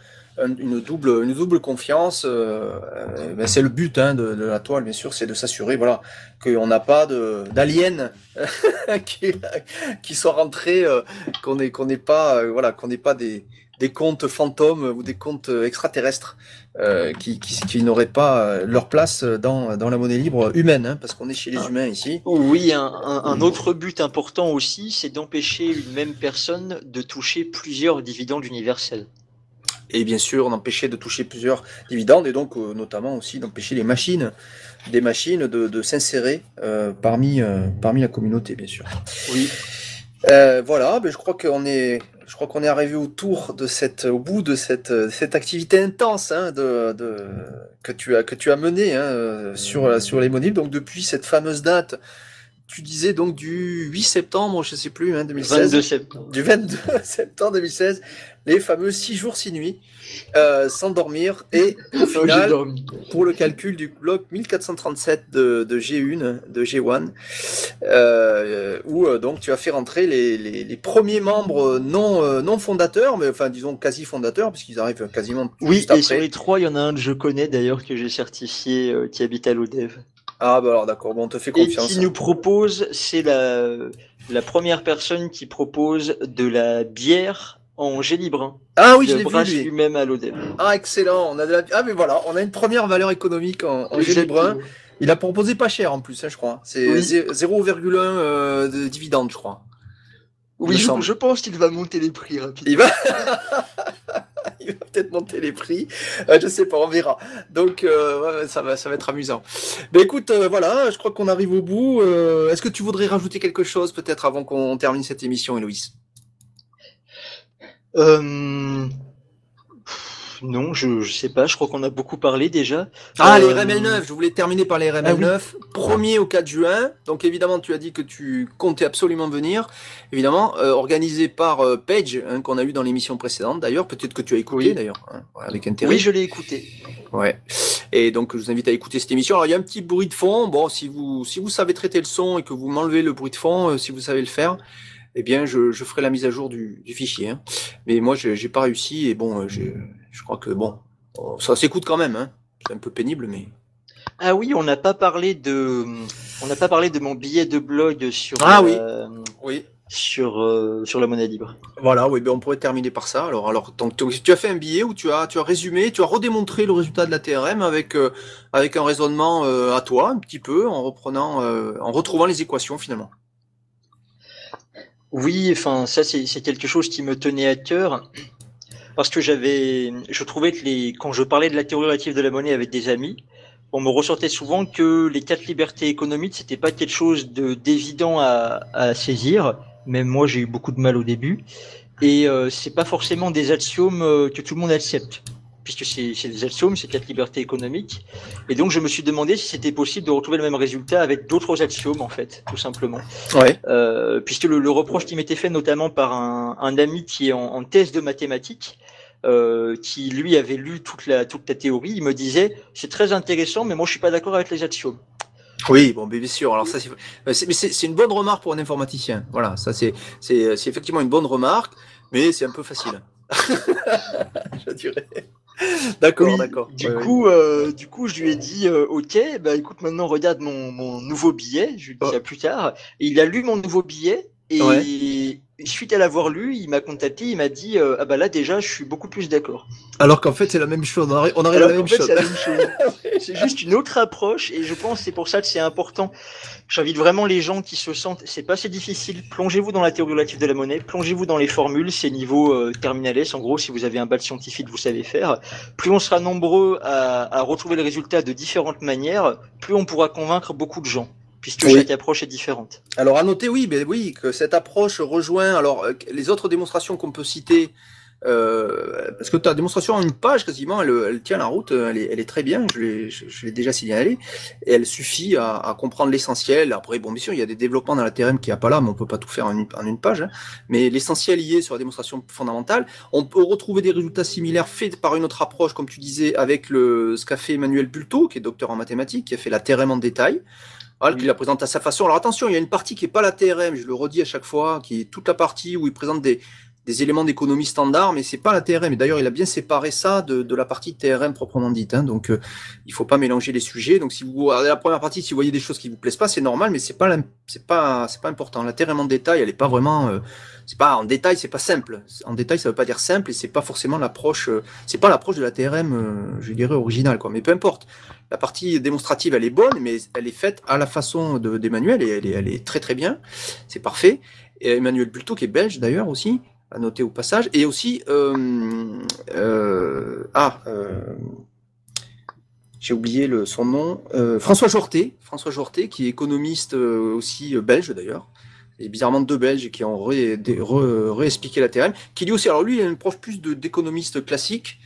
[0.58, 2.24] une double, une double confiance.
[2.24, 5.34] euh, euh, ben, c'est le but hein, de, de la toile, bien sûr, c'est de
[5.34, 6.00] s'assurer, voilà,
[6.42, 8.10] qu'on n'a pas d'aliens
[9.06, 9.32] qui,
[10.02, 11.02] qui sont rentrés, euh,
[11.42, 13.44] qu'on n'est pas, euh, voilà, qu'on n'ait pas des
[13.80, 16.36] des comptes fantômes ou des comptes extraterrestres
[17.20, 21.14] qui, qui, qui n'auraient pas leur place dans, dans la monnaie libre humaine, hein, parce
[21.14, 21.68] qu'on est chez les Ah.
[21.68, 22.20] humains ici.
[22.24, 27.44] Oui, un, un- un autre but important aussi, c'est d'empêcher une même personne de toucher
[27.44, 29.06] plusieurs dividendes universels.
[29.90, 33.84] Et bien sûr, d'empêcher de toucher plusieurs dividendes, et donc euh, notamment aussi d'empêcher les
[33.84, 34.32] machines,
[34.90, 38.84] des machines de, de s'insérer euh, parmi, euh, parmi la communauté, bien sûr.
[39.32, 39.50] Oui.
[40.24, 44.04] Voilà, ben, je crois qu'on est, je crois qu'on est arrivé au tour de cette,
[44.04, 47.24] au bout de cette, cette activité intense hein, de, de,
[47.82, 50.50] que tu as, que tu as menée hein, sur, sur les monnaies.
[50.50, 51.98] Donc depuis cette fameuse date,
[52.68, 56.30] tu disais donc du 8 septembre, je sais plus, hein, 2016 22 septembre.
[56.30, 58.02] du 22 septembre 2016,
[58.48, 59.80] les fameux 6 jours 6 nuits,
[60.36, 62.52] euh, sans dormir, et au final,
[63.10, 67.08] pour le calcul du bloc 1437 de, de G1, de G1,
[67.84, 72.58] euh, où euh, donc tu as fait rentrer les, les, les premiers membres non, non
[72.58, 76.02] fondateurs, mais enfin disons quasi fondateurs, puisqu'ils arrivent quasiment Oui, juste et après.
[76.02, 78.92] sur les trois, il y en a un que je connais d'ailleurs que j'ai certifié
[78.92, 79.98] euh, qui habite à l'ODEV.
[80.40, 81.88] Ah bah alors d'accord, bon, on te fait Et confiance.
[81.88, 83.76] qui nous propose, c'est la,
[84.30, 88.60] la première personne qui propose de la bière en.
[88.76, 89.64] Ah oui, je l'ai vu lui.
[89.64, 90.34] lui-même à l'ODEV.
[90.58, 91.62] Ah excellent, on a de la...
[91.72, 93.98] Ah mais voilà, on a une première valeur économique en, en.
[95.00, 96.60] Il a proposé pas cher en plus, hein, je crois.
[96.64, 97.00] C'est Oui.
[97.00, 99.62] zé- 0,1 euh, de dividende, je crois.
[100.58, 102.68] Oui, je, pense qu'il va monter les prix rapidement.
[102.68, 102.90] Il va,
[104.60, 105.86] il va peut-être monter les prix.
[106.28, 107.16] Euh, je sais pas, on verra.
[107.50, 109.44] Donc euh, ouais, ça va, ça va être amusant.
[109.92, 112.00] Ben écoute, euh, voilà, je crois qu'on arrive au bout.
[112.00, 115.92] Euh, Est-ce que tu voudrais rajouter quelque chose peut-être avant qu'on termine cette émission, Héloïse?
[117.98, 118.86] Euh,
[120.40, 122.88] non, je, je sais pas, je crois qu'on a beaucoup parlé déjà.
[123.18, 125.40] Ah, les Euh, RML9, je voulais terminer par les RML9.
[125.74, 126.92] Premier au 4 juin.
[127.06, 129.66] Donc évidemment, tu as dit que tu comptais absolument venir.
[130.12, 133.58] Évidemment, euh, organisé par euh, Page, hein, qu'on a eu dans l'émission précédente.
[133.58, 134.74] D'ailleurs, peut-être que tu as écouté Oui.
[134.74, 135.92] d'ailleurs, hein, avec intérêt.
[135.92, 136.68] Oui, je l'ai écouté.
[137.12, 137.40] Ouais.
[137.90, 139.34] Et donc, je vous invite à écouter cette émission.
[139.34, 140.46] Alors, il y a un petit bruit de fond.
[140.46, 143.32] Bon, si vous, si vous savez traiter le son et que vous m'enlevez le bruit
[143.32, 144.56] de fond, si vous savez le faire,
[145.20, 147.30] eh bien, je, je ferai la mise à jour du, du fichier.
[147.30, 147.40] hein.
[147.86, 150.78] Mais moi, j'ai pas réussi et bon, euh, je crois que bon,
[151.40, 152.14] ça s'écoute quand même.
[152.14, 152.30] Hein.
[152.66, 153.48] C'est un peu pénible, mais.
[154.20, 155.84] Ah oui, on n'a pas parlé de,
[156.42, 158.72] on n'a pas parlé de mon billet de blog sur, Ah oui.
[158.78, 159.08] euh,
[159.42, 159.64] Oui.
[159.88, 161.56] sur, euh, sur la monnaie libre.
[161.82, 163.26] Voilà, oui, ben on pourrait terminer par ça.
[163.26, 165.90] Alors, alors, donc, tu- tu as fait un billet où tu as, tu as résumé,
[165.92, 168.10] tu as redémontré le résultat de la TRM avec, euh,
[168.52, 171.42] avec un raisonnement euh, à toi, un petit peu, en reprenant,
[171.80, 173.10] en retrouvant les équations finalement.
[175.12, 178.10] Oui, enfin, ça, c'est quelque chose qui me tenait à cœur.
[178.96, 182.20] Parce que j'avais, je trouvais que les, quand je parlais de la théorie relative de
[182.20, 183.16] la monnaie avec des amis,
[183.72, 188.18] on me ressortait souvent que les quatre libertés économiques, c'était pas quelque chose de d'évident
[188.18, 189.58] à, à saisir.
[189.86, 191.44] Même moi, j'ai eu beaucoup de mal au début.
[192.02, 195.22] Et euh, c'est pas forcément des axiomes euh, que tout le monde accepte,
[195.76, 198.06] puisque c'est des axiomes, c'est quatre libertés économiques.
[198.48, 201.28] Et donc, je me suis demandé si c'était possible de retrouver le même résultat avec
[201.28, 203.00] d'autres axiomes, en fait, tout simplement.
[203.34, 203.60] Ouais.
[203.68, 207.32] Euh, puisque le, le reproche qui m'était fait notamment par un, un ami qui est
[207.32, 208.78] en, en thèse de mathématiques,
[209.26, 213.12] euh, qui lui avait lu toute la, toute la théorie, il me disait c'est très
[213.12, 214.96] intéressant, mais moi je suis pas d'accord avec les axiomes.
[215.68, 216.54] Oui, bon, bien sûr.
[216.54, 216.88] Alors ça, c'est,
[217.26, 219.26] euh, c'est- une bonne remarque pour un informaticien.
[219.32, 219.92] Voilà, ça c'est
[220.30, 221.72] effectivement une bonne remarque,
[222.12, 223.02] mais c'est un peu facile.
[224.66, 225.06] je dirais.
[226.00, 226.68] D'accord, Oui, d'accord.
[226.72, 227.02] Du Ouais, ouais.
[227.04, 230.70] coup, euh, du coup, je lui ai dit, euh, ok, bah écoute, maintenant regarde mon,
[230.72, 231.74] mon nouveau billet.
[231.78, 232.10] Je lui ai dit Oh.
[232.12, 232.74] ça plus tard.
[233.00, 235.40] Et il a lu mon nouveau billet et Ouais.
[235.66, 237.24] suite à l'avoir lu, il m'a contacté.
[237.26, 239.66] Il m'a dit, euh, ah bah là déjà, je suis beaucoup plus d'accord.
[239.98, 241.08] Alors qu'en fait, c'est la même chose.
[241.10, 242.06] On arrive, on arrive à la même fait, chose.
[242.06, 242.66] c'est la même chose.
[243.20, 246.12] C'est juste une autre approche et je pense que c'est pour ça que c'est important.
[246.68, 249.22] J'invite vraiment les gens qui se sentent, c'est pas si difficile.
[249.28, 252.72] Plongez-vous dans la théorie relative de la monnaie, plongez-vous dans les formules, c'est niveau euh,
[252.80, 253.34] terminal S.
[253.34, 255.40] En gros, si vous avez un bac scientifique, vous savez faire.
[255.76, 260.08] Plus on sera nombreux à, à retrouver le résultat de différentes manières, plus on pourra
[260.08, 261.08] convaincre beaucoup de gens,
[261.40, 261.72] puisque Oui.
[261.74, 262.82] chaque approche est différente.
[262.96, 266.96] Alors à noter, oui, ben oui, que cette approche rejoint alors euh, les autres démonstrations
[266.96, 267.70] qu'on peut citer.
[268.26, 271.96] euh, parce que ta démonstration en une page quasiment, elle, elle tient la route, elle
[271.96, 274.18] est, elle est très bien, je l'ai, je, je l'ai déjà signalé,
[274.66, 276.72] et elle suffit à, à comprendre l'essentiel.
[276.72, 278.56] Après, bon, bien sûr, il y a des développements dans la TRM qui n'y a
[278.56, 280.22] pas là, mais on peut pas tout faire en une, en une page.
[280.22, 280.30] hein.
[280.68, 285.14] Mais l'essentiel lié sur la démonstration fondamentale, on peut retrouver des résultats similaires faits par
[285.14, 288.40] une autre approche, comme tu disais, avec le, ce qu'a fait Emmanuel Bulto, qui est
[288.40, 290.42] docteur en mathématiques, qui a fait la TRM en détail.
[291.00, 291.16] Oui.
[291.16, 292.04] qui la présente à sa façon.
[292.04, 294.22] Alors attention, il y a une partie qui est pas la TRM, je le redis
[294.22, 296.40] à chaque fois, qui est toute la partie où il présente des,
[296.88, 298.94] des éléments d'économie standard, mais c'est pas la TRM.
[298.94, 301.92] Et d'ailleurs, il a bien séparé ça de, la partie TRM proprement dite.
[301.92, 302.02] Hein.
[302.02, 302.40] Donc, euh,
[302.86, 303.98] il faut pas mélanger les sujets.
[303.98, 306.16] Donc, si vous regardez la première partie, si vous voyez des choses qui vous plaisent
[306.16, 307.14] pas, c'est normal, mais c'est pas
[307.46, 308.62] c'est pas c'est pas important.
[308.62, 310.20] La TRM en détail, elle est pas vraiment euh,
[310.64, 312.00] c'est pas en détail, c'est pas simple.
[312.24, 315.10] En détail, ça veut pas dire simple et c'est pas forcément l'approche euh, c'est pas
[315.10, 317.30] l'approche de la TRM euh, je dirais originale quoi.
[317.30, 317.86] Mais peu importe.
[318.30, 322.02] La partie démonstrative, elle est bonne, mais elle est faite à la façon de- d'Emmanuel
[322.02, 323.18] et elle est, elle est très très bien.
[323.68, 324.20] C'est parfait.
[324.60, 326.40] Et Emmanuel Bulto, qui est belge d'ailleurs aussi,
[326.70, 327.48] à noter au passage.
[327.52, 328.98] Et aussi, euh,
[329.34, 331.14] euh, ah, euh,
[332.80, 334.02] j'ai oublié le, son nom,
[334.38, 338.28] François Jorté, François Jorté, qui est économiste aussi belge d'ailleurs.
[338.80, 342.76] Et bizarrement deux Belges qui ont ré- réexpliqué la TRM, qui lui aussi, alors lui,
[342.76, 344.78] il a une proche plus d'économiste classique,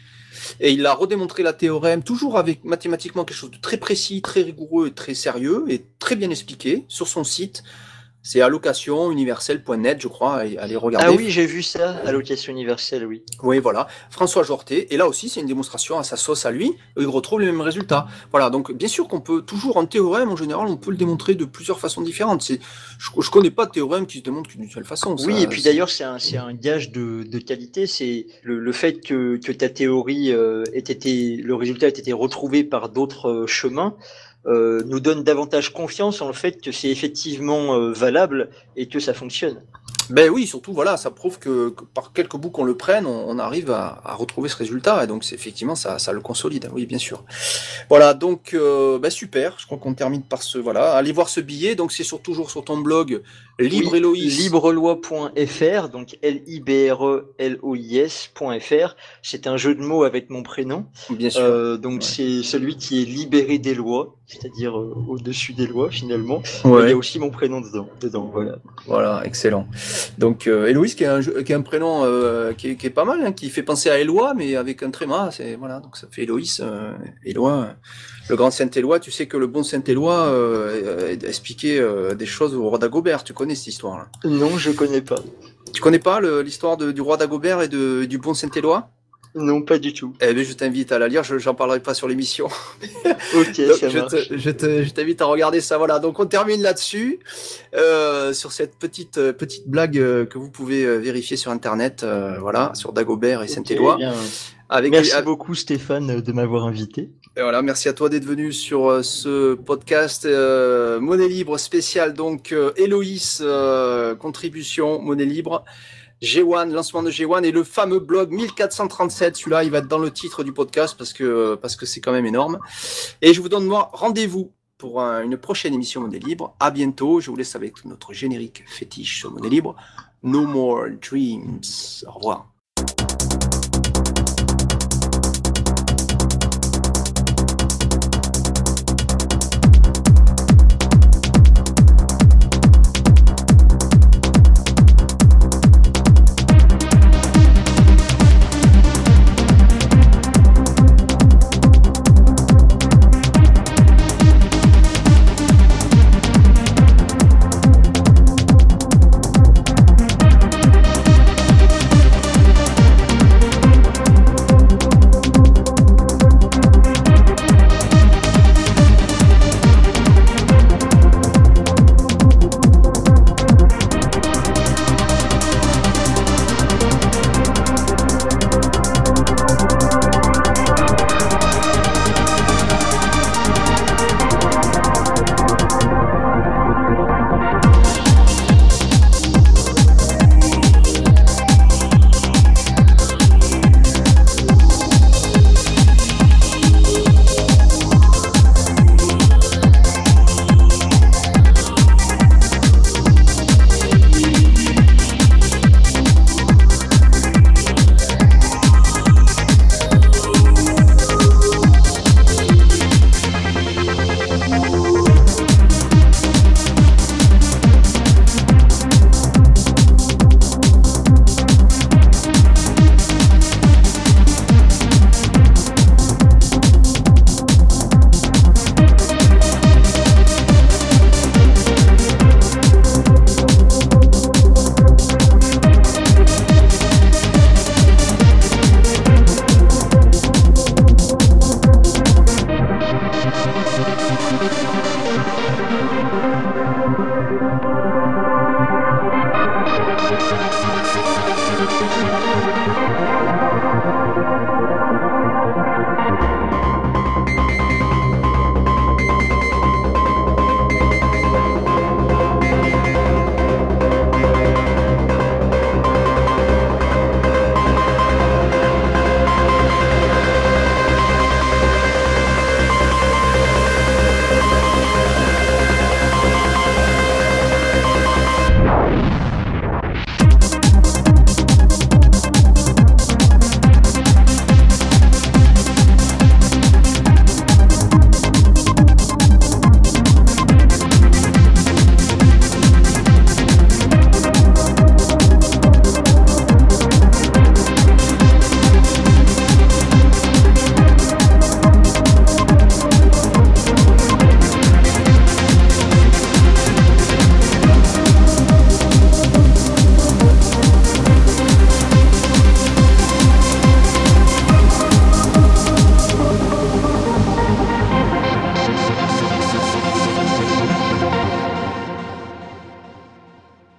[0.60, 4.40] et il a redémontré la théorème, toujours avec mathématiquement quelque chose de très précis, très
[4.40, 7.64] rigoureux et très sérieux, et très bien expliqué sur son site.
[8.24, 11.06] C'est allocationuniverselle.net, je crois, allez regarder.
[11.08, 13.24] Ah oui, j'ai vu ça, allocation universelle, oui.
[13.42, 13.88] Oui, voilà.
[14.10, 14.94] François Jorté.
[14.94, 16.72] Et là aussi, c'est une démonstration à sa sauce à lui.
[16.96, 18.06] Il retrouve les mêmes résultats.
[18.30, 18.48] Voilà.
[18.48, 21.44] Donc, bien sûr qu'on peut toujours en théorème, en général, on peut le démontrer de
[21.44, 22.46] plusieurs façons différentes.
[22.46, 22.54] Je,
[23.20, 25.16] je connais pas de théorème qui se démontre qu'une seule façon.
[25.26, 27.88] Oui, et puis d'ailleurs, c'est un, un gage de, de qualité.
[27.88, 32.12] C'est le, le fait que, que ta théorie euh, ait été, le résultat ait été
[32.12, 33.96] retrouvé par d'autres euh, chemins,
[34.46, 39.14] nous donne davantage confiance en le fait que c'est effectivement euh, valable et que ça
[39.14, 39.62] fonctionne.
[40.12, 43.24] Ben oui, surtout, voilà, ça prouve que, que par quelques bouts qu'on le prenne, on,
[43.28, 45.02] on arrive à, à retrouver ce résultat.
[45.02, 46.68] Et donc, c'est effectivement, ça, ça le consolide.
[46.72, 47.24] Oui, bien sûr.
[47.88, 49.56] Voilà, donc, euh, ben super.
[49.58, 50.92] Je crois qu'on termine par ce, voilà.
[50.92, 51.74] Allez voir ce billet.
[51.74, 53.22] Donc, c'est sur, toujours sur ton blog,
[53.58, 54.38] Libre Oui, Héloïse.
[54.40, 58.96] Librelois.fr, donc L-I-B-R-E-L-O-I-S.fr.
[59.22, 60.86] C'est un jeu de mots avec mon prénom.
[61.10, 61.42] Bien sûr.
[61.42, 61.98] Euh, donc Ouais.
[62.02, 66.42] c'est celui qui est libéré des lois, c'est-à-dire euh, au-dessus des lois finalement.
[66.64, 66.84] Ouais.
[66.84, 67.88] Il y a aussi mon prénom dedans.
[68.00, 68.56] dedans voilà.
[68.86, 69.66] Voilà, excellent.
[70.18, 72.90] Donc euh, Héloïse qui est un, qui est un prénom euh, qui, est, qui est
[72.90, 75.96] pas mal, hein, qui fait penser à Éloi, mais avec un tréma, c'est voilà, donc
[75.96, 76.92] ça fait Héloïse, euh,
[77.24, 77.72] Éloi, euh,
[78.28, 79.00] le grand Saint-Éloi.
[79.00, 83.24] Tu sais que le bon Saint-Éloi euh, euh, expliquait euh, des choses au roi d'Agobert.
[83.24, 84.08] Tu connais cette histoire-là?
[84.24, 85.20] Non, je connais pas.
[85.72, 88.90] Tu connais pas l'histoire du roi d'Agobert et de, du bon Saint-Éloi
[89.34, 90.12] Non, pas du tout.
[90.20, 91.24] Eh bien, je t'invite à la lire.
[91.24, 92.48] Je j'en parlerai pas sur l'émission.
[93.34, 94.28] Ok, Donc, ça je marche.
[94.28, 95.78] te- je te- je t'invite à regarder ça.
[95.78, 95.98] Voilà.
[95.98, 97.18] Donc on termine là-dessus
[97.74, 102.02] euh, sur cette petite euh, petite blague euh, que vous pouvez euh, vérifier sur internet.
[102.02, 103.98] euh, voilà, sur Dagobert et Saint-Éloi.
[104.68, 107.10] avec Merci beaucoup Stéphane de m'avoir invité.
[107.36, 112.12] et voilà, merci à toi d'être venu sur ce podcast euh, Monnaie Libre spécial.
[112.12, 115.64] Donc Héloïse, euh, contribution Monnaie Libre.
[116.22, 119.36] G1, lancement de G1 et le fameux blog 1437.
[119.36, 122.12] Celui-là, il va être dans le titre du podcast parce que parce que c'est quand
[122.12, 122.58] même énorme.
[123.20, 126.54] Et je vous donne moi rendez-vous pour un- une prochaine émission Monnaie Libre.
[126.60, 127.20] À bientôt.
[127.20, 129.74] Je vous laisse avec notre générique fétiche sur Monnaie Libre.
[130.22, 131.60] No more dreams.
[132.06, 132.51] Au revoir.